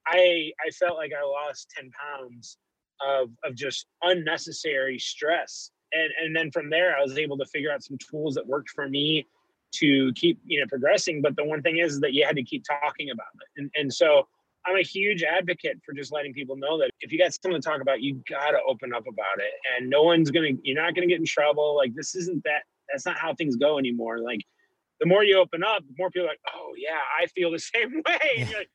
I 0.06 0.50
I 0.64 0.70
felt 0.70 0.96
like 0.96 1.12
I 1.12 1.24
lost 1.24 1.72
10 1.76 1.90
pounds 1.90 2.56
of 3.06 3.30
of 3.42 3.54
just 3.54 3.86
unnecessary 4.02 4.98
stress. 4.98 5.70
And 5.94 6.10
and 6.22 6.36
then 6.36 6.50
from 6.50 6.70
there 6.70 6.96
I 6.96 7.02
was 7.02 7.18
able 7.18 7.38
to 7.38 7.46
figure 7.46 7.72
out 7.72 7.82
some 7.82 7.98
tools 7.98 8.34
that 8.34 8.46
worked 8.46 8.70
for 8.70 8.88
me 8.88 9.26
to 9.76 10.12
keep 10.14 10.40
you 10.44 10.60
know 10.60 10.66
progressing. 10.68 11.22
But 11.22 11.36
the 11.36 11.44
one 11.44 11.62
thing 11.62 11.78
is 11.78 12.00
that 12.00 12.12
you 12.12 12.24
had 12.26 12.36
to 12.36 12.42
keep 12.42 12.64
talking 12.64 13.10
about 13.10 13.26
it. 13.34 13.60
And 13.60 13.70
and 13.74 13.92
so 13.92 14.26
I'm 14.66 14.76
a 14.76 14.82
huge 14.82 15.22
advocate 15.22 15.80
for 15.84 15.92
just 15.92 16.12
letting 16.12 16.32
people 16.32 16.56
know 16.56 16.78
that 16.78 16.90
if 17.00 17.12
you 17.12 17.18
got 17.18 17.34
something 17.34 17.60
to 17.60 17.60
talk 17.60 17.82
about, 17.82 18.00
you 18.00 18.22
gotta 18.28 18.58
open 18.66 18.94
up 18.94 19.06
about 19.06 19.38
it. 19.38 19.52
And 19.76 19.90
no 19.90 20.02
one's 20.02 20.30
gonna 20.30 20.50
you're 20.62 20.80
not 20.80 20.94
gonna 20.94 21.06
get 21.06 21.18
in 21.18 21.26
trouble. 21.26 21.76
Like 21.76 21.94
this 21.94 22.14
isn't 22.14 22.42
that 22.44 22.62
that's 22.90 23.06
not 23.06 23.18
how 23.18 23.34
things 23.34 23.56
go 23.56 23.78
anymore. 23.78 24.18
Like 24.18 24.40
the 25.00 25.06
more 25.06 25.24
you 25.24 25.38
open 25.38 25.62
up, 25.62 25.82
the 25.86 25.94
more 25.98 26.10
people 26.10 26.26
are 26.26 26.30
like, 26.30 26.40
oh 26.54 26.72
yeah, 26.76 27.00
I 27.20 27.26
feel 27.26 27.50
the 27.50 27.58
same 27.74 28.02
way. 28.06 28.18
And 28.38 28.48
you're 28.48 28.58
like, 28.58 28.70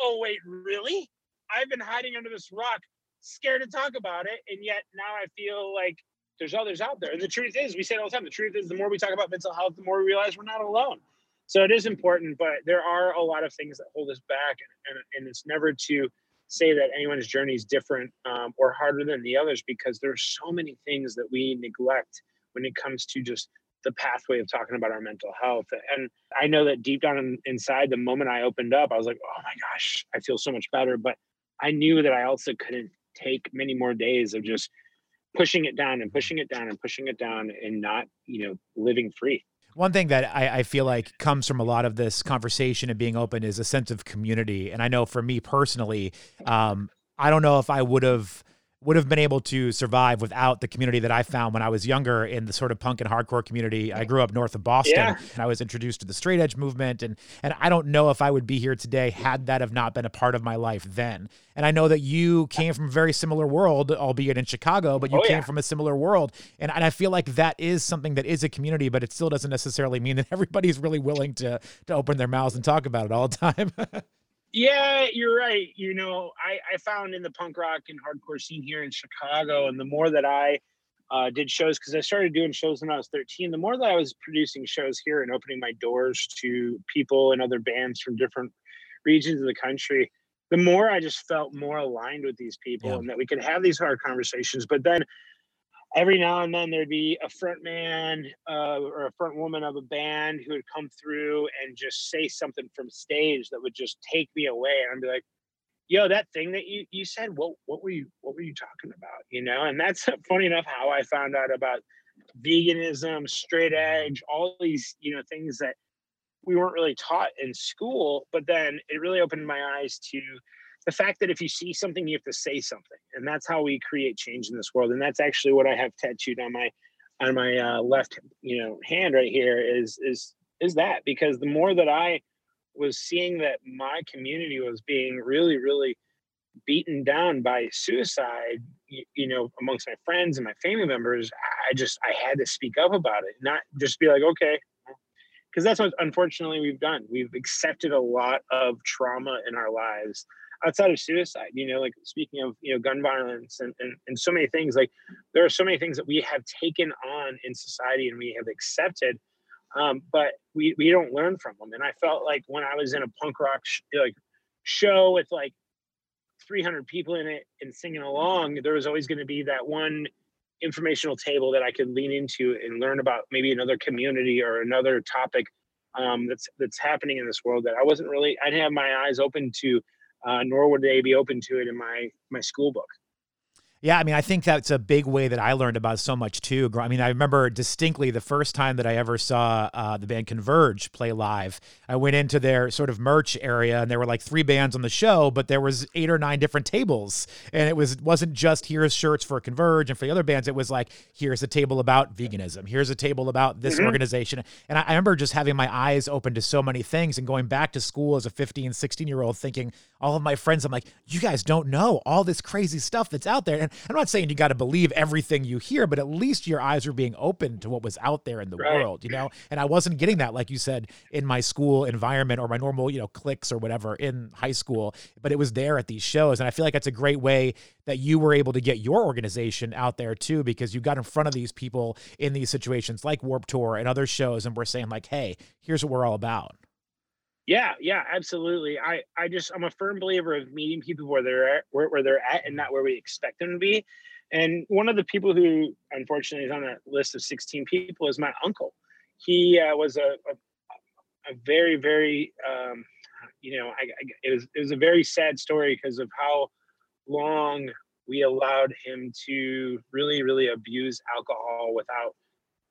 oh 0.00 0.18
wait, 0.20 0.38
really? 0.46 1.10
I've 1.54 1.68
been 1.68 1.80
hiding 1.80 2.16
under 2.16 2.30
this 2.30 2.50
rock, 2.52 2.80
scared 3.20 3.62
to 3.62 3.68
talk 3.68 3.92
about 3.96 4.26
it, 4.26 4.40
and 4.48 4.64
yet 4.64 4.84
now 4.94 5.14
I 5.14 5.26
feel 5.36 5.74
like 5.74 5.96
there's 6.38 6.54
others 6.54 6.80
out 6.80 7.00
there. 7.00 7.12
And 7.12 7.20
the 7.20 7.28
truth 7.28 7.54
is, 7.58 7.76
we 7.76 7.82
say 7.82 7.94
it 7.94 7.98
all 7.98 8.08
the 8.08 8.16
time. 8.16 8.24
The 8.24 8.30
truth 8.30 8.54
is, 8.56 8.68
the 8.68 8.74
more 8.74 8.90
we 8.90 8.98
talk 8.98 9.12
about 9.12 9.30
mental 9.30 9.52
health, 9.52 9.74
the 9.76 9.82
more 9.82 9.98
we 9.98 10.06
realize 10.06 10.36
we're 10.36 10.44
not 10.44 10.60
alone. 10.60 10.98
So 11.46 11.62
it 11.64 11.70
is 11.70 11.86
important, 11.86 12.38
but 12.38 12.64
there 12.64 12.82
are 12.82 13.12
a 13.12 13.22
lot 13.22 13.44
of 13.44 13.52
things 13.52 13.78
that 13.78 13.86
hold 13.94 14.10
us 14.10 14.20
back, 14.28 14.56
and, 14.88 14.98
and, 15.16 15.28
it's 15.28 15.44
never 15.46 15.72
to 15.72 16.08
say 16.48 16.72
that 16.72 16.90
anyone's 16.94 17.26
journey 17.26 17.54
is 17.54 17.64
different 17.64 18.10
um, 18.24 18.54
or 18.56 18.72
harder 18.72 19.04
than 19.04 19.22
the 19.22 19.36
others 19.36 19.62
because 19.66 19.98
there 19.98 20.10
are 20.10 20.16
so 20.16 20.50
many 20.50 20.76
things 20.84 21.14
that 21.14 21.26
we 21.30 21.58
neglect 21.60 22.22
when 22.52 22.64
it 22.64 22.74
comes 22.74 23.04
to 23.06 23.22
just 23.22 23.48
the 23.84 23.92
pathway 23.92 24.38
of 24.38 24.50
talking 24.50 24.76
about 24.76 24.92
our 24.92 25.00
mental 25.00 25.30
health. 25.40 25.66
And 25.94 26.08
I 26.40 26.46
know 26.46 26.64
that 26.64 26.82
deep 26.82 27.02
down 27.02 27.18
in, 27.18 27.38
inside, 27.44 27.90
the 27.90 27.96
moment 27.96 28.30
I 28.30 28.42
opened 28.42 28.74
up, 28.74 28.92
I 28.92 28.96
was 28.96 29.06
like, 29.06 29.18
oh 29.22 29.42
my 29.42 29.52
gosh, 29.60 30.06
I 30.14 30.20
feel 30.20 30.38
so 30.38 30.52
much 30.52 30.70
better. 30.70 30.96
But 30.96 31.16
I 31.60 31.70
knew 31.70 32.02
that 32.02 32.12
I 32.12 32.24
also 32.24 32.52
couldn't 32.58 32.90
take 33.14 33.50
many 33.52 33.74
more 33.74 33.94
days 33.94 34.34
of 34.34 34.42
just 34.44 34.70
pushing 35.36 35.64
it 35.64 35.76
down 35.76 36.02
and 36.02 36.12
pushing 36.12 36.38
it 36.38 36.48
down 36.48 36.68
and 36.68 36.80
pushing 36.80 37.08
it 37.08 37.18
down 37.18 37.50
and 37.50 37.80
not, 37.80 38.06
you 38.26 38.46
know, 38.46 38.54
living 38.76 39.12
free. 39.18 39.44
One 39.74 39.92
thing 39.92 40.08
that 40.08 40.24
I, 40.34 40.58
I, 40.58 40.62
feel 40.64 40.84
like 40.84 41.16
comes 41.16 41.48
from 41.48 41.58
a 41.58 41.64
lot 41.64 41.86
of 41.86 41.96
this 41.96 42.22
conversation 42.22 42.90
and 42.90 42.98
being 42.98 43.16
open 43.16 43.42
is 43.42 43.58
a 43.58 43.64
sense 43.64 43.90
of 43.90 44.04
community. 44.04 44.70
And 44.70 44.82
I 44.82 44.88
know 44.88 45.06
for 45.06 45.22
me 45.22 45.40
personally, 45.40 46.12
um, 46.44 46.90
I 47.18 47.30
don't 47.30 47.40
know 47.40 47.58
if 47.58 47.70
I 47.70 47.80
would 47.80 48.02
have 48.02 48.44
would 48.84 48.96
have 48.96 49.08
been 49.08 49.18
able 49.18 49.40
to 49.40 49.72
survive 49.72 50.20
without 50.20 50.60
the 50.60 50.68
community 50.68 50.98
that 51.00 51.10
I 51.10 51.22
found 51.22 51.54
when 51.54 51.62
I 51.62 51.68
was 51.68 51.86
younger 51.86 52.24
in 52.24 52.46
the 52.46 52.52
sort 52.52 52.72
of 52.72 52.78
punk 52.78 53.00
and 53.00 53.08
hardcore 53.08 53.44
community. 53.44 53.92
I 53.92 54.04
grew 54.04 54.22
up 54.22 54.32
north 54.32 54.54
of 54.54 54.64
Boston 54.64 54.94
yeah. 54.96 55.16
and 55.34 55.42
I 55.42 55.46
was 55.46 55.60
introduced 55.60 56.00
to 56.00 56.06
the 56.06 56.14
straight 56.14 56.40
edge 56.40 56.56
movement 56.56 57.02
and 57.02 57.16
and 57.42 57.54
I 57.60 57.68
don't 57.68 57.88
know 57.88 58.10
if 58.10 58.20
I 58.20 58.30
would 58.30 58.46
be 58.46 58.58
here 58.58 58.74
today 58.74 59.10
had 59.10 59.46
that 59.46 59.60
have 59.60 59.72
not 59.72 59.94
been 59.94 60.04
a 60.04 60.10
part 60.10 60.34
of 60.34 60.42
my 60.42 60.56
life 60.56 60.84
then. 60.84 61.28
And 61.54 61.66
I 61.66 61.70
know 61.70 61.88
that 61.88 62.00
you 62.00 62.46
came 62.48 62.72
from 62.72 62.86
a 62.86 62.90
very 62.90 63.12
similar 63.12 63.46
world, 63.46 63.92
albeit 63.92 64.38
in 64.38 64.44
Chicago, 64.44 64.98
but 64.98 65.10
you 65.10 65.18
oh, 65.18 65.22
came 65.22 65.38
yeah. 65.38 65.40
from 65.42 65.58
a 65.58 65.62
similar 65.62 65.94
world. 65.94 66.32
And, 66.58 66.72
and 66.72 66.82
I 66.84 66.90
feel 66.90 67.10
like 67.10 67.26
that 67.34 67.56
is 67.58 67.84
something 67.84 68.14
that 68.14 68.24
is 68.24 68.42
a 68.42 68.48
community, 68.48 68.88
but 68.88 69.02
it 69.02 69.12
still 69.12 69.28
doesn't 69.28 69.50
necessarily 69.50 70.00
mean 70.00 70.16
that 70.16 70.28
everybody's 70.32 70.78
really 70.78 70.98
willing 70.98 71.34
to 71.34 71.60
to 71.86 71.94
open 71.94 72.16
their 72.16 72.28
mouths 72.28 72.54
and 72.54 72.64
talk 72.64 72.86
about 72.86 73.06
it 73.06 73.12
all 73.12 73.28
the 73.28 73.36
time. 73.36 73.70
Yeah, 74.52 75.06
you're 75.12 75.36
right. 75.36 75.68
You 75.76 75.94
know, 75.94 76.30
I, 76.38 76.58
I 76.74 76.76
found 76.78 77.14
in 77.14 77.22
the 77.22 77.30
punk 77.30 77.56
rock 77.56 77.82
and 77.88 77.98
hardcore 77.98 78.40
scene 78.40 78.62
here 78.62 78.82
in 78.82 78.90
Chicago, 78.90 79.68
and 79.68 79.80
the 79.80 79.84
more 79.84 80.10
that 80.10 80.26
I 80.26 80.60
uh, 81.10 81.30
did 81.30 81.50
shows, 81.50 81.78
because 81.78 81.94
I 81.94 82.00
started 82.00 82.34
doing 82.34 82.52
shows 82.52 82.82
when 82.82 82.90
I 82.90 82.96
was 82.96 83.08
13, 83.08 83.50
the 83.50 83.58
more 83.58 83.76
that 83.78 83.84
I 83.84 83.96
was 83.96 84.14
producing 84.22 84.66
shows 84.66 85.00
here 85.04 85.22
and 85.22 85.32
opening 85.32 85.58
my 85.58 85.72
doors 85.80 86.28
to 86.40 86.78
people 86.92 87.32
and 87.32 87.40
other 87.40 87.58
bands 87.58 88.00
from 88.00 88.16
different 88.16 88.52
regions 89.04 89.40
of 89.40 89.46
the 89.46 89.54
country, 89.54 90.10
the 90.50 90.58
more 90.58 90.90
I 90.90 91.00
just 91.00 91.26
felt 91.26 91.54
more 91.54 91.78
aligned 91.78 92.24
with 92.24 92.36
these 92.36 92.58
people 92.62 92.90
yeah. 92.90 92.96
and 92.96 93.08
that 93.08 93.16
we 93.16 93.26
could 93.26 93.42
have 93.42 93.62
these 93.62 93.78
hard 93.78 94.00
conversations. 94.00 94.66
But 94.66 94.84
then 94.84 95.02
every 95.96 96.18
now 96.18 96.42
and 96.42 96.54
then 96.54 96.70
there'd 96.70 96.88
be 96.88 97.18
a 97.22 97.28
front 97.28 97.62
man 97.62 98.24
uh, 98.50 98.78
or 98.80 99.06
a 99.06 99.12
front 99.12 99.36
woman 99.36 99.62
of 99.62 99.76
a 99.76 99.82
band 99.82 100.40
who 100.46 100.54
would 100.54 100.64
come 100.74 100.88
through 101.00 101.48
and 101.62 101.76
just 101.76 102.10
say 102.10 102.28
something 102.28 102.68
from 102.74 102.90
stage 102.90 103.48
that 103.50 103.60
would 103.62 103.74
just 103.74 103.98
take 104.12 104.30
me 104.34 104.46
away. 104.46 104.82
And 104.82 104.96
i'd 104.96 105.02
be 105.02 105.08
like 105.08 105.24
yo 105.88 106.08
that 106.08 106.26
thing 106.32 106.52
that 106.52 106.66
you 106.66 106.86
you 106.90 107.04
said 107.04 107.36
what 107.36 107.52
what 107.66 107.82
were 107.82 107.90
you 107.90 108.06
what 108.20 108.34
were 108.34 108.42
you 108.42 108.54
talking 108.54 108.96
about? 108.96 109.22
You 109.30 109.42
know? 109.42 109.64
And 109.64 109.78
that's 109.78 110.06
funny 110.28 110.46
enough 110.46 110.64
how 110.66 110.90
i 110.90 111.02
found 111.02 111.36
out 111.36 111.54
about 111.54 111.80
veganism 112.44 113.28
straight 113.28 113.72
edge 113.72 114.22
all 114.32 114.56
these 114.60 114.96
you 115.00 115.14
know 115.14 115.22
things 115.28 115.58
that 115.58 115.74
we 116.44 116.56
weren't 116.56 116.74
really 116.74 116.94
taught 116.94 117.30
in 117.42 117.52
school 117.54 118.26
but 118.32 118.46
then 118.46 118.78
it 118.88 119.00
really 119.00 119.20
opened 119.20 119.46
my 119.46 119.60
eyes 119.78 119.98
to 119.98 120.20
the 120.86 120.92
fact 120.92 121.20
that 121.20 121.30
if 121.30 121.40
you 121.40 121.48
see 121.48 121.72
something, 121.72 122.06
you 122.06 122.16
have 122.16 122.24
to 122.24 122.32
say 122.32 122.60
something, 122.60 122.98
and 123.14 123.26
that's 123.26 123.46
how 123.46 123.62
we 123.62 123.78
create 123.88 124.16
change 124.16 124.48
in 124.50 124.56
this 124.56 124.70
world. 124.74 124.90
And 124.90 125.00
that's 125.00 125.20
actually 125.20 125.52
what 125.52 125.66
I 125.66 125.76
have 125.76 125.92
tattooed 125.96 126.40
on 126.40 126.52
my 126.52 126.70
on 127.20 127.34
my 127.34 127.56
uh, 127.56 127.82
left, 127.82 128.18
you 128.40 128.62
know, 128.62 128.78
hand 128.84 129.14
right 129.14 129.30
here 129.30 129.60
is 129.60 129.98
is 130.02 130.34
is 130.60 130.74
that 130.74 131.02
because 131.04 131.38
the 131.38 131.46
more 131.46 131.74
that 131.74 131.88
I 131.88 132.20
was 132.74 132.98
seeing 132.98 133.38
that 133.38 133.58
my 133.66 134.00
community 134.12 134.60
was 134.60 134.80
being 134.80 135.16
really, 135.16 135.58
really 135.58 135.96
beaten 136.66 137.02
down 137.04 137.42
by 137.42 137.68
suicide, 137.72 138.62
you, 138.86 139.04
you, 139.14 139.26
know, 139.26 139.50
amongst 139.60 139.86
my 139.86 139.94
friends 140.04 140.38
and 140.38 140.44
my 140.44 140.54
family 140.62 140.86
members, 140.86 141.30
I 141.70 141.74
just 141.74 141.98
I 142.02 142.12
had 142.26 142.38
to 142.38 142.46
speak 142.46 142.74
up 142.82 142.92
about 142.92 143.24
it, 143.24 143.34
not 143.42 143.60
just 143.80 143.98
be 143.98 144.08
like, 144.08 144.22
okay, 144.22 144.58
because 145.50 145.64
that's 145.64 145.80
what 145.80 145.92
unfortunately 145.98 146.60
we've 146.60 146.80
done. 146.80 147.04
We've 147.10 147.32
accepted 147.34 147.92
a 147.92 148.00
lot 148.00 148.40
of 148.50 148.82
trauma 148.84 149.38
in 149.48 149.54
our 149.54 149.70
lives 149.70 150.26
outside 150.66 150.90
of 150.90 150.98
suicide. 150.98 151.50
You 151.52 151.72
know, 151.72 151.80
like 151.80 151.92
speaking 152.04 152.42
of 152.42 152.56
you 152.60 152.74
know 152.74 152.80
gun 152.80 153.02
violence 153.02 153.58
and 153.60 153.74
and, 153.80 153.94
and 154.06 154.18
so 154.18 154.32
many 154.32 154.46
things. 154.46 154.76
Like 154.76 154.90
there 155.34 155.44
are 155.44 155.50
so 155.50 155.64
many 155.64 155.78
things 155.78 155.96
that 155.96 156.06
we 156.06 156.24
have 156.28 156.42
taken 156.62 156.92
on 157.06 157.38
in 157.44 157.54
society 157.54 158.08
and 158.08 158.18
we 158.18 158.34
have 158.38 158.48
accepted. 158.48 159.18
Um, 159.74 160.02
but 160.12 160.32
we, 160.54 160.74
we 160.76 160.90
don't 160.90 161.14
learn 161.14 161.38
from 161.38 161.54
them. 161.58 161.70
And 161.72 161.82
I 161.82 161.92
felt 161.92 162.24
like 162.24 162.44
when 162.46 162.62
I 162.62 162.74
was 162.74 162.92
in 162.92 163.02
a 163.02 163.08
punk 163.22 163.40
rock 163.40 163.60
sh- 163.64 163.80
like 163.98 164.14
show 164.64 165.12
with 165.12 165.26
like 165.30 165.54
300 166.46 166.86
people 166.86 167.14
in 167.14 167.26
it 167.26 167.44
and 167.60 167.74
singing 167.74 168.02
along, 168.02 168.60
there 168.62 168.74
was 168.74 168.86
always 168.86 169.06
going 169.06 169.18
to 169.18 169.24
be 169.24 169.44
that 169.44 169.66
one 169.66 170.06
informational 170.62 171.16
table 171.16 171.52
that 171.52 171.62
I 171.62 171.72
could 171.72 171.88
lean 171.88 172.12
into 172.12 172.56
and 172.62 172.80
learn 172.80 173.00
about 173.00 173.22
maybe 173.30 173.50
another 173.50 173.76
community 173.78 174.42
or 174.42 174.60
another 174.60 175.00
topic 175.00 175.46
um, 175.94 176.26
that's 176.26 176.48
that's 176.58 176.78
happening 176.78 177.18
in 177.18 177.26
this 177.26 177.40
world 177.44 177.64
that 177.64 177.74
I 177.74 177.84
wasn't 177.84 178.08
really 178.08 178.36
I 178.44 178.48
didn't 178.48 178.62
have 178.62 178.72
my 178.72 179.04
eyes 179.06 179.18
open 179.18 179.50
to, 179.60 179.80
Uh, 180.26 180.40
nor 180.44 180.70
would 180.70 180.82
they 180.82 181.00
be 181.00 181.14
open 181.14 181.40
to 181.48 181.60
it 181.60 181.68
in 181.68 181.76
my 181.76 182.08
my 182.30 182.40
school 182.40 182.72
book. 182.72 182.88
Yeah, 183.84 183.98
I 183.98 184.04
mean, 184.04 184.14
I 184.14 184.20
think 184.20 184.44
that's 184.44 184.70
a 184.70 184.78
big 184.78 185.06
way 185.06 185.26
that 185.26 185.40
I 185.40 185.54
learned 185.54 185.76
about 185.76 185.98
so 185.98 186.14
much 186.14 186.40
too. 186.40 186.70
I 186.78 186.86
mean, 186.86 187.00
I 187.00 187.08
remember 187.08 187.50
distinctly 187.50 188.12
the 188.12 188.20
first 188.20 188.54
time 188.54 188.76
that 188.76 188.86
I 188.86 188.94
ever 188.94 189.18
saw 189.18 189.68
uh, 189.74 189.96
the 189.96 190.06
band 190.06 190.28
Converge 190.28 190.92
play 190.92 191.10
live. 191.10 191.60
I 191.88 191.96
went 191.96 192.14
into 192.14 192.38
their 192.38 192.70
sort 192.70 192.90
of 192.90 193.00
merch 193.00 193.36
area, 193.40 193.82
and 193.82 193.90
there 193.90 193.98
were 193.98 194.06
like 194.06 194.22
three 194.22 194.44
bands 194.44 194.76
on 194.76 194.82
the 194.82 194.88
show, 194.88 195.32
but 195.32 195.48
there 195.48 195.60
was 195.60 195.84
eight 195.96 196.10
or 196.10 196.16
nine 196.16 196.38
different 196.38 196.64
tables, 196.64 197.26
and 197.52 197.68
it 197.68 197.76
was 197.76 197.96
wasn't 197.96 198.34
just 198.34 198.66
here's 198.66 198.94
shirts 198.94 199.24
for 199.24 199.40
Converge 199.40 199.90
and 199.90 199.98
for 199.98 200.04
the 200.04 200.12
other 200.12 200.22
bands. 200.22 200.46
It 200.46 200.54
was 200.54 200.70
like 200.70 200.88
here's 201.12 201.42
a 201.42 201.48
table 201.48 201.80
about 201.80 202.14
veganism, 202.14 202.68
here's 202.68 202.88
a 202.88 202.94
table 202.94 203.28
about 203.28 203.62
this 203.62 203.78
mm-hmm. 203.78 203.86
organization, 203.86 204.44
and 204.68 204.78
I, 204.78 204.82
I 204.82 204.92
remember 204.92 205.16
just 205.16 205.32
having 205.32 205.56
my 205.56 205.68
eyes 205.74 206.06
open 206.06 206.34
to 206.34 206.40
so 206.40 206.62
many 206.62 206.84
things 206.84 207.18
and 207.18 207.26
going 207.26 207.46
back 207.46 207.72
to 207.72 207.80
school 207.80 208.14
as 208.14 208.26
a 208.26 208.30
15, 208.30 208.74
16 208.74 209.08
year 209.08 209.22
old, 209.22 209.36
thinking 209.36 209.72
all 210.00 210.14
of 210.14 210.22
my 210.22 210.36
friends, 210.36 210.64
I'm 210.64 210.70
like, 210.70 210.84
you 211.08 211.18
guys 211.18 211.42
don't 211.42 211.66
know 211.66 212.00
all 212.06 212.22
this 212.22 212.40
crazy 212.40 212.78
stuff 212.78 213.10
that's 213.10 213.26
out 213.26 213.44
there, 213.44 213.58
and 213.60 213.71
I'm 213.88 213.96
not 213.96 214.08
saying 214.08 214.28
you 214.28 214.34
got 214.34 214.48
to 214.48 214.54
believe 214.54 214.92
everything 214.92 215.44
you 215.44 215.58
hear, 215.58 215.86
but 215.86 215.98
at 215.98 216.08
least 216.08 216.46
your 216.46 216.60
eyes 216.60 216.86
are 216.86 216.92
being 216.92 217.14
open 217.18 217.58
to 217.58 217.70
what 217.70 217.82
was 217.82 217.98
out 218.00 218.24
there 218.24 218.40
in 218.40 218.50
the 218.50 218.56
right. 218.56 218.74
world, 218.74 219.04
you 219.04 219.10
know? 219.10 219.30
And 219.50 219.58
I 219.58 219.64
wasn't 219.64 219.98
getting 219.98 220.18
that, 220.18 220.34
like 220.34 220.50
you 220.50 220.58
said, 220.58 220.88
in 221.10 221.24
my 221.26 221.40
school 221.40 221.84
environment 221.84 222.40
or 222.40 222.48
my 222.48 222.56
normal, 222.56 222.90
you 222.90 222.98
know, 222.98 223.08
cliques 223.08 223.52
or 223.52 223.58
whatever 223.58 223.94
in 223.94 224.30
high 224.34 224.52
school, 224.52 224.94
but 225.20 225.32
it 225.32 225.38
was 225.38 225.52
there 225.52 225.78
at 225.78 225.88
these 225.88 226.02
shows. 226.02 226.40
And 226.40 226.46
I 226.46 226.50
feel 226.50 226.64
like 226.64 226.72
that's 226.72 226.86
a 226.86 226.92
great 226.92 227.20
way 227.20 227.54
that 227.86 227.98
you 227.98 228.18
were 228.18 228.34
able 228.34 228.52
to 228.52 228.60
get 228.60 228.78
your 228.78 229.04
organization 229.04 229.74
out 229.74 229.96
there 229.96 230.14
too, 230.14 230.42
because 230.42 230.74
you 230.74 230.80
got 230.80 230.96
in 230.96 231.02
front 231.02 231.26
of 231.26 231.34
these 231.34 231.52
people 231.52 231.96
in 232.18 232.32
these 232.32 232.50
situations 232.50 233.04
like 233.04 233.22
Warp 233.22 233.46
Tour 233.46 233.76
and 233.76 233.88
other 233.88 234.06
shows 234.06 234.46
and 234.46 234.56
we're 234.56 234.64
saying, 234.64 234.88
like, 234.88 235.06
hey, 235.06 235.36
here's 235.60 235.84
what 235.84 235.90
we're 235.90 236.06
all 236.06 236.14
about. 236.14 236.56
Yeah, 237.52 237.72
yeah, 237.82 238.04
absolutely. 238.10 238.78
I, 238.78 239.02
I 239.18 239.28
just 239.28 239.52
I'm 239.54 239.64
a 239.64 239.70
firm 239.70 240.00
believer 240.00 240.34
of 240.34 240.50
meeting 240.54 240.80
people 240.80 241.06
where 241.06 241.22
they're 241.22 241.56
at, 241.56 241.64
where, 241.70 241.86
where 241.90 242.02
they're 242.02 242.22
at 242.22 242.46
and 242.46 242.56
not 242.56 242.72
where 242.72 242.82
we 242.82 242.96
expect 242.96 243.40
them 243.40 243.50
to 243.52 243.58
be. 243.58 243.84
And 244.32 244.64
one 244.68 244.88
of 244.88 244.96
the 244.96 245.04
people 245.04 245.34
who 245.34 245.76
unfortunately 245.90 246.46
is 246.46 246.50
on 246.50 246.62
that 246.62 246.78
list 246.86 247.14
of 247.14 247.20
16 247.20 247.66
people 247.66 248.08
is 248.08 248.18
my 248.18 248.32
uncle. 248.42 248.72
He 249.18 249.60
uh, 249.60 249.76
was 249.76 249.98
a, 249.98 250.16
a, 250.30 251.30
a 251.30 251.34
very 251.44 251.76
very 251.76 252.32
um, 252.50 252.86
you 253.42 253.58
know 253.58 253.66
I, 253.66 253.82
I, 253.82 254.04
it 254.22 254.32
was 254.32 254.44
it 254.54 254.60
was 254.60 254.70
a 254.70 254.76
very 254.76 255.04
sad 255.04 255.38
story 255.38 255.78
because 255.78 255.98
of 255.98 256.08
how 256.18 256.48
long 257.06 257.68
we 258.08 258.22
allowed 258.22 258.72
him 258.82 259.12
to 259.26 259.78
really 259.92 260.22
really 260.22 260.48
abuse 260.48 261.02
alcohol 261.14 261.72
without 261.74 262.16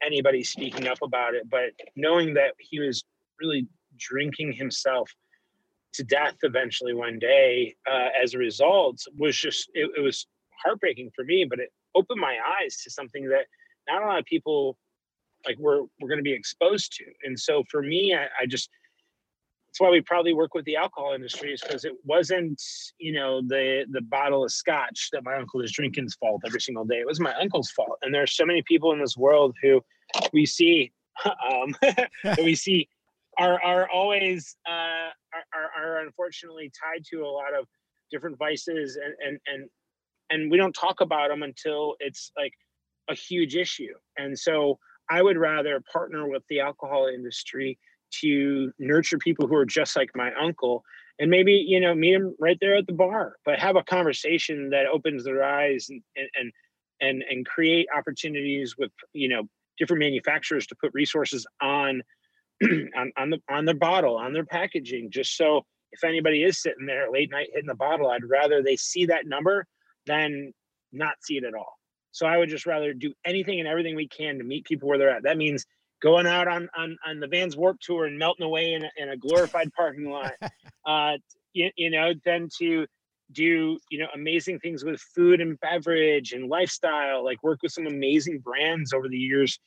anybody 0.04 0.44
speaking 0.44 0.88
up 0.88 1.04
about 1.04 1.36
it. 1.36 1.48
But 1.48 1.70
knowing 1.96 2.34
that 2.34 2.56
he 2.58 2.80
was 2.80 3.04
really 3.40 3.68
drinking 3.98 4.54
himself 4.54 5.10
to 5.94 6.04
death 6.04 6.36
eventually 6.44 6.94
one 6.94 7.20
day 7.20 7.76
uh, 7.90 8.08
as 8.22 8.34
a 8.34 8.38
result 8.38 8.98
was 9.18 9.38
just 9.38 9.70
it, 9.74 9.90
it, 9.98 10.02
was 10.02 10.26
heartbreaking 10.64 11.12
for 11.16 11.26
me 11.26 11.46
but 11.50 11.60
it 11.60 11.72
opened 11.96 12.20
my 12.20 12.38
eyes 12.62 12.82
to 12.82 12.90
something 12.90 13.28
that 13.28 13.46
not 13.90 14.04
a 14.04 14.06
lot 14.06 14.20
of 14.20 14.26
people 14.26 14.78
like 15.46 15.58
we're 15.60 15.82
we're 16.00 16.08
going 16.08 16.20
to 16.20 16.24
be 16.24 16.34
exposed 16.34 16.94
to. 16.94 17.06
And 17.24 17.40
so 17.40 17.64
for 17.70 17.82
me 17.82 18.16
I, 18.16 18.26
I 18.42 18.46
just 18.48 18.70
that's 19.68 19.80
why 19.80 19.90
we 19.90 20.02
probably 20.02 20.34
work 20.34 20.54
with 20.54 20.66
the 20.66 20.76
alcohol 20.76 21.14
industry 21.14 21.54
is 21.54 21.62
because 21.62 21.86
it 21.86 21.94
wasn't 22.04 22.62
you 22.98 23.14
know 23.14 23.42
the 23.42 23.86
the 23.92 24.02
bottle 24.02 24.44
of 24.44 24.52
scotch 24.52 25.10
that 25.14 25.24
my 25.24 25.36
uncle 25.36 25.62
is 25.62 25.72
drinking's 25.72 26.16
fault 26.16 26.42
every 26.46 26.62
single 26.62 26.86
day. 26.86 27.00
It 27.00 27.08
was 27.08 27.20
my 27.20 27.34
uncle's 27.36 27.72
fault. 27.72 27.98
And 28.02 28.14
there 28.14 28.24
are 28.24 28.28
so 28.28 28.46
many 28.46 28.62
people 28.64 28.92
in 28.92 29.00
this 29.00 29.18
world 29.18 29.56
who 29.62 29.82
we 30.34 30.46
see 30.46 30.92
um, 31.26 31.76
we 32.44 32.56
see 32.56 32.88
are 33.38 33.62
are 33.64 33.90
always 33.90 34.56
uh, 34.68 35.10
are, 35.54 35.70
are 35.78 36.00
unfortunately 36.00 36.72
tied 36.80 37.04
to 37.12 37.24
a 37.24 37.28
lot 37.28 37.54
of 37.58 37.66
different 38.12 38.38
vices 38.38 38.98
and 38.98 39.14
and 39.26 39.40
and 39.48 39.70
and 40.30 40.52
we 40.52 40.58
don't 40.58 40.74
talk 40.74 41.02
about 41.02 41.30
them 41.30 41.44
until 41.44 41.96
it's 42.00 42.32
like 42.38 42.54
a 43.10 43.16
huge 43.16 43.56
issue. 43.56 43.94
And 44.18 44.38
so 44.38 44.78
i 45.12 45.22
would 45.22 45.38
rather 45.38 45.84
partner 45.92 46.28
with 46.28 46.44
the 46.50 46.60
alcohol 46.60 47.08
industry 47.14 47.78
to 48.12 48.72
nurture 48.80 49.18
people 49.18 49.48
who 49.48 49.56
are 49.56 49.66
just 49.66 49.96
like 49.96 50.10
my 50.16 50.32
uncle 50.36 50.84
and 51.20 51.30
maybe 51.30 51.54
you 51.54 51.80
know 51.80 51.94
meet 51.94 52.14
them 52.14 52.36
right 52.40 52.58
there 52.62 52.76
at 52.76 52.88
the 52.88 52.94
bar 52.94 53.36
but 53.46 53.60
have 53.60 53.76
a 53.76 53.84
conversation 53.84 54.70
that 54.70 54.86
opens 54.88 55.24
their 55.24 55.44
eyes 55.44 55.88
and 55.90 56.02
and 56.36 56.52
and 57.02 57.24
and 57.30 57.46
create 57.46 57.88
opportunities 57.96 58.76
with 58.78 58.92
you 59.14 59.28
know 59.28 59.44
different 59.78 60.00
manufacturers 60.00 60.66
to 60.68 60.76
put 60.82 60.92
resources 60.94 61.46
on 61.62 62.02
on, 62.96 63.12
on 63.18 63.30
the 63.30 63.40
on 63.50 63.66
their 63.66 63.76
bottle, 63.76 64.18
on 64.18 64.34
their 64.34 64.46
packaging, 64.46 65.10
just 65.12 65.36
so 65.36 65.66
if 65.92 66.04
anybody 66.04 66.44
is 66.44 66.62
sitting 66.62 66.86
there 66.86 67.12
late 67.12 67.32
night 67.32 67.50
hitting 67.54 67.68
the 67.68 67.76
bottle, 67.76 68.10
I'd 68.10 68.24
rather 68.24 68.62
they 68.62 68.76
see 68.76 69.06
that 69.08 69.28
number 69.28 69.66
than 70.06 70.54
not 70.92 71.16
see 71.22 71.38
it 71.38 71.44
at 71.44 71.54
all. 71.54 71.78
So 72.12 72.26
I 72.26 72.38
would 72.38 72.50
just 72.50 72.66
rather 72.66 72.94
do 72.94 73.14
anything 73.26 73.60
and 73.60 73.68
everything 73.68 73.96
we 73.96 74.08
can 74.08 74.38
to 74.38 74.44
meet 74.44 74.66
people 74.66 74.90
where 74.90 74.98
they're 74.98 75.10
at. 75.10 75.24
That 75.24 75.38
means 75.38 75.66
going 76.02 76.28
out 76.28 76.48
on 76.48 76.70
on, 76.76 76.98
on 77.06 77.20
the 77.20 77.28
Vans 77.28 77.56
Warp 77.56 77.80
Tour 77.80 78.06
and 78.06 78.18
melting 78.18 78.46
away 78.46 78.74
in 78.74 78.84
a, 78.84 78.90
in 78.98 79.10
a 79.10 79.18
glorified 79.18 79.72
parking 79.78 80.10
lot. 80.10 80.34
Uh, 80.86 81.18
you, 81.54 81.70
you 81.76 81.90
know, 81.90 82.14
then 82.26 82.50
to 82.60 82.86
do 83.32 83.80
you 83.90 84.00
know 84.00 84.08
amazing 84.14 84.60
things 84.60 84.84
with 84.84 85.00
food 85.00 85.40
and 85.40 85.60
beverage 85.60 86.34
and 86.34 86.50
lifestyle. 86.50 87.24
Like 87.24 87.42
work 87.44 87.60
with 87.64 87.72
some 87.72 87.88
amazing 87.88 88.40
brands 88.40 88.94
over 88.94 89.08
the 89.08 89.18
years 89.18 89.60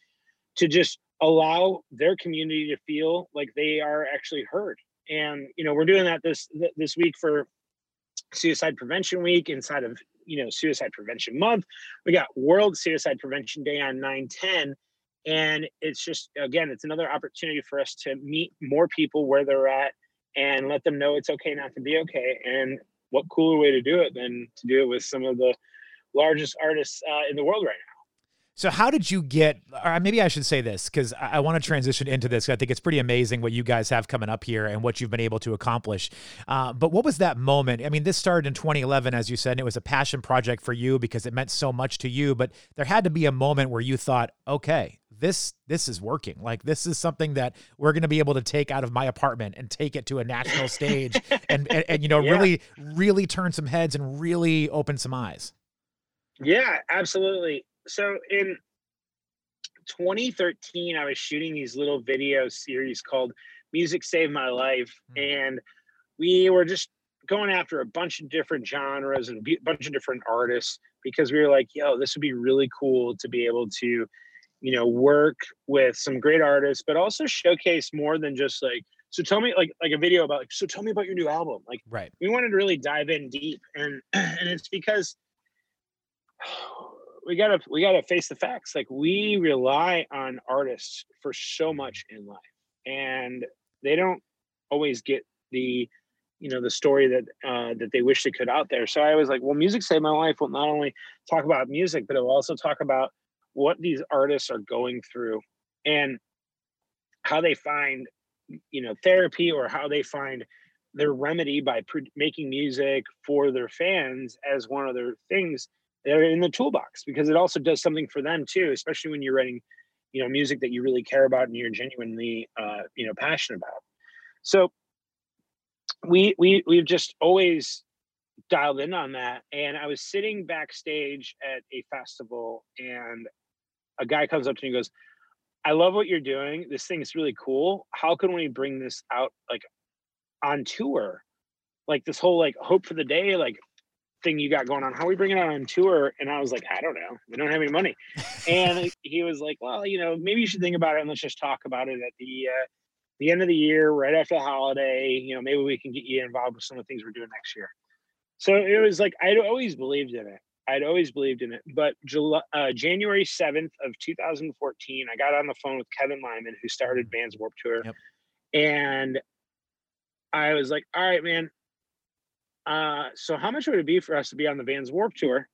to 0.57 0.68
just 0.68 0.98
allow 1.20 1.81
their 1.90 2.16
community 2.16 2.68
to 2.68 2.77
feel 2.87 3.29
like 3.35 3.48
they 3.57 3.81
are 3.81 4.07
actually 4.12 4.44
heard. 4.50 4.79
And 5.09 5.48
you 5.57 5.64
know, 5.64 5.74
we're 5.74 5.85
doing 5.85 6.05
that 6.05 6.20
this 6.22 6.48
this 6.77 6.96
week 6.96 7.14
for 7.20 7.46
Suicide 8.33 8.77
Prevention 8.77 9.22
Week 9.22 9.48
inside 9.48 9.85
of 9.85 9.98
you 10.27 10.42
know 10.42 10.50
Suicide 10.50 10.92
Prevention 10.92 11.38
Month. 11.38 11.64
We 12.07 12.12
got 12.12 12.29
World 12.37 12.77
Suicide 12.77 13.18
Prevention 13.18 13.64
Day 13.64 13.81
on 13.81 14.00
910. 14.00 14.74
And 15.27 15.66
it's 15.81 16.05
just 16.05 16.31
again, 16.38 16.70
it's 16.70 16.85
another 16.85 17.11
opportunity 17.11 17.62
for 17.68 17.81
us 17.81 17.94
to 18.00 18.16
meet 18.16 18.53
more 18.61 18.88
people 18.88 19.27
where 19.27 19.44
they're 19.44 19.68
at 19.68 19.92
and 20.37 20.68
let 20.68 20.85
them 20.85 20.98
know 20.98 21.16
it's 21.16 21.31
okay 21.31 21.55
not 21.55 21.74
to 21.74 21.81
be 21.81 21.98
okay. 21.98 22.40
And 22.44 22.79
what 23.11 23.29
cooler 23.31 23.59
way 23.59 23.70
to 23.70 23.81
do 23.81 24.00
it 24.00 24.12
than 24.14 24.48
to 24.57 24.66
do 24.66 24.83
it 24.83 24.87
with 24.87 25.05
some 25.05 25.24
of 25.24 25.38
the 25.38 25.55
largest 26.14 26.57
artists 26.62 27.00
uh, 27.09 27.22
in 27.31 27.37
the 27.37 27.44
world 27.44 27.64
right 27.64 27.77
now. 27.87 27.93
So, 28.57 28.71
how 28.71 28.90
did 28.90 29.11
you 29.11 29.21
get, 29.21 29.61
or 29.85 29.99
maybe 29.99 30.23
I 30.23 30.29
should 30.29 30.47
say 30.47 30.61
this 30.61 30.88
because 30.88 31.12
I, 31.14 31.31
I 31.33 31.40
want 31.40 31.61
to 31.61 31.67
transition 31.67 32.07
into 32.07 32.29
this. 32.29 32.49
I 32.49 32.55
think 32.55 32.71
it's 32.71 32.79
pretty 32.79 33.01
amazing 33.01 33.40
what 33.40 33.51
you 33.51 33.64
guys 33.64 33.88
have 33.90 34.07
coming 34.07 34.29
up 34.29 34.45
here 34.45 34.64
and 34.64 34.83
what 34.83 35.01
you've 35.01 35.11
been 35.11 35.19
able 35.19 35.40
to 35.40 35.55
accomplish. 35.55 36.09
Uh, 36.47 36.73
but 36.73 36.93
what 36.93 37.05
was 37.05 37.19
that 37.19 37.37
moment? 37.37 37.85
I 37.85 37.88
mean, 37.88 38.05
this 38.05 38.17
started 38.17 38.47
in 38.47 38.55
2011, 38.55 39.12
as 39.12 39.29
you 39.29 39.37
said, 39.37 39.53
and 39.53 39.61
it 39.61 39.64
was 39.64 39.77
a 39.77 39.81
passion 39.81 40.23
project 40.23 40.62
for 40.62 40.73
you 40.73 41.01
because 41.01 41.27
it 41.27 41.35
meant 41.35 41.51
so 41.51 41.73
much 41.73 41.99
to 41.99 42.09
you. 42.09 42.37
But 42.37 42.53
there 42.77 42.85
had 42.85 43.03
to 43.05 43.11
be 43.11 43.27
a 43.27 43.33
moment 43.33 43.71
where 43.71 43.81
you 43.81 43.97
thought, 43.97 44.31
okay, 44.47 45.01
this 45.21 45.55
this 45.69 45.88
is 45.88 46.01
working 46.01 46.37
like 46.40 46.64
this 46.64 46.87
is 46.87 46.99
something 46.99 47.35
that 47.35 47.55
we're 47.79 47.93
going 47.93 48.03
to 48.03 48.09
be 48.09 48.19
able 48.19 48.35
to 48.35 48.43
take 48.43 48.71
out 48.71 48.83
of 48.85 48.93
my 48.93 49.05
apartment 49.05 49.55
and 49.57 49.71
take 49.71 49.95
it 49.95 50.07
to 50.07 50.19
a 50.19 50.25
national 50.25 50.67
stage 50.67 51.17
and, 51.49 51.71
and, 51.71 51.85
and 51.88 52.03
you 52.03 52.09
know 52.09 52.21
yeah. 52.21 52.33
really 52.33 52.61
really 52.77 53.25
turn 53.25 53.53
some 53.53 53.67
heads 53.67 53.95
and 53.95 54.21
really 54.21 54.69
open 54.71 54.99
some 54.99 55.14
eyes 55.14 55.53
yeah 56.40 56.79
absolutely 56.90 57.64
so 57.87 58.18
in 58.31 58.57
2013 59.87 60.97
i 60.97 61.05
was 61.05 61.18
shooting 61.18 61.55
these 61.55 61.77
little 61.77 62.01
video 62.01 62.49
series 62.49 63.03
called 63.03 63.33
music 63.73 64.05
saved 64.05 64.33
my 64.33 64.49
life. 64.49 64.92
Mm-hmm. 65.16 65.47
and 65.47 65.61
we 66.18 66.49
were 66.51 66.64
just 66.64 66.88
going 67.27 67.51
after 67.51 67.81
a 67.81 67.87
bunch 67.87 68.20
of 68.20 68.29
different 68.29 68.66
genres 68.66 69.29
and 69.29 69.47
a 69.47 69.57
bunch 69.64 69.87
of 69.87 69.92
different 69.92 70.23
artists 70.31 70.79
because 71.03 71.33
we 71.33 71.40
were 71.40 71.51
like 71.51 71.68
yo 71.75 71.99
this 71.99 72.14
would 72.14 72.23
be 72.23 72.33
really 72.33 72.68
cool 72.79 73.16
to 73.16 73.29
be 73.29 73.47
able 73.47 73.68
to 73.68 74.07
you 74.61 74.73
know 74.73 74.87
work 74.87 75.37
with 75.66 75.97
some 75.97 76.20
great 76.20 76.40
artists 76.40 76.83
but 76.87 76.97
also 76.97 77.27
showcase 77.27 77.90
more 77.92 78.18
than 78.18 78.37
just 78.37 78.62
like 78.62 78.83
so 79.14 79.23
tell 79.23 79.40
me 79.40 79.55
like 79.57 79.70
like 79.81 79.92
a 79.92 79.99
video 79.99 80.25
about 80.25 80.40
like 80.40 80.51
so 80.51 80.66
tell 80.66 80.83
me 80.83 80.90
about 80.90 81.07
your 81.07 81.14
new 81.14 81.29
album. 81.29 81.59
Like 81.68 81.81
right. 81.88 82.11
we 82.20 82.29
wanted 82.29 82.49
to 82.49 82.57
really 82.57 82.77
dive 82.77 83.11
in 83.11 83.29
deep. 83.29 83.61
And 83.77 84.03
and 84.12 84.49
it's 84.49 84.68
because 84.68 85.14
we 87.26 87.37
gotta 87.37 87.58
we 87.70 87.80
gotta 87.80 88.02
face 88.02 88.28
the 88.28 88.37
facts. 88.37 88.74
Like 88.74 88.87
we 88.90 89.37
rely 89.40 90.06
on 90.12 90.40
artists 90.48 91.04
for 91.22 91.32
so 91.32 91.72
much 91.72 92.04
in 92.10 92.26
life 92.26 92.38
and 92.87 93.44
they 93.82 93.96
don't 93.96 94.22
always 94.70 95.02
get 95.02 95.22
the 95.52 95.88
you 96.40 96.50
know 96.50 96.60
the 96.60 96.70
story 96.70 97.08
that 97.08 97.24
uh, 97.48 97.74
that 97.78 97.90
they 97.92 98.02
wish 98.02 98.22
they 98.24 98.30
could 98.30 98.48
out 98.48 98.68
there. 98.70 98.87
So 98.87 99.00
i 99.00 99.14
was 99.14 99.28
like 99.28 99.42
well 99.42 99.54
music 99.54 99.82
saved 99.82 100.02
my 100.02 100.10
life. 100.10 100.37
Will 100.40 100.48
not 100.48 100.68
only 100.68 100.94
talk 101.30 101.44
about 101.44 101.68
music 101.68 102.06
but 102.06 102.16
it 102.16 102.20
will 102.20 102.30
also 102.30 102.54
talk 102.54 102.78
about 102.80 103.10
what 103.54 103.78
these 103.80 104.02
artists 104.10 104.50
are 104.50 104.58
going 104.58 105.00
through 105.12 105.40
and 105.87 106.18
how 107.22 107.40
they 107.40 107.54
find 107.54 108.06
you 108.70 108.82
know 108.82 108.94
therapy 109.02 109.50
or 109.50 109.68
how 109.68 109.88
they 109.88 110.02
find 110.02 110.44
their 110.92 111.12
remedy 111.12 111.60
by 111.60 111.82
making 112.14 112.48
music 112.48 113.04
for 113.26 113.50
their 113.50 113.68
fans 113.68 114.37
as 114.48 114.68
one 114.68 114.87
of 114.87 114.94
their 114.94 115.14
things 115.28 115.68
that 116.05 116.12
are 116.14 116.23
in 116.23 116.40
the 116.40 116.49
toolbox 116.49 117.03
because 117.05 117.29
it 117.29 117.37
also 117.37 117.61
does 117.61 117.81
something 117.81 118.07
for 118.12 118.23
them 118.23 118.45
too 118.49 118.71
especially 118.73 119.11
when 119.11 119.23
you're 119.23 119.35
writing 119.35 119.61
you 120.12 120.23
know 120.23 120.29
music 120.29 120.61
that 120.61 120.71
you 120.71 120.83
really 120.83 121.03
care 121.03 121.25
about 121.25 121.45
and 121.45 121.57
you're 121.57 121.71
genuinely 121.71 122.49
uh, 122.61 122.83
you 122.97 123.07
know 123.07 123.12
passionate 123.17 123.59
about 123.59 123.83
so 124.43 124.71
we 126.07 126.35
we 126.38 126.62
we've 126.67 126.85
just 126.85 127.14
always 127.21 127.83
dialed 128.51 128.81
in 128.81 128.93
on 128.93 129.12
that 129.12 129.43
and 129.53 129.77
i 129.77 129.87
was 129.87 130.01
sitting 130.03 130.45
backstage 130.45 131.37
at 131.43 131.62
a 131.73 131.85
festival 131.90 132.64
and 132.79 133.27
a 134.01 134.07
guy 134.07 134.27
comes 134.27 134.49
up 134.49 134.57
to 134.57 134.64
me 134.64 134.69
and 134.69 134.77
goes 134.77 134.90
I 135.64 135.73
love 135.73 135.95
what 135.95 136.07
you're 136.07 136.21
doing. 136.21 136.67
This 136.71 136.87
thing 136.87 137.01
is 137.01 137.14
really 137.14 137.35
cool. 137.43 137.87
How 137.90 138.17
can 138.17 138.35
we 138.35 138.49
bring 138.49 138.79
this 138.79 139.03
out 139.11 139.33
like 139.51 139.62
on 140.45 140.64
tour? 140.64 141.23
Like 141.88 142.05
this 142.05 142.19
whole 142.19 142.38
like 142.38 142.55
hope 142.61 142.85
for 142.87 142.95
the 142.95 143.05
day 143.05 143.37
like 143.37 143.57
thing 144.24 144.38
you 144.38 144.50
got 144.50 144.66
going 144.66 144.82
on. 144.82 144.92
How 144.92 145.04
are 145.04 145.08
we 145.08 145.14
bring 145.14 145.30
it 145.30 145.38
on 145.38 145.64
tour? 145.66 146.12
And 146.18 146.30
I 146.30 146.40
was 146.40 146.50
like, 146.50 146.64
I 146.70 146.80
don't 146.80 146.94
know. 146.94 147.16
We 147.28 147.37
don't 147.37 147.52
have 147.52 147.62
any 147.62 147.70
money. 147.70 147.94
and 148.48 148.90
he 149.02 149.22
was 149.22 149.40
like, 149.40 149.58
Well, 149.60 149.87
you 149.87 149.98
know, 149.98 150.16
maybe 150.16 150.40
you 150.40 150.46
should 150.46 150.60
think 150.60 150.74
about 150.74 150.96
it 150.96 151.00
and 151.00 151.08
let's 151.08 151.20
just 151.20 151.38
talk 151.38 151.60
about 151.66 151.88
it 151.88 152.00
at 152.00 152.12
the 152.18 152.48
uh, 152.48 152.66
the 153.20 153.30
end 153.30 153.42
of 153.42 153.48
the 153.48 153.54
year, 153.54 153.92
right 153.92 154.14
after 154.14 154.34
the 154.34 154.40
holiday. 154.40 155.10
You 155.22 155.37
know, 155.37 155.42
maybe 155.42 155.62
we 155.62 155.78
can 155.78 155.92
get 155.92 156.04
you 156.04 156.24
involved 156.24 156.56
with 156.56 156.64
some 156.64 156.78
of 156.78 156.84
the 156.84 156.92
things 156.92 157.04
we're 157.04 157.12
doing 157.12 157.28
next 157.32 157.54
year. 157.54 157.70
So 158.38 158.56
it 158.56 158.80
was 158.80 158.98
like 158.98 159.12
I'd 159.22 159.38
always 159.38 159.76
believed 159.76 160.14
in 160.14 160.26
it. 160.26 160.40
I'd 160.66 160.82
always 160.82 161.12
believed 161.12 161.42
in 161.42 161.52
it. 161.52 161.62
But 161.74 161.94
July, 162.06 162.40
uh, 162.52 162.72
January 162.72 163.24
7th 163.24 163.70
of 163.84 163.92
2014, 164.00 165.06
I 165.12 165.16
got 165.16 165.34
on 165.34 165.46
the 165.46 165.54
phone 165.62 165.78
with 165.78 165.87
Kevin 165.98 166.20
Lyman, 166.22 166.56
who 166.62 166.68
started 166.68 167.08
Vans 167.12 167.37
Warped 167.38 167.58
Tour. 167.62 167.82
Yep. 167.84 167.94
And 168.54 169.20
I 170.32 170.54
was 170.54 170.70
like, 170.70 170.84
all 170.96 171.04
right, 171.04 171.22
man. 171.22 171.50
Uh, 172.66 173.09
so 173.14 173.37
how 173.37 173.50
much 173.50 173.66
would 173.66 173.79
it 173.79 173.87
be 173.87 174.00
for 174.00 174.16
us 174.16 174.31
to 174.31 174.37
be 174.37 174.46
on 174.46 174.57
the 174.57 174.64
Vans 174.64 174.90
Warped 174.90 175.18
Tour? 175.18 175.48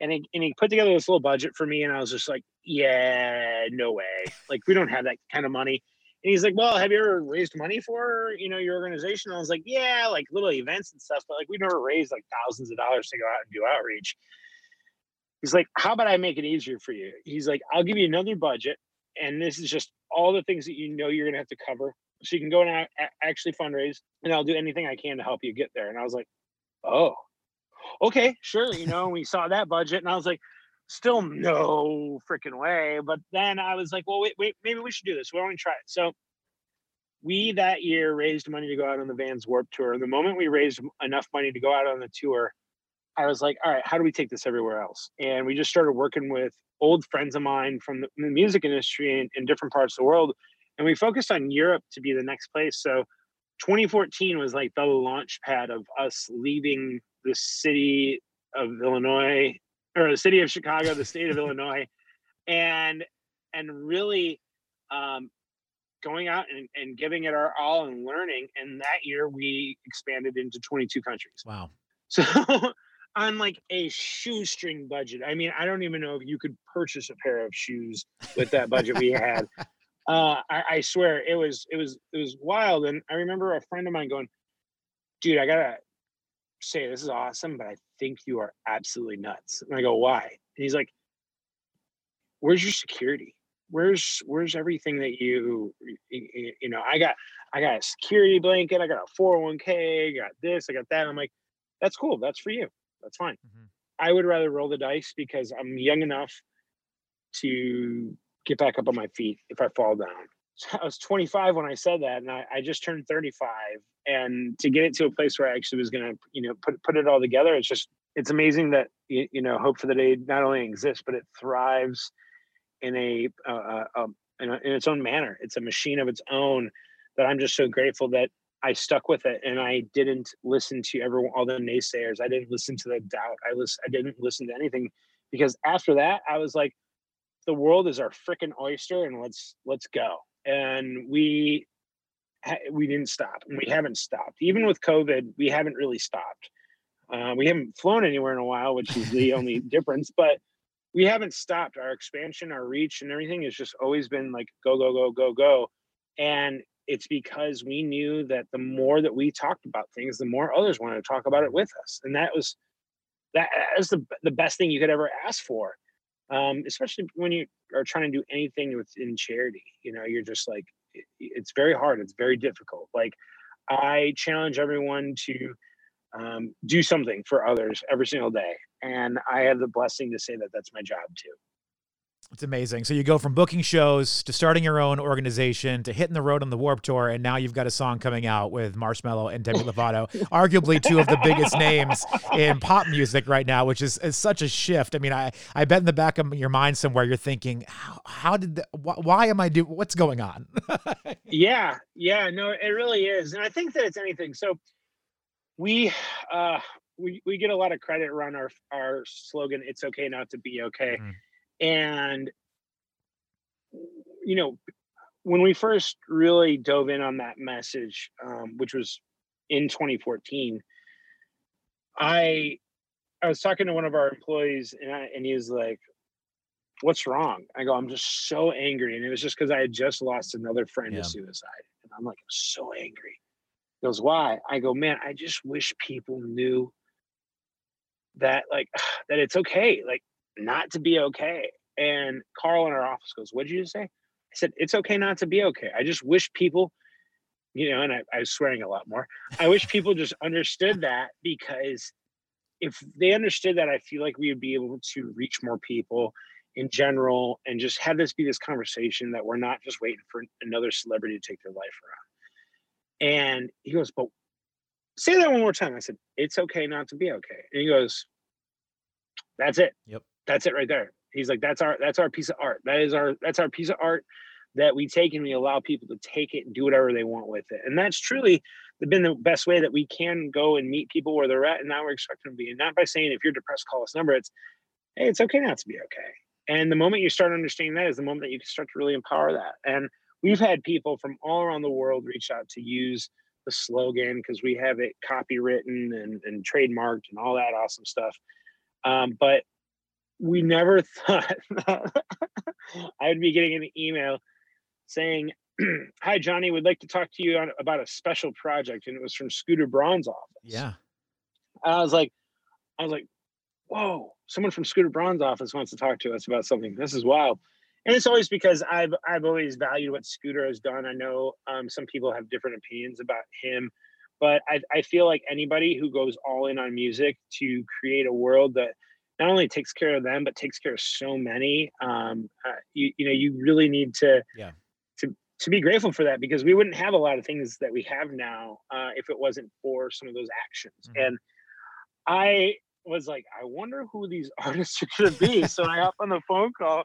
And 0.00 0.10
he, 0.10 0.28
and 0.32 0.42
he 0.42 0.54
put 0.56 0.70
together 0.70 0.92
this 0.92 1.08
little 1.08 1.20
budget 1.20 1.52
for 1.54 1.66
me. 1.66 1.82
And 1.82 1.92
I 1.92 2.00
was 2.00 2.10
just 2.10 2.28
like, 2.28 2.42
yeah, 2.64 3.66
no 3.70 3.92
way. 3.92 4.24
Like, 4.48 4.60
we 4.66 4.74
don't 4.74 4.88
have 4.88 5.04
that 5.04 5.16
kind 5.32 5.44
of 5.44 5.52
money. 5.52 5.82
And 6.22 6.30
he's 6.30 6.44
like, 6.44 6.54
Well, 6.56 6.76
have 6.76 6.90
you 6.90 6.98
ever 6.98 7.22
raised 7.22 7.56
money 7.56 7.80
for, 7.80 8.32
you 8.36 8.48
know, 8.48 8.58
your 8.58 8.76
organization? 8.76 9.30
And 9.30 9.36
I 9.36 9.40
was 9.40 9.48
like, 9.48 9.62
Yeah, 9.64 10.08
like 10.10 10.26
little 10.30 10.52
events 10.52 10.92
and 10.92 11.00
stuff, 11.00 11.24
but 11.26 11.36
like 11.36 11.48
we've 11.48 11.60
never 11.60 11.80
raised 11.80 12.12
like 12.12 12.24
thousands 12.44 12.70
of 12.70 12.76
dollars 12.76 13.08
to 13.08 13.18
go 13.18 13.24
out 13.24 13.40
and 13.44 13.52
do 13.52 13.64
outreach. 13.66 14.16
He's 15.40 15.54
like, 15.54 15.66
How 15.78 15.94
about 15.94 16.08
I 16.08 16.18
make 16.18 16.36
it 16.36 16.44
easier 16.44 16.78
for 16.78 16.92
you? 16.92 17.12
He's 17.24 17.48
like, 17.48 17.62
I'll 17.72 17.84
give 17.84 17.96
you 17.96 18.06
another 18.06 18.36
budget. 18.36 18.76
And 19.20 19.40
this 19.40 19.58
is 19.58 19.70
just 19.70 19.90
all 20.10 20.32
the 20.32 20.42
things 20.42 20.66
that 20.66 20.76
you 20.76 20.94
know 20.94 21.08
you're 21.08 21.26
gonna 21.26 21.38
have 21.38 21.48
to 21.48 21.56
cover. 21.66 21.94
So 22.22 22.36
you 22.36 22.40
can 22.40 22.50
go 22.50 22.62
and 22.62 22.86
actually 23.22 23.52
fundraise, 23.52 23.96
and 24.22 24.32
I'll 24.32 24.44
do 24.44 24.54
anything 24.54 24.86
I 24.86 24.96
can 24.96 25.16
to 25.16 25.22
help 25.22 25.40
you 25.42 25.54
get 25.54 25.70
there. 25.74 25.88
And 25.88 25.98
I 25.98 26.02
was 26.02 26.12
like, 26.12 26.26
Oh, 26.84 27.14
okay, 28.02 28.34
sure. 28.40 28.74
You 28.74 28.86
know, 28.86 29.08
we 29.08 29.24
saw 29.24 29.48
that 29.48 29.68
budget, 29.68 30.00
and 30.00 30.08
I 30.08 30.16
was 30.16 30.26
like, 30.26 30.40
still 30.90 31.22
no 31.22 32.18
freaking 32.28 32.58
way. 32.58 32.98
But 33.04 33.20
then 33.32 33.58
I 33.58 33.74
was 33.76 33.92
like, 33.92 34.04
well, 34.06 34.20
wait, 34.20 34.34
wait, 34.38 34.56
maybe 34.64 34.80
we 34.80 34.90
should 34.90 35.06
do 35.06 35.14
this. 35.14 35.32
Why 35.32 35.40
don't 35.40 35.50
we 35.50 35.56
try 35.56 35.72
it? 35.72 35.86
So 35.86 36.12
we 37.22 37.52
that 37.52 37.82
year 37.82 38.14
raised 38.14 38.48
money 38.48 38.66
to 38.66 38.76
go 38.76 38.90
out 38.90 38.98
on 38.98 39.06
the 39.06 39.14
Vans 39.14 39.46
Warp 39.46 39.68
Tour. 39.72 39.98
The 39.98 40.06
moment 40.06 40.36
we 40.36 40.48
raised 40.48 40.80
enough 41.02 41.28
money 41.32 41.52
to 41.52 41.60
go 41.60 41.72
out 41.72 41.86
on 41.86 42.00
the 42.00 42.08
tour, 42.12 42.52
I 43.16 43.26
was 43.26 43.40
like, 43.40 43.56
all 43.64 43.72
right, 43.72 43.82
how 43.84 43.98
do 43.98 44.04
we 44.04 44.12
take 44.12 44.30
this 44.30 44.46
everywhere 44.46 44.82
else? 44.82 45.10
And 45.20 45.46
we 45.46 45.54
just 45.54 45.70
started 45.70 45.92
working 45.92 46.28
with 46.28 46.52
old 46.80 47.04
friends 47.10 47.36
of 47.36 47.42
mine 47.42 47.78
from 47.84 48.00
the, 48.00 48.08
music 48.16 48.64
industry 48.64 49.20
in, 49.20 49.28
in 49.36 49.44
different 49.44 49.72
parts 49.72 49.94
of 49.94 50.02
the 50.02 50.06
world. 50.06 50.34
And 50.80 50.86
we 50.86 50.94
focused 50.94 51.30
on 51.30 51.50
Europe 51.50 51.84
to 51.92 52.00
be 52.00 52.14
the 52.14 52.22
next 52.22 52.48
place. 52.54 52.80
So 52.80 53.04
2014 53.60 54.38
was 54.38 54.54
like 54.54 54.72
the 54.74 54.84
launch 54.84 55.38
pad 55.44 55.68
of 55.68 55.84
us 56.00 56.26
leaving 56.30 56.98
the 57.22 57.34
city 57.34 58.18
of 58.56 58.70
Illinois 58.82 59.52
or 59.94 60.10
the 60.10 60.16
city 60.16 60.40
of 60.40 60.50
Chicago, 60.50 60.94
the 60.94 61.04
state 61.04 61.28
of 61.28 61.36
Illinois, 61.36 61.86
and 62.46 63.04
and 63.52 63.70
really 63.86 64.40
um, 64.90 65.28
going 66.02 66.28
out 66.28 66.46
and, 66.50 66.66
and 66.74 66.96
giving 66.96 67.24
it 67.24 67.34
our 67.34 67.52
all 67.60 67.84
and 67.84 68.06
learning. 68.06 68.48
And 68.56 68.80
that 68.80 69.00
year 69.04 69.28
we 69.28 69.76
expanded 69.84 70.38
into 70.38 70.58
22 70.60 71.02
countries. 71.02 71.42
Wow. 71.44 71.68
So 72.08 72.24
on 73.14 73.38
like 73.38 73.60
a 73.70 73.88
shoestring 73.90 74.88
budget. 74.88 75.20
I 75.24 75.34
mean, 75.34 75.52
I 75.56 75.64
don't 75.64 75.84
even 75.84 76.00
know 76.00 76.16
if 76.16 76.22
you 76.24 76.38
could 76.38 76.56
purchase 76.72 77.08
a 77.10 77.14
pair 77.22 77.44
of 77.44 77.52
shoes 77.52 78.04
with 78.36 78.50
that 78.50 78.68
budget 78.68 78.98
we 78.98 79.12
had. 79.12 79.46
Uh, 80.10 80.42
I, 80.50 80.62
I 80.70 80.80
swear 80.80 81.22
it 81.24 81.36
was 81.36 81.66
it 81.70 81.76
was 81.76 81.96
it 82.12 82.18
was 82.18 82.36
wild. 82.40 82.84
And 82.86 83.00
I 83.08 83.14
remember 83.14 83.54
a 83.54 83.60
friend 83.60 83.86
of 83.86 83.92
mine 83.92 84.08
going, 84.08 84.28
dude, 85.20 85.38
I 85.38 85.46
gotta 85.46 85.76
say 86.60 86.88
this 86.88 87.04
is 87.04 87.08
awesome, 87.08 87.56
but 87.56 87.68
I 87.68 87.76
think 88.00 88.18
you 88.26 88.40
are 88.40 88.52
absolutely 88.66 89.18
nuts. 89.18 89.62
And 89.62 89.78
I 89.78 89.82
go, 89.82 89.94
why? 89.94 90.22
And 90.22 90.62
he's 90.64 90.74
like, 90.74 90.92
where's 92.40 92.60
your 92.60 92.72
security? 92.72 93.36
Where's 93.70 94.20
where's 94.26 94.56
everything 94.56 94.98
that 94.98 95.20
you 95.20 95.72
you 96.10 96.68
know? 96.68 96.82
I 96.82 96.98
got 96.98 97.14
I 97.54 97.60
got 97.60 97.78
a 97.78 97.82
security 97.82 98.40
blanket. 98.40 98.80
I 98.80 98.88
got 98.88 98.98
a 98.98 99.22
401k. 99.22 100.08
I 100.08 100.18
got 100.18 100.32
this. 100.42 100.66
I 100.68 100.72
got 100.72 100.88
that. 100.90 101.06
I'm 101.06 101.14
like, 101.14 101.30
that's 101.80 101.94
cool. 101.94 102.18
That's 102.18 102.40
for 102.40 102.50
you. 102.50 102.66
That's 103.00 103.16
fine. 103.16 103.34
Mm-hmm. 103.34 103.66
I 104.00 104.10
would 104.10 104.24
rather 104.24 104.50
roll 104.50 104.68
the 104.68 104.76
dice 104.76 105.14
because 105.16 105.52
I'm 105.56 105.78
young 105.78 106.02
enough 106.02 106.32
to 107.42 108.16
get 108.46 108.58
back 108.58 108.78
up 108.78 108.88
on 108.88 108.94
my 108.94 109.06
feet 109.08 109.38
if 109.48 109.60
I 109.60 109.68
fall 109.76 109.96
down. 109.96 110.08
I 110.72 110.84
was 110.84 110.98
25 110.98 111.56
when 111.56 111.66
I 111.66 111.74
said 111.74 112.02
that, 112.02 112.18
and 112.18 112.30
I, 112.30 112.44
I 112.54 112.60
just 112.60 112.84
turned 112.84 113.06
35. 113.08 113.48
And 114.06 114.58
to 114.58 114.70
get 114.70 114.84
it 114.84 114.94
to 114.94 115.06
a 115.06 115.10
place 115.10 115.38
where 115.38 115.48
I 115.48 115.56
actually 115.56 115.78
was 115.78 115.90
going 115.90 116.04
to, 116.04 116.18
you 116.32 116.42
know, 116.42 116.54
put 116.62 116.82
put 116.82 116.96
it 116.96 117.06
all 117.06 117.20
together, 117.20 117.54
it's 117.54 117.68
just 117.68 117.88
it's 118.16 118.30
amazing 118.30 118.70
that 118.70 118.88
you, 119.08 119.28
you 119.32 119.42
know 119.42 119.58
Hope 119.58 119.78
for 119.78 119.86
the 119.86 119.94
Day 119.94 120.16
not 120.26 120.42
only 120.42 120.64
exists 120.64 121.02
but 121.04 121.14
it 121.14 121.24
thrives 121.38 122.12
in 122.82 122.96
a, 122.96 123.28
uh, 123.48 123.52
uh, 123.52 123.84
um, 123.94 124.16
in, 124.40 124.50
a 124.50 124.54
in 124.64 124.72
its 124.72 124.88
own 124.88 125.02
manner. 125.02 125.38
It's 125.40 125.56
a 125.56 125.60
machine 125.60 125.98
of 125.98 126.08
its 126.08 126.22
own 126.30 126.70
that 127.16 127.26
I'm 127.26 127.38
just 127.38 127.54
so 127.54 127.68
grateful 127.68 128.08
that 128.10 128.30
I 128.62 128.72
stuck 128.72 129.08
with 129.08 129.24
it 129.26 129.40
and 129.44 129.60
I 129.60 129.84
didn't 129.94 130.30
listen 130.44 130.82
to 130.90 131.00
everyone, 131.00 131.32
all 131.34 131.46
the 131.46 131.54
naysayers. 131.54 132.20
I 132.20 132.28
didn't 132.28 132.50
listen 132.50 132.76
to 132.76 132.88
the 132.88 133.00
doubt. 133.00 133.36
I 133.48 133.54
listen, 133.54 133.82
I 133.86 133.90
didn't 133.90 134.16
listen 134.18 134.46
to 134.48 134.54
anything 134.54 134.90
because 135.30 135.56
after 135.64 135.94
that, 135.94 136.22
I 136.28 136.38
was 136.38 136.54
like, 136.54 136.74
the 137.50 137.54
world 137.54 137.88
is 137.88 137.98
our 137.98 138.10
freaking 138.10 138.52
oyster 138.60 139.06
and 139.06 139.20
let's 139.20 139.56
let's 139.66 139.88
go. 139.88 140.18
And 140.46 141.10
we 141.10 141.66
we 142.70 142.86
didn't 142.86 143.08
stop 143.08 143.42
and 143.48 143.58
we 143.58 143.68
haven't 143.68 143.98
stopped. 143.98 144.36
Even 144.40 144.66
with 144.66 144.80
covid 144.80 145.32
we 145.36 145.48
haven't 145.48 145.74
really 145.74 145.98
stopped. 145.98 146.48
Uh, 147.12 147.34
we 147.36 147.46
haven't 147.46 147.76
flown 147.76 148.04
anywhere 148.04 148.32
in 148.32 148.38
a 148.38 148.44
while 148.44 148.76
which 148.76 148.96
is 148.96 149.10
the 149.10 149.32
only 149.32 149.58
difference 149.74 150.12
but 150.16 150.38
we 150.94 151.04
haven't 151.04 151.34
stopped. 151.34 151.76
Our 151.76 151.90
expansion 151.90 152.52
our 152.52 152.64
reach 152.64 153.02
and 153.02 153.10
everything 153.10 153.42
has 153.42 153.54
just 153.54 153.74
always 153.82 154.06
been 154.06 154.30
like 154.30 154.46
go 154.62 154.78
go 154.78 154.92
go 154.92 155.10
go 155.10 155.32
go. 155.32 155.70
And 156.16 156.62
it's 156.86 157.08
because 157.08 157.64
we 157.64 157.82
knew 157.82 158.28
that 158.28 158.46
the 158.52 158.58
more 158.58 159.02
that 159.02 159.14
we 159.14 159.32
talked 159.32 159.66
about 159.66 159.86
things 159.92 160.18
the 160.18 160.24
more 160.24 160.56
others 160.56 160.78
wanted 160.78 161.02
to 161.02 161.02
talk 161.02 161.26
about 161.26 161.42
it 161.42 161.52
with 161.52 161.70
us. 161.82 161.98
And 162.04 162.14
that 162.14 162.30
was 162.32 162.54
that 163.34 163.48
that 163.56 163.80
is 163.80 163.88
the, 163.88 164.06
the 164.22 164.30
best 164.30 164.56
thing 164.56 164.70
you 164.70 164.78
could 164.78 164.88
ever 164.88 165.10
ask 165.26 165.44
for 165.44 165.74
um, 166.30 166.62
especially 166.66 167.06
when 167.14 167.32
you 167.32 167.46
are 167.74 167.84
trying 167.84 168.10
to 168.10 168.18
do 168.18 168.24
anything 168.30 168.76
within 168.76 169.16
charity. 169.16 169.62
You 169.82 169.92
know, 169.92 170.04
you're 170.04 170.22
just 170.22 170.48
like, 170.48 170.64
it, 170.94 171.04
it's 171.18 171.52
very 171.54 171.74
hard. 171.74 172.00
It's 172.00 172.14
very 172.16 172.36
difficult. 172.36 172.88
Like, 172.94 173.12
I 173.68 174.14
challenge 174.16 174.58
everyone 174.58 175.14
to 175.26 175.54
um, 176.18 176.54
do 176.66 176.82
something 176.82 177.22
for 177.26 177.46
others 177.46 177.82
every 177.90 178.06
single 178.06 178.30
day, 178.30 178.54
and 178.82 179.18
I 179.30 179.40
have 179.42 179.58
the 179.58 179.68
blessing 179.68 180.10
to 180.12 180.18
say 180.18 180.36
that 180.36 180.48
that's 180.52 180.70
my 180.72 180.82
job 180.82 180.98
too. 181.16 181.34
It's 182.32 182.44
amazing. 182.44 182.84
So 182.84 182.94
you 182.94 183.02
go 183.02 183.18
from 183.18 183.34
booking 183.34 183.60
shows 183.60 184.22
to 184.22 184.32
starting 184.32 184.62
your 184.62 184.78
own 184.78 185.00
organization 185.00 185.82
to 185.82 185.92
hitting 185.92 186.14
the 186.14 186.22
road 186.22 186.44
on 186.44 186.50
the 186.50 186.56
Warp 186.56 186.80
Tour, 186.80 187.08
and 187.08 187.24
now 187.24 187.34
you've 187.36 187.52
got 187.52 187.66
a 187.66 187.72
song 187.72 187.98
coming 187.98 188.24
out 188.24 188.52
with 188.52 188.76
Marshmello 188.76 189.34
and 189.34 189.42
Demi 189.42 189.58
Lovato, 189.58 190.08
arguably 190.30 190.80
two 190.80 191.00
of 191.00 191.08
the 191.08 191.18
biggest 191.24 191.58
names 191.58 192.06
in 192.32 192.60
pop 192.60 192.86
music 192.86 193.26
right 193.26 193.44
now, 193.44 193.64
which 193.64 193.82
is, 193.82 193.98
is 193.98 194.16
such 194.16 194.42
a 194.42 194.48
shift. 194.48 194.94
I 194.94 195.00
mean, 195.00 195.12
I, 195.12 195.32
I 195.56 195.64
bet 195.64 195.80
in 195.80 195.86
the 195.86 195.92
back 195.92 196.18
of 196.18 196.32
your 196.32 196.48
mind 196.48 196.78
somewhere 196.78 197.02
you're 197.02 197.16
thinking, 197.16 197.64
how, 197.66 198.00
how 198.06 198.36
did 198.36 198.54
the, 198.54 198.66
wh- 198.72 199.04
why 199.04 199.26
am 199.26 199.40
I 199.40 199.48
doing 199.48 199.66
what's 199.66 199.96
going 199.96 200.20
on? 200.20 200.46
yeah, 201.24 201.78
yeah, 201.96 202.30
no, 202.30 202.50
it 202.50 202.68
really 202.68 203.06
is, 203.06 203.32
and 203.32 203.42
I 203.42 203.48
think 203.48 203.72
that 203.72 203.82
it's 203.82 203.96
anything. 203.96 204.34
So 204.34 204.56
we 205.58 205.92
uh, 206.32 206.60
we 206.96 207.20
we 207.26 207.38
get 207.38 207.50
a 207.50 207.56
lot 207.56 207.72
of 207.72 207.80
credit 207.80 208.08
around 208.08 208.36
our 208.36 208.50
our 208.72 209.02
slogan. 209.04 209.62
It's 209.66 209.82
okay 209.82 210.08
not 210.08 210.30
to 210.30 210.38
be 210.38 210.62
okay. 210.62 210.96
Mm 211.00 211.12
and, 211.60 212.30
you 214.24 214.36
know, 214.36 214.58
when 215.22 215.42
we 215.42 215.52
first 215.52 215.96
really 216.08 216.56
dove 216.56 216.88
in 216.88 217.00
on 217.00 217.18
that 217.18 217.38
message, 217.38 218.10
um, 218.24 218.56
which 218.56 218.74
was 218.74 219.00
in 219.48 219.68
2014, 219.68 220.60
I 221.98 222.58
I 223.22 223.28
was 223.28 223.40
talking 223.40 223.66
to 223.66 223.74
one 223.74 223.84
of 223.84 223.94
our 223.94 224.08
employees 224.08 224.74
and 224.80 224.94
I, 224.94 225.08
and 225.14 225.26
he 225.26 225.34
was 225.34 225.50
like, 225.50 225.78
"What's 226.80 227.06
wrong?" 227.06 227.44
I 227.54 227.64
go, 227.64 227.74
"I'm 227.74 227.88
just 227.88 228.28
so 228.28 228.52
angry," 228.52 228.96
and 228.96 229.04
it 229.04 229.10
was 229.10 229.20
just 229.20 229.36
because 229.36 229.50
I 229.50 229.58
had 229.58 229.72
just 229.72 230.00
lost 230.00 230.34
another 230.34 230.66
friend 230.66 230.94
yeah. 230.94 231.02
to 231.02 231.08
suicide, 231.08 231.64
and 231.82 231.92
I'm 231.96 232.04
like, 232.04 232.16
I'm 232.18 232.30
so 232.30 232.72
angry. 232.72 233.20
He 233.80 233.86
goes, 233.86 234.00
"Why?" 234.00 234.38
I 234.48 234.58
go, 234.60 234.72
"Man, 234.72 234.96
I 235.04 235.12
just 235.12 235.44
wish 235.44 235.74
people 235.86 236.20
knew 236.20 236.72
that 238.16 238.44
like 238.50 238.68
that 239.10 239.18
it's 239.18 239.36
okay. 239.36 239.82
Like 239.86 240.02
not 240.38 240.70
to 240.72 240.80
be 240.80 240.98
okay. 240.98 241.50
And 241.78 242.22
Carl 242.38 242.66
in 242.66 242.72
our 242.72 242.86
office 242.86 243.12
goes, 243.16 243.30
What 243.32 243.46
did 243.46 243.54
you 243.54 243.66
say? 243.66 243.82
I 243.82 244.34
said, 244.34 244.52
It's 244.56 244.74
okay 244.74 244.98
not 244.98 245.18
to 245.18 245.26
be 245.26 245.42
okay. 245.44 245.70
I 245.76 245.82
just 245.82 246.02
wish 246.02 246.32
people, 246.32 246.72
you 247.54 247.70
know, 247.70 247.82
and 247.82 247.92
I, 247.92 248.02
I 248.12 248.20
was 248.20 248.30
swearing 248.30 248.62
a 248.62 248.68
lot 248.68 248.88
more. 248.88 249.06
I 249.38 249.48
wish 249.48 249.68
people 249.68 249.94
just 249.94 250.14
understood 250.22 250.82
that 250.82 251.08
because 251.22 251.92
if 252.60 252.78
they 252.96 253.12
understood 253.12 253.56
that, 253.56 253.68
I 253.68 253.78
feel 253.78 254.02
like 254.02 254.18
we 254.18 254.28
would 254.28 254.40
be 254.40 254.54
able 254.54 254.78
to 254.94 255.12
reach 255.16 255.42
more 255.42 255.58
people 255.58 256.12
in 256.56 256.68
general 256.70 257.40
and 257.46 257.60
just 257.60 257.78
have 257.78 257.96
this 257.96 258.12
be 258.12 258.24
this 258.24 258.38
conversation 258.38 259.12
that 259.12 259.24
we're 259.24 259.36
not 259.36 259.58
just 259.64 259.80
waiting 259.80 260.00
for 260.10 260.22
another 260.42 260.70
celebrity 260.70 261.18
to 261.18 261.32
take 261.32 261.38
their 261.42 261.52
life 261.52 261.76
around. 261.84 263.12
And 263.12 263.50
he 263.62 263.72
goes, 263.72 263.90
But 263.90 264.06
say 264.98 265.16
that 265.16 265.30
one 265.30 265.40
more 265.40 265.52
time. 265.52 265.74
I 265.74 265.78
said, 265.78 265.96
It's 266.16 266.38
okay 266.38 266.66
not 266.66 266.88
to 266.88 266.96
be 266.96 267.10
okay. 267.10 267.40
And 267.52 267.62
he 267.62 267.68
goes, 267.68 268.06
That's 269.38 269.58
it. 269.58 269.72
Yep. 269.86 270.02
That's 270.30 270.46
it 270.46 270.54
right 270.54 270.68
there. 270.68 270.92
He's 271.12 271.28
like, 271.28 271.40
that's 271.40 271.60
our 271.60 271.76
that's 271.80 271.98
our 271.98 272.08
piece 272.08 272.28
of 272.28 272.36
art. 272.40 272.62
That 272.64 272.80
is 272.80 272.94
our 272.94 273.14
that's 273.20 273.40
our 273.40 273.48
piece 273.48 273.68
of 273.68 273.76
art 273.82 274.04
that 274.54 274.76
we 274.76 274.86
take 274.86 275.12
and 275.14 275.24
we 275.24 275.32
allow 275.32 275.58
people 275.58 275.88
to 275.88 275.98
take 276.02 276.34
it 276.34 276.46
and 276.46 276.54
do 276.54 276.64
whatever 276.64 276.92
they 276.92 277.02
want 277.02 277.26
with 277.26 277.44
it. 277.50 277.60
And 277.64 277.76
that's 277.76 277.98
truly 277.98 278.42
been 278.88 279.02
the 279.02 279.14
best 279.14 279.46
way 279.46 279.60
that 279.60 279.72
we 279.72 279.86
can 279.86 280.30
go 280.30 280.56
and 280.56 280.68
meet 280.68 280.88
people 280.88 281.14
where 281.14 281.26
they're 281.26 281.44
at. 281.44 281.60
And 281.60 281.68
now 281.68 281.82
we're 281.82 281.92
expecting 281.92 282.30
them 282.30 282.36
to 282.36 282.44
be. 282.44 282.50
And 282.50 282.58
not 282.58 282.76
by 282.76 282.84
saying 282.84 283.12
if 283.12 283.24
you're 283.24 283.32
depressed, 283.32 283.66
call 283.68 283.82
us 283.82 283.94
number. 283.94 284.12
It's 284.12 284.30
hey, 284.94 285.08
it's 285.08 285.20
okay 285.20 285.40
not 285.40 285.58
to 285.58 285.68
be 285.68 285.78
okay. 285.78 286.10
And 286.48 286.70
the 286.70 286.76
moment 286.76 287.02
you 287.02 287.10
start 287.10 287.32
understanding 287.32 287.74
that 287.74 287.88
is 287.88 287.96
the 287.96 288.02
moment 288.02 288.22
that 288.22 288.30
you 288.30 288.38
can 288.38 288.46
start 288.46 288.68
to 288.72 288.78
really 288.78 288.94
empower 288.94 289.32
that. 289.32 289.54
And 289.64 289.88
we've 290.22 290.40
had 290.40 290.62
people 290.62 290.96
from 290.96 291.16
all 291.22 291.42
around 291.42 291.62
the 291.62 291.70
world 291.70 292.04
reach 292.04 292.30
out 292.30 292.48
to 292.50 292.60
use 292.60 293.10
the 293.46 293.52
slogan 293.52 294.16
because 294.16 294.42
we 294.42 294.54
have 294.54 294.78
it 294.78 294.94
copywritten 295.08 296.02
and, 296.02 296.20
and 296.24 296.44
trademarked 296.44 297.08
and 297.10 297.18
all 297.18 297.34
that 297.34 297.54
awesome 297.54 297.84
stuff. 297.84 298.16
Um, 298.84 299.16
but 299.18 299.42
we 300.20 300.42
never 300.42 300.82
thought 301.06 301.36
I 301.66 303.08
would 303.08 303.20
be 303.20 303.32
getting 303.32 303.54
an 303.56 303.68
email 303.76 304.18
saying, 304.86 305.32
"Hi, 306.02 306.18
Jonny, 306.18 306.50
we'd 306.50 306.64
like 306.64 306.80
to 306.80 306.86
talk 306.86 307.08
to 307.14 307.22
you 307.22 307.38
on, 307.38 307.50
about 307.58 307.80
a 307.80 307.86
special 307.86 308.32
project," 308.32 308.86
and 308.86 308.96
it 308.96 309.02
was 309.02 309.14
from 309.14 309.30
Scooter 309.30 309.66
Braun's 309.66 310.08
office. 310.08 310.42
Yeah, 310.42 310.74
I 311.64 311.78
was 311.78 311.92
like, 311.92 312.12
I 312.78 312.82
was 312.82 312.92
like, 312.92 313.06
"Whoa!" 313.68 314.12
Someone 314.26 314.50
from 314.50 314.64
Scooter 314.64 314.90
Braun's 314.90 315.22
office 315.22 315.54
wants 315.54 315.70
to 315.70 315.76
talk 315.76 315.98
to 316.00 316.12
us 316.12 316.26
about 316.26 316.44
something. 316.44 316.76
This 316.76 316.94
is 316.94 317.04
wild. 317.04 317.38
And 317.86 317.96
it's 317.96 318.06
always 318.06 318.28
because 318.28 318.62
I've 318.70 318.92
I've 319.08 319.24
always 319.24 319.56
valued 319.56 319.92
what 319.92 320.04
Scooter 320.04 320.46
has 320.46 320.60
done. 320.60 320.84
I 320.84 320.92
know 320.92 321.32
um, 321.46 321.68
some 321.70 321.86
people 321.86 322.12
have 322.12 322.28
different 322.28 322.58
opinions 322.58 323.00
about 323.00 323.24
him, 323.42 323.70
but 324.20 324.42
I, 324.48 324.60
I 324.72 324.82
feel 324.82 325.06
like 325.06 325.22
anybody 325.30 325.78
who 325.80 325.90
goes 325.90 326.16
all 326.28 326.46
in 326.46 326.58
on 326.58 326.74
music 326.74 327.16
to 327.38 327.64
create 327.80 328.06
a 328.06 328.12
world 328.12 328.54
that 328.54 328.74
not 329.20 329.28
only 329.28 329.46
takes 329.46 329.72
care 329.72 329.96
of 329.96 330.02
them 330.02 330.24
but 330.24 330.34
takes 330.34 330.58
care 330.58 330.72
of 330.72 330.80
so 330.80 331.16
many 331.16 331.70
um, 331.80 332.28
uh, 332.44 332.52
you, 332.74 332.92
you 332.96 333.06
know 333.06 333.12
you 333.12 333.38
really 333.40 333.68
need 333.68 333.94
to 333.94 334.22
yeah. 334.36 334.50
to 334.98 335.14
to 335.38 335.50
be 335.50 335.60
grateful 335.60 335.92
for 335.92 336.04
that 336.04 336.20
because 336.20 336.42
we 336.42 336.54
wouldn't 336.54 336.74
have 336.74 336.94
a 336.94 336.96
lot 336.96 337.18
of 337.18 337.24
things 337.24 337.56
that 337.60 337.72
we 337.72 337.82
have 337.82 338.10
now 338.10 338.58
uh, 338.74 338.88
if 338.96 339.08
it 339.08 339.18
wasn't 339.18 339.48
for 339.62 339.90
some 339.90 340.08
of 340.08 340.14
those 340.14 340.28
actions. 340.44 340.74
Mm-hmm. 340.88 341.06
and 341.06 341.18
i 342.08 342.54
was 342.86 343.06
like 343.06 343.24
i 343.40 343.44
wonder 343.44 343.84
who 343.92 344.08
these 344.08 344.30
artists 344.44 344.82
are 344.82 344.86
going 344.98 345.14
to 345.14 345.18
be. 345.20 345.46
So 345.46 345.64
i 345.64 345.78
hop 345.78 345.94
on 346.00 346.08
the 346.08 346.20
phone 346.26 346.52
call 346.56 346.82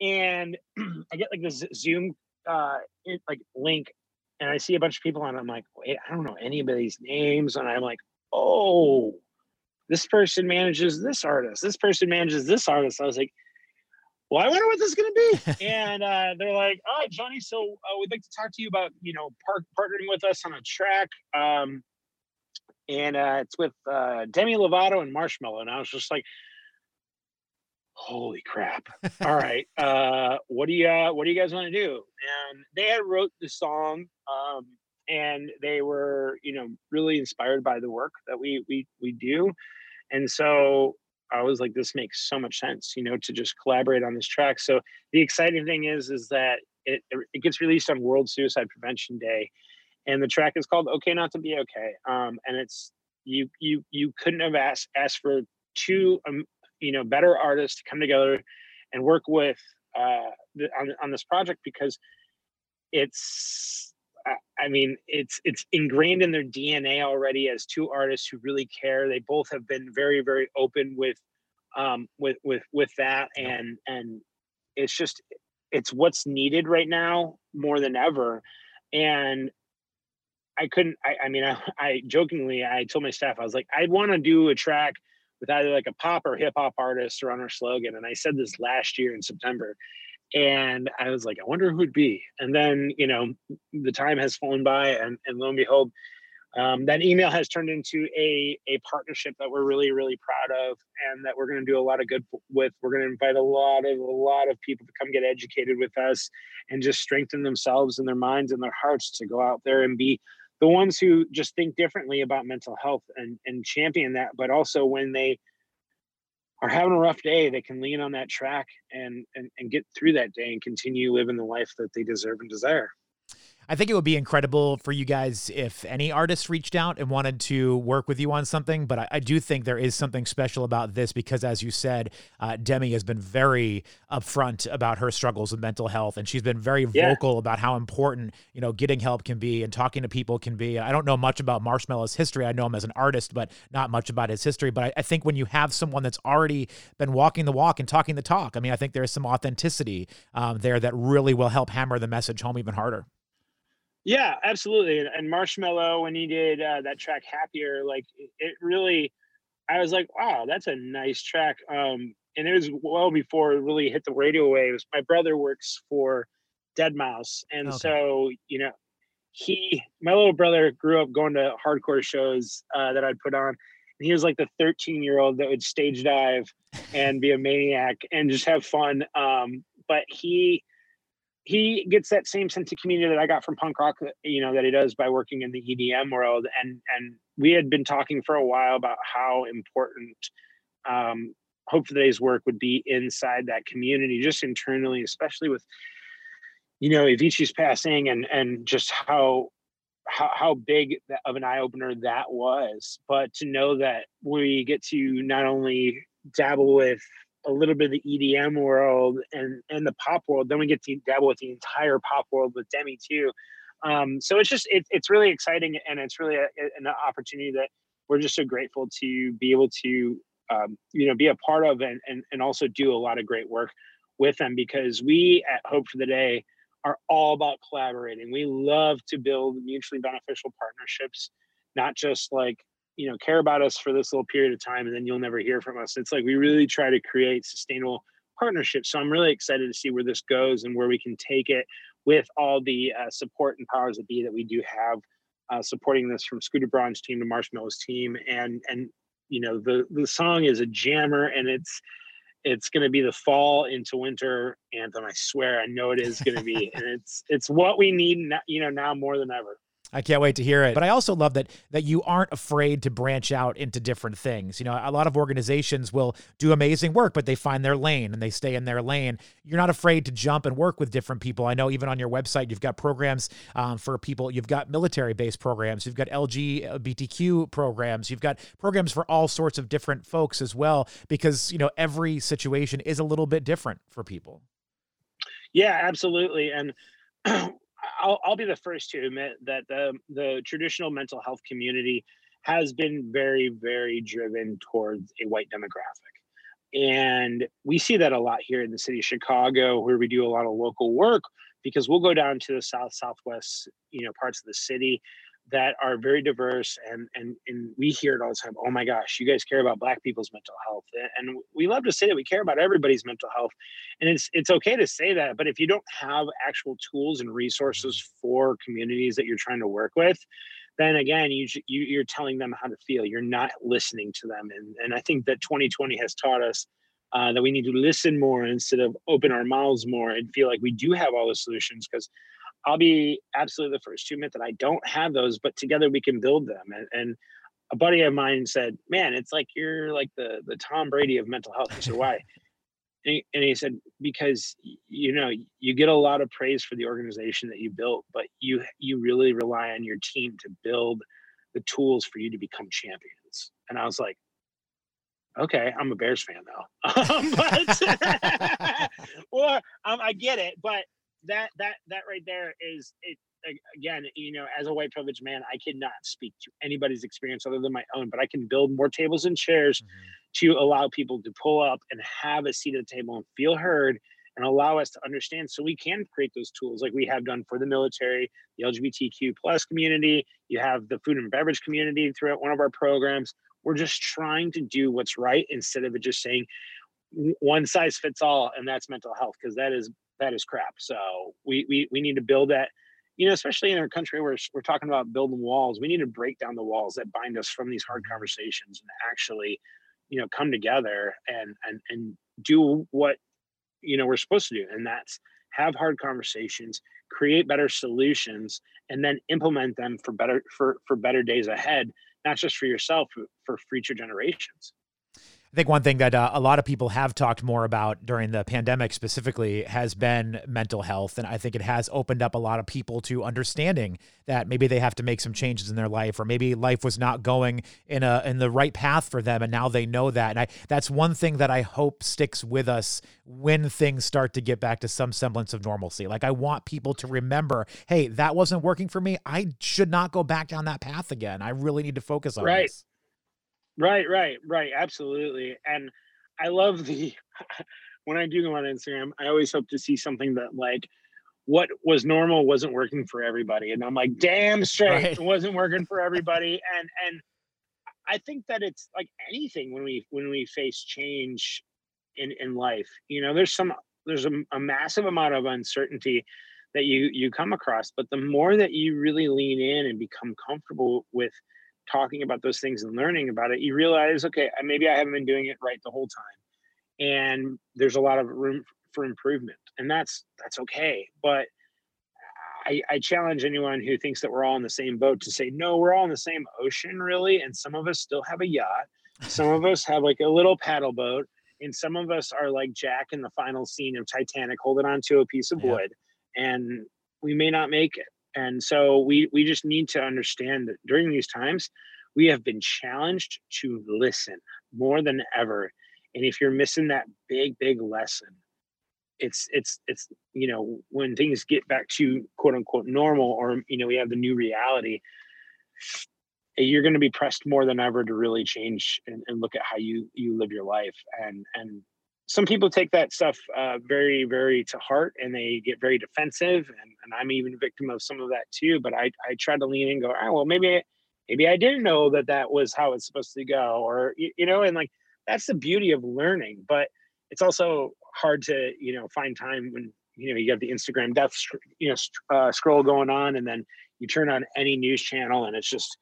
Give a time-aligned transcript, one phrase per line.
[0.00, 0.56] and
[1.12, 2.14] i get like this zoom
[2.48, 3.92] uh it, like link
[4.40, 6.98] and i see a bunch of people and i'm like wait i don't know anybody's
[7.00, 7.56] names.
[7.56, 7.98] And i'm like
[8.32, 9.14] oh
[9.88, 13.00] this person manages this artist, this person manages this artist.
[13.00, 13.32] I was like,
[14.30, 15.64] well, I wonder what this is going to be.
[15.66, 18.68] and uh, they're like, all right, Jonny, so uh, we'd like to talk to you
[18.68, 21.08] about, you know, par- partnering with us on a track.
[21.34, 21.82] Um,
[22.88, 25.60] and uh, it's with uh, Demi Lovato and Marshmello.
[25.60, 26.24] And I was just like,
[27.92, 28.86] holy crap.
[29.22, 29.66] all right.
[29.76, 32.02] Uh, what do you, uh, what do you guys want to do?
[32.50, 34.06] And they had wrote the song.
[34.30, 34.66] Um,
[35.08, 39.52] and they were, you know, really inspired by the work that we, we, we do
[40.10, 40.94] and so
[41.32, 44.26] I was like, this makes so much sense, you know, to just collaborate on this
[44.26, 44.58] track.
[44.58, 44.80] So
[45.12, 49.50] the exciting thing is, is that it, it gets released on World Suicide Prevention Day,
[50.06, 52.92] and the track is called "Okay Not to Be Okay." Um, and it's
[53.24, 55.42] you you you couldn't have asked asked for
[55.74, 56.44] two um,
[56.80, 58.42] you know better artists to come together
[58.94, 59.58] and work with
[59.98, 61.98] uh, the, on on this project because
[62.90, 63.92] it's
[64.58, 69.08] I mean, it's it's ingrained in their DNA already as two artists who really care.
[69.08, 71.16] They both have been very, very open with
[71.76, 74.20] um, with with with that, and and
[74.76, 75.22] it's just
[75.70, 78.42] it's what's needed right now more than ever.
[78.92, 79.50] And
[80.58, 80.96] I couldn't.
[81.04, 84.12] I, I mean, I, I jokingly I told my staff I was like, I want
[84.12, 84.94] to do a track
[85.40, 87.94] with either like a pop or hip hop artist or on our slogan.
[87.94, 89.76] And I said this last year in September,
[90.34, 92.22] and I was like, I wonder who it'd be.
[92.38, 93.32] And then, you know,
[93.72, 95.90] the time has flown by, and, and lo and behold,
[96.56, 100.78] um, that email has turned into a a partnership that we're really really proud of,
[101.10, 102.72] and that we're going to do a lot of good with.
[102.80, 105.76] We're going to invite a lot of a lot of people to come get educated
[105.78, 106.30] with us,
[106.70, 109.98] and just strengthen themselves and their minds and their hearts to go out there and
[109.98, 110.20] be
[110.60, 114.30] the ones who just think differently about mental health and and champion that.
[114.34, 115.38] But also when they
[116.60, 119.86] are having a rough day, they can lean on that track and, and and get
[119.96, 122.90] through that day and continue living the life that they deserve and desire.
[123.70, 127.10] I think it would be incredible for you guys if any artist reached out and
[127.10, 128.86] wanted to work with you on something.
[128.86, 132.10] But I, I do think there is something special about this because, as you said,
[132.40, 136.58] uh, Demi has been very upfront about her struggles with mental health, and she's been
[136.58, 137.10] very yeah.
[137.10, 140.56] vocal about how important you know getting help can be and talking to people can
[140.56, 140.78] be.
[140.78, 142.46] I don't know much about Marshmello's history.
[142.46, 144.70] I know him as an artist, but not much about his history.
[144.70, 147.88] But I, I think when you have someone that's already been walking the walk and
[147.88, 151.50] talking the talk, I mean, I think there's some authenticity um, there that really will
[151.50, 153.04] help hammer the message home even harder.
[154.04, 154.98] Yeah, absolutely.
[155.00, 159.12] And, Marshmello, when he did uh, that track "Happier," like it, it, really,
[159.68, 161.56] I was like, wow, that's a nice track.
[161.70, 164.86] Um, and it was well before it really hit the radio waves.
[164.94, 166.26] My brother works for
[166.78, 167.76] deadmau5, and okay.
[167.76, 168.72] so you know,
[169.32, 173.48] he, my little brother, grew up going to hardcore shows uh, that I'd put on.
[173.48, 176.52] And he was like the 13 year old that would stage dive
[176.94, 179.04] and be a maniac and just have fun.
[179.14, 180.62] Um, but he
[181.48, 184.52] he gets that same sense of community that I got from punk rock, you know,
[184.52, 186.46] that he does by working in the EDM world.
[186.62, 190.18] And and we had been talking for a while about how important
[190.86, 191.34] um,
[191.68, 195.64] Hope for work would be inside that community, just internally, especially with,
[196.80, 199.48] you know, Avicii's passing and and just how
[200.06, 202.98] how, how big of an eye opener that was.
[203.08, 205.98] But to know that we get to not only
[206.36, 207.00] dabble with
[207.48, 210.48] a little bit of the EDM world and and the pop world.
[210.48, 213.32] Then we get to dabble with the entire pop world with Demi too.
[213.84, 216.46] Um, so it's just it, it's really exciting and it's really a,
[216.76, 217.68] an opportunity that
[218.08, 220.20] we're just so grateful to be able to
[220.50, 223.26] um, you know be a part of and, and and also do a lot of
[223.26, 223.70] great work
[224.18, 226.44] with them because we at Hope for the Day
[226.84, 228.30] are all about collaborating.
[228.30, 231.30] We love to build mutually beneficial partnerships,
[231.76, 232.58] not just like
[232.98, 235.38] you know care about us for this little period of time and then you'll never
[235.38, 235.96] hear from us.
[235.96, 238.04] It's like we really try to create sustainable
[238.38, 238.90] partnerships.
[238.90, 241.64] So i'm really excited to see where this goes and where we can take it
[242.04, 244.98] with all the uh, support and powers that be that we do have
[245.50, 248.16] uh, supporting this from scooter braun's team to marshmello's team.
[248.28, 248.90] And and
[249.28, 251.80] you know the the song is a jammer and it's
[252.44, 255.60] it's going to be the fall into winter anthem i swear.
[255.60, 258.70] I know it is going to be and it's it's what we need you know
[258.70, 259.58] now more than ever
[259.92, 260.74] I can't wait to hear it.
[260.74, 264.60] But I also love that that you aren't afraid to branch out into different things.
[264.60, 268.12] You know, a lot of organizations will do amazing work, but they find their lane
[268.12, 269.18] and they stay in their lane.
[269.44, 271.46] You're not afraid to jump and work with different people.
[271.46, 274.30] I know even on your website, you've got programs um, for people.
[274.30, 275.86] You've got military-based programs.
[275.86, 278.10] You've got LGBTQ programs.
[278.10, 282.20] You've got programs for all sorts of different folks as well, because you know every
[282.20, 284.42] situation is a little bit different for people.
[285.52, 286.74] Yeah, absolutely, and.
[288.00, 292.04] I'll, I'll be the first to admit that the the traditional mental health community
[292.42, 296.14] has been very very driven towards a white demographic.
[296.74, 300.26] And we see that a lot here in the city of chicago where we do
[300.26, 301.22] a lot of local work
[301.64, 305.00] because we'll go down to the south southwest you know parts of the city
[305.50, 308.84] that are very diverse and and and we hear it all the time oh my
[308.84, 310.84] gosh you guys care about black people's mental health
[311.18, 313.50] and we love to say that we care about everybody's mental health
[314.00, 317.34] and it's it's okay to say that but if you don't have actual tools and
[317.34, 318.28] resources mm-hmm.
[318.28, 320.18] for communities that you're trying to work with
[320.78, 324.48] then again you, you you're telling them how to feel you're not listening to them
[324.56, 326.66] and and i think that 2020 has taught us
[327.12, 330.48] uh, that we need to listen more instead of open our mouths more and feel
[330.48, 332.10] like we do have all the solutions because
[332.66, 336.00] I'll be absolutely the first to admit that I don't have those, but together we
[336.00, 336.64] can build them.
[336.74, 337.16] And, and
[337.72, 341.28] a buddy of mine said, "Man, it's like you're like the the Tom Brady of
[341.28, 342.14] mental health." I said, "Why?"
[343.04, 344.56] And he, and he said, "Because
[344.88, 345.30] you know
[345.60, 349.00] you get a lot of praise for the organization that you built, but you you
[349.00, 351.02] really rely on your team to build
[351.54, 354.16] the tools for you to become champions." And I was like,
[355.38, 356.90] okay, I'm a Bears fan though.
[357.16, 358.90] um, but,
[359.32, 360.84] well, um, I get it, but
[361.26, 363.18] that that that right there is it
[363.76, 367.60] again you know as a white privileged man i cannot speak to anybody's experience other
[367.60, 370.52] than my own but i can build more tables and chairs mm-hmm.
[370.52, 373.56] to allow people to pull up and have a seat at the table and feel
[373.56, 373.98] heard
[374.36, 377.44] and allow us to understand so we can create those tools like we have done
[377.48, 382.40] for the military the lgbtq plus community you have the food and beverage community throughout
[382.40, 383.34] one of our programs
[383.64, 386.46] we're just trying to do what's right instead of it just saying
[387.40, 389.90] one size fits all and that's mental health because that is
[390.20, 390.74] that is crap.
[390.78, 390.96] So
[391.44, 392.68] we we we need to build that.
[393.16, 396.06] You know, especially in our country where we're talking about building walls, we need to
[396.06, 398.12] break down the walls that bind us from these hard mm-hmm.
[398.12, 399.60] conversations and actually,
[400.08, 403.16] you know, come together and and and do what
[403.80, 405.18] you know we're supposed to do, and that's
[405.52, 406.80] have hard conversations,
[407.10, 411.90] create better solutions, and then implement them for better for for better days ahead,
[412.28, 413.08] not just for yourself,
[413.44, 414.74] for future generations.
[415.58, 418.44] Think one thing that uh, a lot of people have talked more about during the
[418.44, 421.18] pandemic specifically has been mental health.
[421.18, 424.68] And I think it has opened up a lot of people to understanding that maybe
[424.68, 427.62] they have to make some changes in their life or maybe life was not going
[427.88, 430.30] in a in the right path for them and now they know that.
[430.30, 434.40] And I that's one thing that I hope sticks with us when things start to
[434.40, 436.06] get back to some semblance of normalcy.
[436.06, 439.18] Like I want people to remember, hey, that wasn't working for me.
[439.26, 441.42] I should not go back down that path again.
[441.42, 442.66] I really need to focus on right.
[442.66, 442.84] this.
[443.78, 444.70] Right, right, right.
[444.76, 445.56] Absolutely.
[445.66, 445.90] And
[446.40, 447.14] I love the
[448.04, 450.88] when I do go on Instagram, I always hope to see something that like
[451.46, 453.72] what was normal wasn't working for everybody.
[453.72, 455.04] And I'm like, damn straight, right.
[455.12, 456.60] it wasn't working for everybody.
[456.78, 457.20] And and
[458.08, 461.62] I think that it's like anything when we when we face change
[462.16, 462.88] in in life.
[463.08, 463.72] You know, there's some
[464.06, 466.24] there's a, a massive amount of uncertainty
[466.74, 470.34] that you you come across, but the more that you really lean in and become
[470.46, 471.32] comfortable with
[471.90, 475.26] talking about those things and learning about it, you realize, okay, maybe I haven't been
[475.26, 479.90] doing it right the whole time, and there's a lot of room for improvement, and
[479.90, 481.08] that's that's okay.
[481.22, 481.46] But
[482.66, 485.50] I, I challenge anyone who thinks that we're all in the same boat to say,
[485.50, 488.46] no, we're all in the same ocean, really, and some of us still have a
[488.46, 488.86] yacht,
[489.22, 491.26] some of us have like a little paddle boat,
[491.60, 495.20] and some of us are like Jack in the final scene of Titanic, holding onto
[495.20, 495.72] a piece of yeah.
[495.72, 495.92] wood,
[496.36, 496.86] and
[497.22, 498.06] we may not make it
[498.38, 501.70] and so we we just need to understand that during these times
[502.16, 504.38] we have been challenged to listen
[504.76, 505.70] more than ever.
[506.14, 508.28] And if you're missing that big big lesson
[509.20, 513.76] it's it's it's you know when things get back to quote unquote normal or you
[513.76, 515.00] know we have the new reality
[516.58, 519.62] you're going to be pressed more than ever to really change and, and look at
[519.64, 520.94] how you you live your life.
[521.20, 521.82] And and
[522.28, 526.66] some people take that stuff uh, very, very to heart and they get very defensive.
[526.68, 528.80] And, and I'm even a victim of some of that too.
[528.80, 530.82] But I, I try to lean in and go, oh, well, maybe,
[531.26, 533.82] maybe I didn't know that that was how it's supposed to go.
[533.82, 534.90] Or, you, you know, and like
[535.26, 536.66] that's the beauty of learning.
[536.68, 536.88] But
[537.30, 541.14] it's also hard to, you know, find time when, you know, you got the Instagram
[541.14, 541.32] death,
[541.78, 543.64] you know, uh, scroll going on and then
[544.00, 545.96] you turn on any news channel and it's just,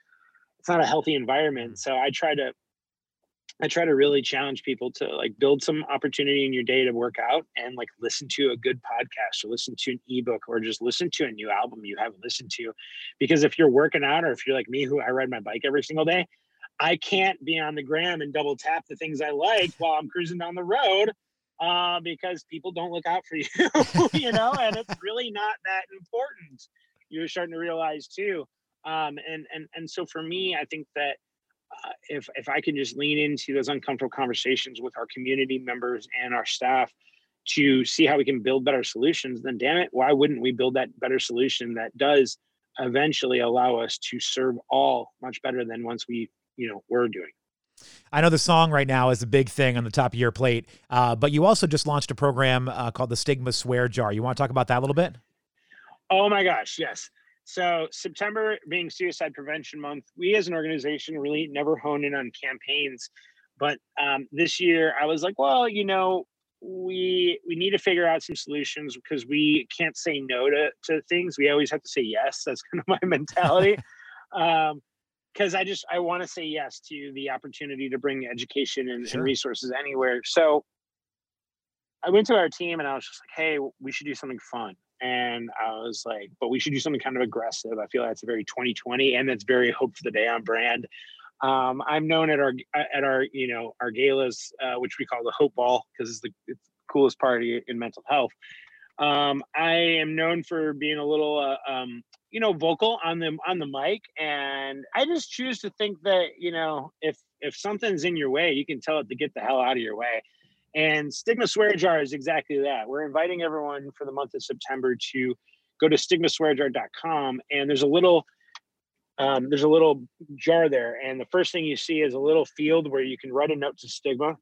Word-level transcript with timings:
it's 0.58 0.68
not 0.68 0.82
a 0.82 0.86
healthy 0.86 1.14
environment. 1.14 1.74
Mm. 1.74 1.78
So 1.78 1.94
I 1.94 2.10
try 2.12 2.34
to 2.34 2.52
I 3.62 3.68
try 3.68 3.86
to 3.86 3.94
really 3.94 4.20
challenge 4.20 4.62
people 4.64 4.90
to 4.92 5.16
like 5.16 5.32
build 5.38 5.62
some 5.62 5.82
opportunity 5.84 6.44
in 6.44 6.52
your 6.52 6.62
day 6.62 6.84
to 6.84 6.92
work 6.92 7.14
out 7.18 7.46
and 7.56 7.74
like 7.74 7.88
listen 8.00 8.28
to 8.32 8.50
a 8.50 8.56
good 8.56 8.78
podcast 8.82 9.44
or 9.44 9.50
listen 9.50 9.74
to 9.78 9.92
an 9.92 10.00
ebook 10.08 10.42
or 10.46 10.60
just 10.60 10.82
listen 10.82 11.08
to 11.14 11.24
a 11.24 11.30
new 11.30 11.50
album 11.50 11.84
you 11.84 11.96
haven't 11.98 12.22
listened 12.22 12.50
to. 12.50 12.72
Because 13.18 13.44
if 13.44 13.58
you're 13.58 13.70
working 13.70 14.04
out 14.04 14.24
or 14.24 14.32
if 14.32 14.46
you're 14.46 14.56
like 14.56 14.68
me, 14.68 14.84
who 14.84 15.00
I 15.00 15.08
ride 15.08 15.30
my 15.30 15.40
bike 15.40 15.62
every 15.64 15.82
single 15.82 16.04
day, 16.04 16.26
I 16.78 16.96
can't 16.96 17.42
be 17.44 17.58
on 17.58 17.74
the 17.74 17.82
gram 17.82 18.20
and 18.20 18.32
double 18.32 18.56
tap 18.56 18.84
the 18.88 18.96
things 18.96 19.22
I 19.22 19.30
like 19.30 19.72
while 19.78 19.92
I'm 19.92 20.08
cruising 20.08 20.38
down 20.38 20.54
the 20.54 20.62
road 20.62 21.12
uh, 21.58 22.00
because 22.00 22.44
people 22.50 22.72
don't 22.72 22.90
look 22.90 23.06
out 23.06 23.24
for 23.24 23.36
you, 23.36 24.08
you 24.12 24.32
know, 24.32 24.52
and 24.52 24.76
it's 24.76 24.94
really 25.02 25.30
not 25.30 25.56
that 25.64 25.82
important. 25.98 26.68
You're 27.08 27.28
starting 27.28 27.54
to 27.54 27.58
realize 27.58 28.06
too. 28.06 28.44
Um, 28.84 29.18
and 29.28 29.46
and 29.52 29.66
and 29.74 29.90
so 29.90 30.06
for 30.06 30.22
me, 30.22 30.54
I 30.54 30.64
think 30.66 30.86
that 30.94 31.16
uh, 31.72 31.90
if 32.08 32.28
if 32.34 32.48
I 32.48 32.60
can 32.60 32.76
just 32.76 32.96
lean 32.96 33.18
into 33.18 33.54
those 33.54 33.68
uncomfortable 33.68 34.10
conversations 34.10 34.80
with 34.80 34.96
our 34.96 35.06
community 35.12 35.58
members 35.58 36.06
and 36.22 36.34
our 36.34 36.46
staff 36.46 36.92
to 37.54 37.84
see 37.84 38.06
how 38.06 38.16
we 38.16 38.24
can 38.24 38.42
build 38.42 38.64
better 38.64 38.82
solutions, 38.82 39.42
then 39.42 39.56
damn 39.58 39.76
it, 39.76 39.88
why 39.92 40.12
wouldn't 40.12 40.40
we 40.40 40.52
build 40.52 40.74
that 40.74 40.98
better 40.98 41.18
solution 41.18 41.74
that 41.74 41.96
does 41.96 42.38
eventually 42.78 43.40
allow 43.40 43.76
us 43.76 43.98
to 43.98 44.20
serve 44.20 44.56
all 44.68 45.12
much 45.22 45.40
better 45.42 45.64
than 45.64 45.84
once 45.84 46.06
we 46.08 46.28
you 46.56 46.68
know 46.68 46.82
were 46.88 47.08
doing. 47.08 47.30
I 48.10 48.22
know 48.22 48.30
the 48.30 48.38
song 48.38 48.70
right 48.70 48.86
now 48.86 49.10
is 49.10 49.22
a 49.22 49.26
big 49.26 49.50
thing 49.50 49.76
on 49.76 49.84
the 49.84 49.90
top 49.90 50.14
of 50.14 50.18
your 50.18 50.32
plate, 50.32 50.66
uh, 50.88 51.14
but 51.14 51.30
you 51.30 51.44
also 51.44 51.66
just 51.66 51.86
launched 51.86 52.10
a 52.10 52.14
program 52.14 52.68
uh, 52.68 52.90
called 52.90 53.10
the 53.10 53.16
Stigma 53.16 53.52
Swear 53.52 53.86
Jar. 53.88 54.12
You 54.12 54.22
want 54.22 54.36
to 54.36 54.42
talk 54.42 54.50
about 54.50 54.68
that 54.68 54.78
a 54.78 54.80
little 54.80 54.94
bit? 54.94 55.16
Oh 56.10 56.28
my 56.30 56.42
gosh, 56.42 56.78
yes. 56.78 57.10
So 57.46 57.86
September 57.92 58.58
being 58.68 58.90
Suicide 58.90 59.32
Prevention 59.32 59.80
Month, 59.80 60.04
we 60.16 60.34
as 60.34 60.48
an 60.48 60.54
organization 60.54 61.16
really 61.16 61.48
never 61.50 61.76
hone 61.76 62.04
in 62.04 62.12
on 62.12 62.32
campaigns. 62.42 63.08
But 63.58 63.78
um, 64.02 64.26
this 64.32 64.60
year, 64.60 64.94
I 65.00 65.06
was 65.06 65.22
like, 65.22 65.38
well, 65.38 65.68
you 65.68 65.84
know, 65.84 66.24
we 66.60 67.38
we 67.46 67.54
need 67.54 67.70
to 67.70 67.78
figure 67.78 68.06
out 68.06 68.24
some 68.24 68.34
solutions 68.34 68.96
because 68.96 69.26
we 69.26 69.68
can't 69.76 69.96
say 69.96 70.20
no 70.28 70.50
to 70.50 70.70
to 70.84 71.00
things. 71.08 71.38
We 71.38 71.48
always 71.48 71.70
have 71.70 71.82
to 71.82 71.88
say 71.88 72.02
yes. 72.02 72.42
That's 72.44 72.60
kind 72.62 72.80
of 72.80 72.88
my 73.00 73.06
mentality. 73.06 73.78
um, 74.36 74.82
because 75.32 75.54
I 75.54 75.62
just 75.62 75.84
I 75.92 76.00
want 76.00 76.22
to 76.22 76.28
say 76.28 76.44
yes 76.44 76.80
to 76.88 77.12
the 77.14 77.30
opportunity 77.30 77.88
to 77.90 77.98
bring 77.98 78.26
education 78.26 78.88
and, 78.88 79.06
sure. 79.06 79.18
and 79.18 79.24
resources 79.24 79.72
anywhere. 79.78 80.20
So 80.24 80.64
I 82.02 82.10
went 82.10 82.26
to 82.28 82.34
our 82.34 82.48
team 82.48 82.80
and 82.80 82.88
I 82.88 82.94
was 82.94 83.04
just 83.04 83.20
like, 83.22 83.36
hey, 83.36 83.58
we 83.80 83.92
should 83.92 84.06
do 84.06 84.14
something 84.14 84.38
fun 84.50 84.74
and 85.00 85.50
I 85.60 85.72
was 85.72 86.04
like, 86.06 86.30
but 86.40 86.48
we 86.48 86.58
should 86.58 86.72
do 86.72 86.80
something 86.80 87.00
kind 87.00 87.16
of 87.16 87.22
aggressive. 87.22 87.78
I 87.78 87.86
feel 87.86 88.04
that's 88.04 88.24
very 88.24 88.44
2020 88.44 89.14
and 89.14 89.28
that's 89.28 89.44
very 89.44 89.70
hope 89.70 89.96
for 89.96 90.02
the 90.04 90.10
day 90.10 90.28
on 90.28 90.42
brand. 90.42 90.86
Um, 91.42 91.82
I'm 91.86 92.06
known 92.06 92.30
at 92.30 92.40
our 92.40 92.52
at 92.74 93.04
our 93.04 93.24
you 93.32 93.48
know 93.48 93.74
our 93.80 93.90
galas, 93.90 94.52
uh, 94.62 94.80
which 94.80 94.98
we 94.98 95.04
call 95.04 95.22
the 95.22 95.32
Hope 95.36 95.54
Ball 95.54 95.84
because 95.92 96.10
it's 96.10 96.20
the, 96.20 96.30
it's 96.46 96.60
coolest 96.90 97.18
party 97.18 97.62
in 97.66 97.78
mental 97.78 98.02
health. 98.06 98.30
Um, 98.98 99.44
I 99.54 99.74
am 99.74 100.16
known 100.16 100.42
for 100.42 100.72
being 100.72 100.96
a 100.96 101.04
little 101.04 101.38
uh, 101.38 101.70
um, 101.70 102.02
you 102.30 102.40
know 102.40 102.54
vocal 102.54 102.98
on 103.04 103.18
the 103.18 103.36
on 103.46 103.58
the 103.58 103.66
mic, 103.66 104.02
and 104.18 104.84
I 104.94 105.04
just 105.04 105.30
choose 105.30 105.58
to 105.60 105.70
think 105.70 105.98
that 106.04 106.28
you 106.38 106.52
know 106.52 106.92
if 107.02 107.18
if 107.40 107.54
something's 107.54 108.04
in 108.04 108.16
your 108.16 108.30
way, 108.30 108.52
you 108.52 108.64
can 108.64 108.80
tell 108.80 108.98
it 109.00 109.08
to 109.10 109.14
get 109.14 109.34
the 109.34 109.40
hell 109.40 109.60
out 109.60 109.72
of 109.72 109.82
your 109.82 109.96
way. 109.96 110.22
And 110.76 111.12
Stigma 111.12 111.48
Swear 111.48 111.74
Jar 111.74 112.00
is 112.02 112.12
exactly 112.12 112.60
that. 112.60 112.86
We're 112.86 113.06
inviting 113.06 113.42
everyone 113.42 113.88
for 113.96 114.04
the 114.04 114.12
month 114.12 114.34
of 114.34 114.44
September 114.44 114.94
to 115.12 115.34
go 115.80 115.88
to 115.88 115.96
stigmaswearjar.com 115.96 117.40
and 117.50 117.68
there's 117.68 117.82
a 117.82 117.86
little 117.86 118.24
um, 119.18 119.48
there's 119.48 119.62
a 119.62 119.68
little 119.68 120.02
jar 120.36 120.68
there 120.68 120.98
and 121.02 121.18
the 121.18 121.26
first 121.26 121.52
thing 121.52 121.64
you 121.64 121.76
see 121.76 122.00
is 122.00 122.14
a 122.14 122.18
little 122.18 122.44
field 122.44 122.90
where 122.90 123.02
you 123.02 123.16
can 123.16 123.32
write 123.32 123.50
a 123.50 123.56
note 123.56 123.78
to 123.78 123.88
stigma 123.88 124.36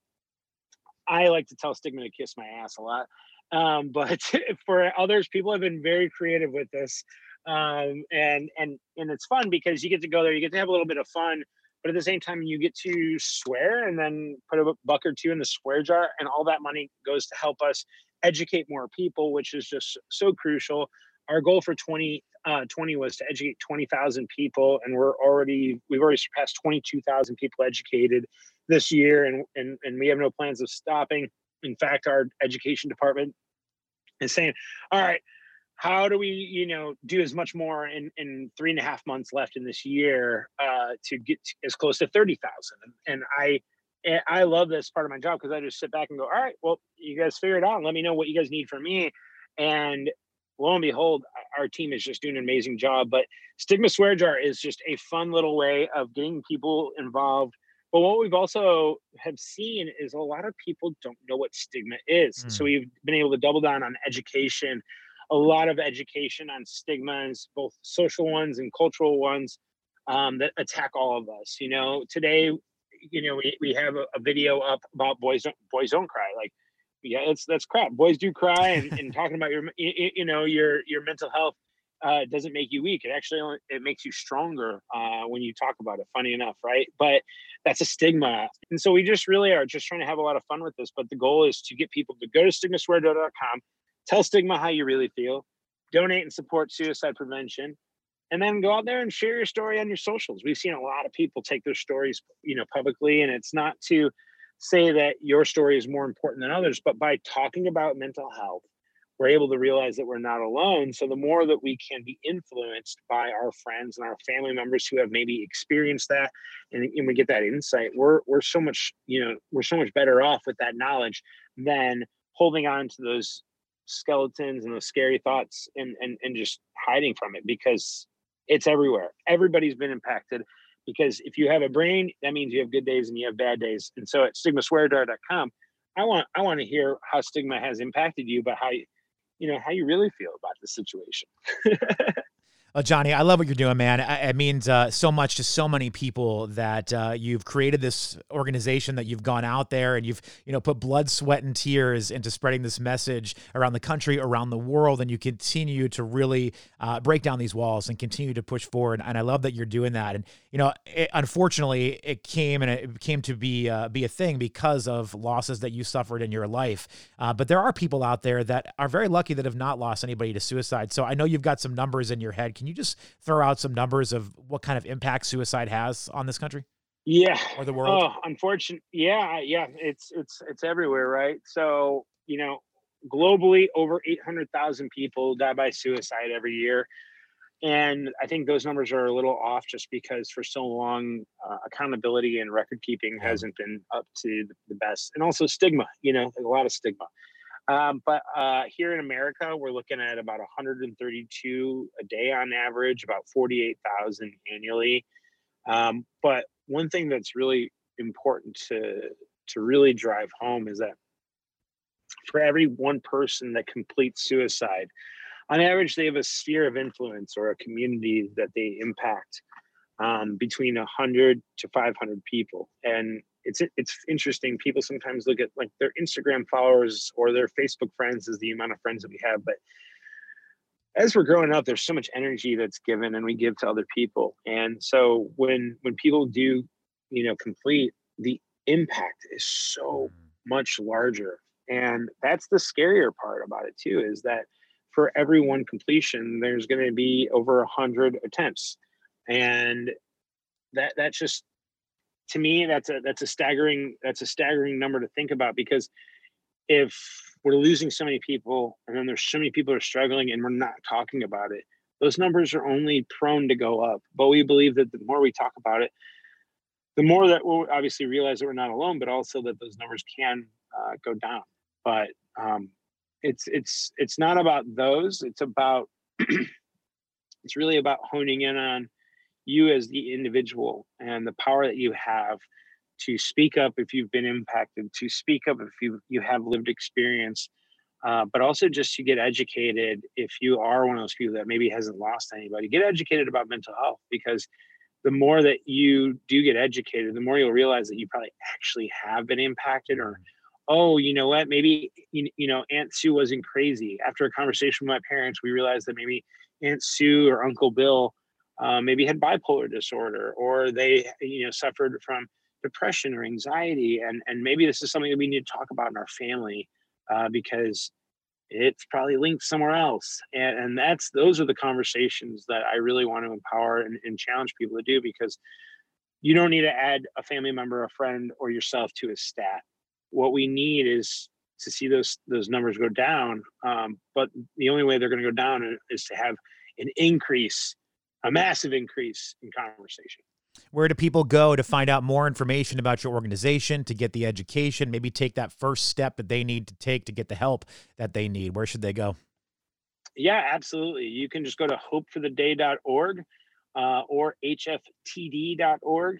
i 1.09 1.29
like 1.29 1.47
to 1.47 1.57
tell 1.57 1.75
stigma 1.75 2.03
to 2.03 2.11
kiss 2.11 2.35
my 2.37 2.45
ass 2.45 2.77
a 2.79 2.83
lot 2.83 3.07
um, 3.53 3.91
but 3.95 4.21
for 4.67 4.93
others 4.99 5.29
people 5.29 5.53
have 5.53 5.61
been 5.61 5.83
very 5.83 6.11
creative 6.11 6.51
with 6.53 6.69
this 6.73 7.05
um, 7.47 8.05
and 8.11 8.49
and 8.59 8.79
and 8.97 9.11
it's 9.11 9.27
fun 9.27 9.51
because 9.51 9.83
you 9.83 9.91
get 9.91 10.03
to 10.03 10.09
go 10.09 10.23
there 10.23 10.33
you 10.33 10.41
get 10.41 10.53
to 10.53 10.59
have 10.59 10.69
a 10.69 10.73
little 10.73 10.87
bit 10.87 10.99
of 10.99 11.07
fun 11.09 11.43
but 11.85 11.91
at 11.91 11.95
the 11.95 12.03
same 12.03 12.19
time 12.19 12.43
you 12.43 12.59
get 12.59 12.75
to 12.75 13.17
swear 13.19 13.87
and 13.87 13.99
then 13.99 14.37
put 14.51 14.59
a 14.59 14.73
buck 14.87 15.03
or 15.05 15.13
two 15.13 15.31
in 15.31 15.39
the 15.39 15.45
swear 15.45 15.83
jar 15.83 16.09
and 16.19 16.27
all 16.27 16.43
that 16.43 16.63
money 16.63 16.91
goes 17.05 17.27
to 17.27 17.35
help 17.39 17.61
us 17.61 17.85
educate 18.23 18.67
more 18.71 18.89
people 18.89 19.33
which 19.33 19.53
is 19.53 19.69
just 19.69 19.99
so 20.09 20.33
crucial. 20.33 20.89
Our 21.29 21.41
goal 21.41 21.61
for 21.61 21.75
2020 21.75 22.25
uh, 22.47 22.67
20 22.69 22.97
was 22.97 23.17
to 23.17 23.25
educate 23.31 23.59
20,000 23.67 24.29
people 24.35 24.81
and 24.85 24.95
we're 24.95 25.15
already 25.17 25.81
we've 25.89 26.01
already 26.01 26.19
surpassed 26.19 26.59
22,000 26.63 27.37
people 27.37 27.65
educated 27.65 28.27
this 28.69 28.91
year 28.91 29.27
and, 29.27 29.45
and 29.55 29.79
and 29.85 30.01
we 30.01 30.09
have 30.09 30.19
no 30.19 30.31
plans 30.31 30.63
of 30.63 30.71
stopping. 30.71 31.29
In 31.63 31.77
fact 31.77 32.07
our 32.07 32.29
education 32.43 32.89
department 32.89 33.35
is 34.21 34.33
saying 34.33 34.55
all 34.91 35.01
right 35.01 35.21
how 35.77 36.09
do 36.09 36.19
we 36.19 36.29
you 36.29 36.67
know 36.67 36.95
do 37.07 37.21
as 37.21 37.35
much 37.35 37.55
more 37.55 37.87
in 37.87 38.11
in 38.17 38.51
three 38.57 38.71
and 38.71 38.79
a 38.79 38.83
half 38.83 39.03
months 39.07 39.33
left 39.33 39.57
in 39.57 39.65
this 39.65 39.85
year 39.85 40.49
uh, 40.59 40.93
to 41.05 41.19
get 41.19 41.39
as 41.65 41.75
close 41.75 41.99
to 41.99 42.07
30,000 42.09 42.41
and 43.07 43.23
I 43.37 43.61
I 44.29 44.43
love 44.45 44.69
this 44.69 44.91
part 44.91 45.07
of 45.07 45.11
my 45.11 45.19
job 45.19 45.41
because 45.41 45.53
I 45.53 45.61
just 45.61 45.79
sit 45.79 45.91
back 45.91 46.09
and 46.11 46.19
go, 46.19 46.25
all 46.25 46.31
right, 46.31 46.55
well, 46.63 46.81
you 46.97 47.19
guys 47.19 47.39
figure 47.39 47.57
it 47.57 47.65
out 47.65 47.83
let 47.83 47.95
me 47.95 48.03
know 48.03 48.15
what 48.15 48.29
you 48.29 48.39
guys 48.39 48.51
need 48.51 48.69
from 48.69 48.83
me. 48.83 49.11
And 49.59 50.11
lo 50.59 50.75
and 50.75 50.83
behold, 50.83 51.25
our 51.59 51.69
team 51.69 51.93
is 51.93 52.03
just 52.03 52.23
doing 52.23 52.37
an 52.37 52.43
amazing 52.43 52.79
job. 52.79 53.11
But 53.11 53.27
Stigma 53.59 53.89
Swear 53.89 54.15
Jar 54.15 54.39
is 54.39 54.61
just 54.61 54.83
a 54.87 54.97
fun 54.97 55.33
little 55.33 55.57
way 55.57 55.89
of 55.95 56.13
getting 56.15 56.43
people 56.49 56.91
involved. 56.99 57.55
But 57.93 58.01
what 58.01 58.19
we've 58.19 58.35
also 58.35 58.97
have 59.19 59.39
seen 59.39 59.89
is 60.01 60.15
a 60.15 60.19
lot 60.19 60.45
of 60.45 60.55
people 60.65 60.95
don't 61.01 61.17
know 61.29 61.37
what 61.37 61.55
stigma 61.55 61.95
is. 62.09 62.45
Mm. 62.45 62.51
So 62.51 62.65
we've 62.65 62.91
been 63.05 63.15
able 63.15 63.31
to 63.31 63.37
double 63.37 63.61
down 63.61 63.85
on 63.85 63.95
education, 64.05 64.83
a 65.31 65.37
lot 65.37 65.69
of 65.69 65.79
education 65.79 66.51
on 66.51 66.65
stigmas, 66.65 67.49
both 67.55 67.73
social 67.83 68.31
ones 68.31 68.59
and 68.59 68.71
cultural 68.77 69.19
ones 69.19 69.59
um, 70.07 70.39
that 70.39 70.53
attack 70.57 70.91
all 70.95 71.19
of 71.19 71.29
us. 71.29 71.57
You 71.61 71.69
know, 71.69 72.05
today, 72.11 72.51
you 73.11 73.23
know, 73.23 73.37
we, 73.37 73.57
we 73.61 73.75
have 73.75 73.97
a, 73.97 74.05
a 74.15 74.21
video 74.21 74.61
up 74.61 74.81
about 74.95 75.21
boys 75.21 75.43
don't 75.43 75.57
boys 75.73 75.91
don't 75.91 76.09
cry. 76.09 76.33
Like, 76.37 76.53
yeah, 77.03 77.21
it's 77.27 77.45
that's 77.47 77.67
crap. 77.67 77.93
Boys 77.93 78.19
do 78.19 78.33
cry, 78.33 78.69
and, 78.69 78.99
and 78.99 79.15
talking 79.15 79.37
about 79.37 79.51
your 79.51 79.65
you, 79.77 80.11
you 80.15 80.25
know 80.25 80.45
your 80.45 80.81
your 80.87 81.03
mental 81.03 81.31
health 81.31 81.55
uh, 82.03 82.21
doesn't 82.31 82.53
make 82.53 82.69
you 82.71 82.83
weak. 82.83 83.03
It 83.05 83.11
actually 83.11 83.41
only, 83.41 83.59
it 83.69 83.83
makes 83.83 84.05
you 84.05 84.13
stronger 84.13 84.81
uh, 84.95 85.23
when 85.27 85.43
you 85.43 85.55
talk 85.55 85.77
about 85.81 85.99
it. 86.01 86.07
Funny 86.13 86.35
enough, 86.35 86.57
right? 86.63 86.87
But 86.99 87.23
that's 87.65 87.81
a 87.81 87.85
stigma, 87.85 88.49
and 88.71 88.81
so 88.81 88.93
we 88.93 89.03
just 89.03 89.27
really 89.27 89.53
are 89.53 89.65
just 89.65 89.87
trying 89.87 90.01
to 90.01 90.07
have 90.07 90.19
a 90.19 90.23
lot 90.23 90.37
of 90.37 90.43
fun 90.45 90.63
with 90.63 90.77
this. 90.77 90.91
But 90.95 91.09
the 91.09 91.17
goal 91.17 91.49
is 91.49 91.63
to 91.63 91.75
get 91.75 91.91
people 91.91 92.17
to 92.21 92.29
go 92.29 92.43
to 92.43 92.51
stigmaswear.com, 92.51 93.61
tell 94.07 94.23
Stigma 94.23 94.59
how 94.59 94.69
you 94.69 94.85
really 94.85 95.09
feel, 95.09 95.45
donate 95.93 96.23
and 96.23 96.33
support 96.33 96.73
suicide 96.73 97.15
prevention, 97.15 97.77
and 98.31 98.41
then 98.41 98.61
go 98.61 98.73
out 98.73 98.87
there 98.87 99.01
and 99.01 99.13
share 99.13 99.37
your 99.37 99.47
story 99.47 99.79
on 99.81 99.89
your 99.89 99.97
socials. 99.97 100.43
We've 100.45 100.57
seen 100.57 100.75
a 100.75 100.81
lot 100.81 101.07
of 101.07 101.13
people 101.13 101.43
take 101.43 101.63
their 101.65 101.75
stories, 101.75 102.23
you 102.43 102.57
know, 102.57 102.65
publicly, 102.73 103.23
and 103.23 103.31
it's 103.31 103.55
not 103.55 103.81
to 103.89 104.11
say 104.59 104.93
that 104.93 105.17
your 105.21 105.45
story 105.45 105.77
is 105.77 105.89
more 105.89 106.05
important 106.05 106.43
than 106.43 106.51
others, 106.51 106.81
but 106.85 106.99
by 106.99 107.19
talking 107.25 107.67
about 107.67 107.99
mental 107.99 108.31
health, 108.31 108.63
we're 109.19 109.29
able 109.29 109.49
to 109.49 109.59
realize 109.59 109.97
that 109.97 110.07
we're 110.07 110.19
not 110.19 110.41
alone. 110.41 110.93
So 110.93 111.07
the 111.07 111.17
more 111.17 111.47
that 111.47 111.63
we 111.63 111.77
can 111.77 112.03
be 112.05 112.19
influenced 112.25 112.99
by 113.09 113.31
our 113.31 113.53
friends 113.63 113.97
and 113.97 114.07
our 114.07 114.17
family 114.27 114.53
members 114.53 114.87
who 114.87 114.99
have 114.99 115.11
maybe 115.11 115.43
experienced 115.43 116.09
that, 116.09 116.31
and, 116.73 116.91
and 116.97 117.07
we 117.07 117.15
get 117.15 117.29
that 117.29 117.45
insight, 117.45 117.91
we're 117.95 118.21
we're 118.27 118.41
so 118.41 118.61
much, 118.61 118.93
you 119.07 119.25
know, 119.25 119.37
we're 119.53 119.63
so 119.63 119.77
much 119.77 119.95
better 119.95 120.21
off 120.21 120.43
with 120.47 120.57
that 120.59 120.77
knowledge 120.77 121.23
than 121.57 122.05
holding 122.33 122.67
on 122.67 122.89
to 122.89 122.97
those 123.03 123.43
skeletons 123.87 124.65
and 124.65 124.75
those 124.75 124.87
scary 124.87 125.21
thoughts 125.23 125.69
and 125.77 125.97
and, 126.01 126.19
and 126.23 126.37
just 126.37 126.61
hiding 126.87 127.15
from 127.19 127.35
it 127.35 127.47
because 127.47 128.07
it's 128.49 128.67
everywhere. 128.67 129.11
Everybody's 129.27 129.75
been 129.75 129.91
impacted 129.91 130.43
because 130.87 131.21
if 131.25 131.39
you 131.39 131.51
have 131.51 131.63
a 131.63 131.69
brain, 131.69 132.11
that 132.23 132.33
means 132.33 132.53
you 132.53 132.61
have 132.61 132.71
good 132.71 132.85
days 132.85 133.09
and 133.09 133.19
you 133.19 133.27
have 133.27 133.37
bad 133.37 133.61
days. 133.61 133.91
And 133.97 134.09
so 134.09 134.25
at 134.25 134.35
stigmaswear.com, 134.35 135.51
I 135.97 136.05
want 136.05 136.27
I 136.37 136.43
want 136.43 136.61
to 136.61 136.67
hear 136.67 136.97
how 137.11 137.21
stigma 137.21 137.61
has 137.61 137.81
impacted 137.81 138.29
you, 138.29 138.43
but 138.43 138.55
how 138.61 138.71
you, 138.71 138.85
you 139.39 139.49
know 139.49 139.59
how 139.65 139.73
you 139.73 139.87
really 139.87 140.11
feel 140.19 140.33
about 140.39 140.55
the 140.61 140.69
situation. 140.69 141.29
Well, 142.75 142.83
Jonny, 142.83 143.13
I 143.13 143.23
love 143.23 143.39
what 143.39 143.47
you're 143.47 143.55
doing, 143.55 143.77
man. 143.77 144.01
It 144.01 144.35
means 144.35 144.69
uh, 144.69 144.91
so 144.91 145.13
much 145.13 145.37
to 145.37 145.45
so 145.45 145.69
many 145.69 145.91
people 145.91 146.49
that 146.49 146.93
uh, 146.93 147.15
you've 147.17 147.45
created 147.45 147.81
this 147.81 148.19
organization 148.33 148.97
that 148.97 149.07
you've 149.07 149.23
gone 149.23 149.45
out 149.45 149.71
there 149.71 149.95
and 149.95 150.05
you've 150.05 150.21
you 150.45 150.53
know 150.53 150.61
put 150.61 150.81
blood, 150.81 151.09
sweat, 151.09 151.45
and 151.45 151.55
tears 151.55 152.11
into 152.11 152.33
spreading 152.33 152.63
this 152.63 152.81
message 152.81 153.37
around 153.55 153.75
the 153.75 153.81
country, 153.81 154.19
around 154.19 154.51
the 154.51 154.59
world, 154.59 155.01
and 155.01 155.09
you 155.09 155.19
continue 155.19 155.89
to 155.91 156.03
really 156.03 156.53
uh, 156.81 156.99
break 156.99 157.23
down 157.23 157.39
these 157.39 157.55
walls 157.55 157.89
and 157.89 157.97
continue 157.97 158.35
to 158.35 158.43
push 158.43 158.65
forward. 158.65 159.01
And 159.07 159.17
I 159.17 159.21
love 159.21 159.43
that 159.43 159.55
you're 159.55 159.67
doing 159.67 159.93
that. 159.93 160.17
And 160.17 160.25
you 160.51 160.59
know, 160.59 160.73
it, 160.85 161.11
unfortunately, 161.15 162.01
it 162.03 162.25
came 162.25 162.61
and 162.61 162.71
it 162.73 162.99
came 162.99 163.23
to 163.23 163.37
be 163.37 163.71
uh, 163.71 163.89
be 163.89 164.03
a 164.03 164.09
thing 164.09 164.37
because 164.37 164.89
of 164.89 165.15
losses 165.15 165.61
that 165.61 165.71
you 165.71 165.85
suffered 165.85 166.23
in 166.23 166.33
your 166.33 166.49
life. 166.49 166.89
Uh, 167.21 167.33
but 167.33 167.47
there 167.47 167.61
are 167.61 167.73
people 167.73 168.03
out 168.03 168.25
there 168.25 168.43
that 168.43 168.75
are 168.81 168.89
very 168.89 169.07
lucky 169.07 169.33
that 169.35 169.45
have 169.45 169.55
not 169.55 169.79
lost 169.79 170.03
anybody 170.03 170.33
to 170.33 170.41
suicide. 170.41 170.93
So 170.93 171.05
I 171.05 171.15
know 171.15 171.25
you've 171.25 171.41
got 171.41 171.61
some 171.61 171.77
numbers 171.77 172.11
in 172.11 172.21
your 172.21 172.33
head. 172.33 172.57
Can 172.57 172.64
can 172.65 172.69
you 172.69 172.75
just 172.75 172.99
throw 173.21 173.47
out 173.47 173.61
some 173.61 173.75
numbers 173.75 174.15
of 174.15 174.35
what 174.49 174.63
kind 174.63 174.79
of 174.79 174.87
impact 174.87 175.27
suicide 175.27 175.69
has 175.69 176.09
on 176.15 176.25
this 176.25 176.39
country? 176.39 176.65
Yeah. 177.05 177.39
Or 177.59 177.67
the 177.67 177.75
world? 177.75 178.03
Oh, 178.03 178.21
unfortunate. 178.25 178.83
Yeah. 178.91 179.39
Yeah. 179.41 179.67
It's, 179.77 180.11
it's, 180.15 180.41
it's 180.49 180.65
everywhere. 180.65 181.07
Right. 181.07 181.37
So, 181.45 182.07
you 182.27 182.39
know, 182.39 182.61
globally 183.13 183.67
over 183.77 184.01
800,000 184.07 184.89
people 184.97 185.35
die 185.35 185.53
by 185.53 185.69
suicide 185.69 186.31
every 186.35 186.55
year. 186.55 186.89
And 187.63 188.09
I 188.23 188.27
think 188.27 188.47
those 188.47 188.65
numbers 188.65 188.93
are 188.93 189.05
a 189.05 189.15
little 189.15 189.39
off 189.39 189.67
just 189.67 189.89
because 189.91 190.31
for 190.31 190.43
so 190.43 190.65
long, 190.65 191.25
uh, 191.47 191.59
accountability 191.67 192.41
and 192.41 192.51
record 192.51 192.81
keeping 192.83 193.19
hasn't 193.23 193.55
been 193.57 193.83
up 193.95 194.07
to 194.23 194.47
the 194.69 194.75
best. 194.77 195.13
And 195.15 195.23
also 195.23 195.47
stigma, 195.47 195.85
you 196.01 196.15
know, 196.15 196.33
a 196.39 196.49
lot 196.49 196.65
of 196.65 196.73
stigma. 196.73 197.05
Um, 197.69 198.03
but 198.05 198.23
uh, 198.37 198.65
here 198.69 198.93
in 198.93 199.01
America, 199.01 199.57
we're 199.57 199.71
looking 199.71 200.01
at 200.01 200.19
about 200.19 200.39
132 200.39 201.91
a 202.01 202.05
day 202.05 202.31
on 202.31 202.53
average, 202.53 203.05
about 203.05 203.27
48,000 203.33 204.33
annually. 204.53 205.05
Um, 205.67 206.05
but 206.23 206.45
one 206.67 206.91
thing 206.91 207.09
that's 207.09 207.35
really 207.35 207.73
important 207.99 208.57
to 208.69 209.01
to 209.47 209.61
really 209.61 209.93
drive 209.93 210.31
home 210.41 210.69
is 210.69 210.79
that 210.79 210.95
for 212.31 212.41
every 212.41 212.67
one 212.67 213.01
person 213.01 213.53
that 213.53 213.67
completes 213.67 214.27
suicide, 214.27 214.89
on 215.51 215.61
average, 215.61 215.95
they 215.95 216.07
have 216.07 216.17
a 216.17 216.23
sphere 216.23 216.67
of 216.67 216.77
influence 216.77 217.35
or 217.37 217.51
a 217.51 217.57
community 217.57 218.31
that 218.37 218.49
they 218.55 218.79
impact 218.81 219.43
um, 219.99 220.37
between 220.37 220.77
100 220.77 221.43
to 221.59 221.69
500 221.69 222.23
people. 222.25 222.69
And 222.83 223.23
it's 223.45 223.61
it's 223.77 223.97
interesting. 224.09 224.59
People 224.59 224.83
sometimes 224.83 225.27
look 225.27 225.41
at 225.41 225.51
like 225.57 225.71
their 225.81 225.93
Instagram 226.01 226.45
followers 226.51 227.11
or 227.17 227.33
their 227.33 227.49
Facebook 227.49 227.91
friends 227.97 228.29
as 228.29 228.39
the 228.39 228.51
amount 228.51 228.73
of 228.73 228.81
friends 228.81 229.03
that 229.03 229.11
we 229.11 229.21
have, 229.23 229.45
but 229.45 229.57
as 230.97 231.17
we're 231.17 231.25
growing 231.25 231.53
up, 231.53 231.65
there's 231.65 231.85
so 231.85 231.93
much 231.93 232.09
energy 232.15 232.55
that's 232.55 232.79
given 232.79 233.15
and 233.15 233.25
we 233.25 233.35
give 233.35 233.57
to 233.57 233.69
other 233.69 233.85
people. 233.95 234.37
And 234.47 234.83
so 234.83 235.31
when 235.37 235.77
when 235.83 235.95
people 235.97 236.27
do, 236.27 236.63
you 237.11 237.25
know, 237.25 237.37
complete, 237.37 237.93
the 238.19 238.41
impact 238.67 239.27
is 239.33 239.45
so 239.45 240.09
mm. 240.09 240.17
much 240.47 240.79
larger. 240.81 241.39
And 241.69 242.09
that's 242.23 242.47
the 242.49 242.59
scarier 242.59 243.11
part 243.21 243.43
about 243.45 243.67
it 243.67 243.77
too, 243.77 244.05
is 244.07 244.23
that 244.23 244.45
for 244.93 245.11
every 245.17 245.41
one 245.41 245.65
completion, 245.65 246.39
there's 246.41 246.67
going 246.67 246.85
to 246.85 246.93
be 246.93 247.29
over 247.33 247.63
a 247.63 247.67
hundred 247.67 248.19
attempts. 248.25 248.77
And 249.29 249.91
that 250.75 250.93
that's 250.97 251.19
just 251.19 251.45
to 252.29 252.39
me 252.39 252.67
that's 252.67 252.89
a 252.89 253.01
that's 253.05 253.23
a 253.23 253.27
staggering 253.27 253.97
that's 254.03 254.23
a 254.23 254.27
staggering 254.27 254.79
number 254.79 255.01
to 255.01 255.09
think 255.09 255.31
about 255.31 255.57
because 255.57 255.89
if 256.69 256.97
we're 257.45 257.57
losing 257.57 257.91
so 257.91 258.05
many 258.05 258.19
people 258.25 258.79
and 258.89 258.97
then 258.97 259.07
there's 259.07 259.23
so 259.23 259.39
many 259.39 259.51
people 259.51 259.75
are 259.75 259.81
struggling 259.81 260.31
and 260.31 260.43
we're 260.43 260.49
not 260.49 260.75
talking 260.89 261.23
about 261.23 261.53
it 261.53 261.65
those 262.01 262.19
numbers 262.19 262.55
are 262.55 262.67
only 262.67 263.07
prone 263.19 263.49
to 263.49 263.55
go 263.55 263.81
up. 263.81 264.03
But 264.15 264.29
we 264.29 264.43
believe 264.43 264.75
that 264.75 264.93
the 264.93 264.99
more 265.07 265.21
we 265.21 265.33
talk 265.33 265.53
about 265.57 265.83
it 265.83 265.91
the 266.97 267.03
more 267.03 267.27
that 267.27 267.45
we'll 267.45 267.67
obviously 267.73 268.07
realize 268.07 268.39
that 268.39 268.47
we're 268.47 268.53
not 268.53 268.71
alone 268.71 268.99
but 268.99 269.09
also 269.09 269.43
that 269.43 269.59
those 269.59 269.77
numbers 269.79 270.05
can 270.17 270.47
uh, 270.77 270.93
go 271.05 271.15
down. 271.15 271.43
But 271.85 272.09
um, 272.41 272.71
it's 273.23 273.45
it's 273.47 273.93
it's 273.97 274.19
not 274.19 274.39
about 274.39 274.65
those. 274.75 275.23
It's 275.23 275.41
about 275.41 275.89
it's 276.19 277.57
really 277.57 277.79
about 277.79 277.99
honing 278.03 278.43
in 278.43 278.57
on 278.57 278.89
you 279.47 279.69
as 279.69 279.89
the 279.89 280.13
individual 280.13 280.87
and 281.01 281.27
the 281.27 281.35
power 281.35 281.67
that 281.67 281.77
you 281.77 281.93
have 281.93 282.39
to 283.01 283.19
speak 283.19 283.57
up 283.57 283.75
if 283.77 283.93
you've 283.93 284.11
been 284.11 284.25
impacted, 284.25 284.91
to 284.95 285.09
speak 285.09 285.43
up 285.49 285.59
if 285.61 285.71
you 285.83 286.01
you 286.09 286.21
have 286.21 286.45
lived 286.45 286.69
experience, 286.69 287.49
uh, 288.07 288.25
but 288.33 288.41
also 288.41 288.69
just 288.69 288.95
to 288.95 289.03
get 289.03 289.19
educated 289.19 290.03
if 290.17 290.31
you 290.41 290.61
are 290.61 290.87
one 290.87 290.97
of 290.97 291.03
those 291.03 291.15
people 291.15 291.35
that 291.35 291.47
maybe 291.47 291.69
hasn't 291.69 291.99
lost 291.99 292.33
anybody. 292.35 292.69
Get 292.69 292.83
educated 292.83 293.29
about 293.29 293.49
mental 293.49 293.75
health 293.81 294.01
because 294.11 294.47
the 295.03 295.11
more 295.11 295.43
that 295.43 295.59
you 295.67 296.19
do 296.29 296.43
get 296.43 296.57
educated, 296.57 297.15
the 297.15 297.21
more 297.21 297.39
you'll 297.39 297.53
realize 297.53 297.89
that 297.89 297.99
you 297.99 298.09
probably 298.09 298.33
actually 298.55 298.91
have 299.05 299.27
been 299.27 299.41
impacted 299.41 299.99
or 299.99 300.19
oh, 300.67 300.97
you 300.97 301.13
know 301.13 301.29
what, 301.29 301.47
maybe 301.49 301.93
you, 302.13 302.29
you 302.37 302.47
know 302.47 302.65
Aunt 302.71 302.95
Sue 302.95 303.15
wasn't 303.15 303.45
crazy. 303.45 303.99
After 304.07 304.25
a 304.25 304.31
conversation 304.31 304.87
with 304.87 304.95
my 304.95 305.01
parents, 305.09 305.41
we 305.43 305.51
realized 305.51 305.87
that 305.87 305.97
maybe 305.97 306.25
Aunt 306.63 306.83
Sue 306.83 307.29
or 307.29 307.45
Uncle 307.45 307.71
Bill 307.71 308.15
um, 308.63 308.85
maybe 308.85 309.07
had 309.07 309.21
bipolar 309.21 309.71
disorder 309.71 310.33
or 310.37 310.71
they 310.71 311.09
you 311.21 311.45
know 311.45 311.51
suffered 311.51 312.01
from 312.05 312.27
depression 312.63 313.15
or 313.15 313.25
anxiety 313.25 314.01
and 314.07 314.23
and 314.27 314.43
maybe 314.43 314.67
this 314.67 314.83
is 314.83 314.91
something 314.91 315.11
that 315.11 315.19
we 315.19 315.27
need 315.27 315.47
to 315.47 315.53
talk 315.53 315.67
about 315.71 315.91
in 315.91 315.97
our 315.97 316.07
family 316.19 316.69
uh, 317.13 317.29
because 317.31 317.91
it's 318.51 318.85
probably 318.91 319.17
linked 319.17 319.43
somewhere 319.43 319.75
else 319.75 320.21
and, 320.33 320.59
and 320.59 320.79
that's 320.79 321.11
those 321.15 321.41
are 321.41 321.47
the 321.47 321.55
conversations 321.55 322.45
that 322.49 322.63
i 322.73 322.77
really 322.77 323.05
want 323.05 323.25
to 323.25 323.33
empower 323.33 323.81
and, 323.81 323.99
and 324.05 324.19
challenge 324.19 324.55
people 324.59 324.77
to 324.77 324.83
do 324.83 325.01
because 325.03 325.39
you 326.25 326.33
don't 326.33 326.49
need 326.49 326.63
to 326.63 326.73
add 326.73 327.03
a 327.19 327.23
family 327.23 327.53
member 327.53 327.85
a 327.85 327.89
friend 327.91 328.33
or 328.39 328.51
yourself 328.51 328.91
to 328.95 329.11
a 329.11 329.17
stat. 329.17 329.61
What 330.09 330.33
we 330.33 330.47
need 330.47 330.87
is 330.87 331.29
to 331.61 331.71
see 331.71 331.87
those 331.87 332.19
those 332.27 332.49
numbers 332.49 332.79
go 332.79 332.89
down 332.89 333.43
um, 333.65 333.99
but 334.15 334.31
the 334.57 334.71
only 334.71 334.83
way 334.83 334.99
they're 334.99 335.11
going 335.11 335.23
to 335.23 335.31
go 335.31 335.35
down 335.35 335.79
is 335.91 336.05
to 336.05 336.17
have 336.17 336.35
an 336.79 336.89
increase 336.97 337.77
a 338.25 338.31
massive 338.31 338.73
increase 338.73 339.35
in 339.43 339.51
conversation. 339.57 340.25
Where 340.71 340.89
do 340.89 340.95
people 340.95 341.25
go 341.25 341.57
to 341.57 341.63
find 341.63 341.91
out 341.91 342.03
more 342.03 342.27
information 342.27 342.79
about 342.79 343.05
your 343.05 343.13
organization, 343.13 343.85
to 343.85 343.95
get 343.95 344.13
the 344.13 344.25
education, 344.25 344.91
maybe 344.91 345.11
take 345.11 345.35
that 345.35 345.53
first 345.53 345.87
step 345.87 346.17
that 346.17 346.29
they 346.29 346.45
need 346.45 346.69
to 346.69 346.75
take 346.77 347.07
to 347.07 347.13
get 347.13 347.29
the 347.29 347.35
help 347.35 347.65
that 347.97 348.15
they 348.15 348.29
need? 348.29 348.55
Where 348.55 348.67
should 348.67 348.83
they 348.83 348.93
go? 348.93 349.17
Yeah, 350.17 350.43
absolutely. 350.53 351.07
You 351.07 351.29
can 351.29 351.45
just 351.45 351.59
go 351.59 351.67
to 351.67 351.79
hopefortheday.org 351.93 353.25
uh, 353.75 354.03
or 354.09 354.37
hftd.org. 354.45 356.19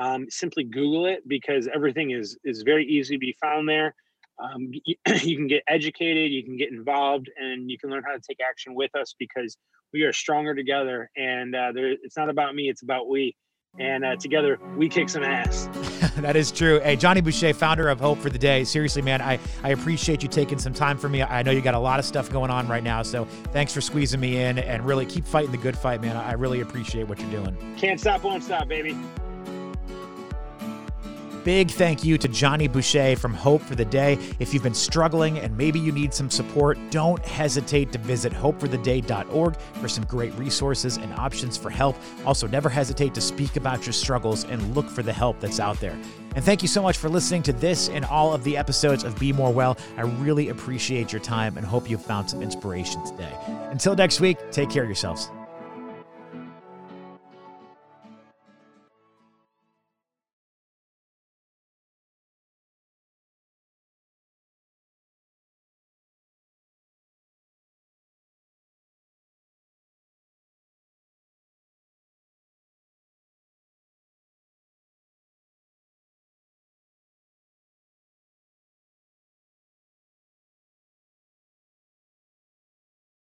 Um, 0.00 0.26
simply 0.30 0.64
Google 0.64 1.06
it 1.06 1.26
because 1.28 1.68
everything 1.72 2.12
is 2.12 2.38
is 2.44 2.62
very 2.62 2.86
easy 2.86 3.16
to 3.16 3.18
be 3.18 3.36
found 3.40 3.68
there. 3.68 3.94
Um, 4.38 4.70
you, 4.84 4.94
you 5.22 5.36
can 5.36 5.46
get 5.46 5.62
educated, 5.68 6.30
you 6.32 6.44
can 6.44 6.56
get 6.56 6.70
involved, 6.70 7.30
and 7.36 7.70
you 7.70 7.78
can 7.78 7.90
learn 7.90 8.02
how 8.04 8.12
to 8.12 8.20
take 8.26 8.38
action 8.46 8.74
with 8.74 8.94
us 8.94 9.14
because 9.18 9.56
we 9.92 10.02
are 10.02 10.12
stronger 10.12 10.54
together. 10.54 11.10
And 11.16 11.54
uh, 11.54 11.72
there, 11.72 11.92
it's 11.92 12.16
not 12.16 12.30
about 12.30 12.54
me; 12.54 12.68
it's 12.68 12.82
about 12.82 13.08
we 13.08 13.34
and 13.78 14.04
uh, 14.04 14.16
together 14.16 14.58
we 14.76 14.88
kick 14.88 15.08
some 15.08 15.22
ass. 15.22 15.68
that 16.18 16.34
is 16.34 16.50
true. 16.50 16.80
Hey, 16.80 16.96
Jonny 16.96 17.20
Boucher, 17.20 17.54
founder 17.54 17.88
of 17.88 18.00
Hope 18.00 18.18
for 18.18 18.30
the 18.30 18.38
Day. 18.38 18.64
Seriously, 18.64 19.02
man, 19.02 19.20
I, 19.22 19.38
I 19.62 19.70
appreciate 19.70 20.22
you 20.22 20.28
taking 20.28 20.58
some 20.58 20.74
time 20.74 20.98
for 20.98 21.08
me. 21.08 21.22
I 21.22 21.42
know 21.42 21.50
you 21.50 21.60
got 21.60 21.74
a 21.74 21.78
lot 21.78 21.98
of 21.98 22.04
stuff 22.04 22.30
going 22.30 22.50
on 22.50 22.66
right 22.66 22.82
now, 22.82 23.02
so 23.02 23.26
thanks 23.52 23.72
for 23.72 23.80
squeezing 23.80 24.20
me 24.20 24.38
in 24.38 24.58
and 24.58 24.84
really 24.84 25.06
keep 25.06 25.24
fighting 25.24 25.52
the 25.52 25.58
good 25.58 25.78
fight, 25.78 26.00
man. 26.00 26.16
I 26.16 26.32
really 26.32 26.60
appreciate 26.60 27.08
what 27.08 27.20
you're 27.20 27.30
doing. 27.30 27.56
Can't 27.76 28.00
stop, 28.00 28.24
won't 28.24 28.42
stop, 28.42 28.66
baby. 28.68 28.96
Big 31.44 31.70
thank 31.70 32.04
you 32.04 32.18
to 32.18 32.28
Jonny 32.28 32.68
Boucher 32.68 33.16
from 33.16 33.32
Hope 33.32 33.62
for 33.62 33.74
the 33.74 33.84
Day. 33.84 34.18
If 34.38 34.52
you've 34.52 34.62
been 34.62 34.74
struggling 34.74 35.38
and 35.38 35.56
maybe 35.56 35.80
you 35.80 35.90
need 35.90 36.12
some 36.12 36.28
support, 36.28 36.78
don't 36.90 37.24
hesitate 37.24 37.92
to 37.92 37.98
visit 37.98 38.32
hopefortheday.org 38.32 39.56
for 39.56 39.88
some 39.88 40.04
great 40.04 40.34
resources 40.34 40.98
and 40.98 41.12
options 41.14 41.56
for 41.56 41.70
help. 41.70 41.96
Also, 42.26 42.46
never 42.46 42.68
hesitate 42.68 43.14
to 43.14 43.22
speak 43.22 43.56
about 43.56 43.86
your 43.86 43.94
struggles 43.94 44.44
and 44.44 44.74
look 44.74 44.88
for 44.90 45.02
the 45.02 45.12
help 45.12 45.40
that's 45.40 45.60
out 45.60 45.80
there. 45.80 45.98
And 46.36 46.44
thank 46.44 46.60
you 46.60 46.68
so 46.68 46.82
much 46.82 46.98
for 46.98 47.08
listening 47.08 47.42
to 47.44 47.54
this 47.54 47.88
and 47.88 48.04
all 48.04 48.34
of 48.34 48.44
the 48.44 48.56
episodes 48.56 49.02
of 49.02 49.18
Be 49.18 49.32
More 49.32 49.52
Well. 49.52 49.78
I 49.96 50.02
really 50.02 50.50
appreciate 50.50 51.10
your 51.10 51.22
time 51.22 51.56
and 51.56 51.66
hope 51.66 51.88
you've 51.88 52.04
found 52.04 52.28
some 52.28 52.42
inspiration 52.42 53.02
today. 53.06 53.32
Until 53.70 53.96
next 53.96 54.20
week, 54.20 54.38
take 54.50 54.68
care 54.68 54.82
of 54.82 54.88
yourselves. 54.88 55.30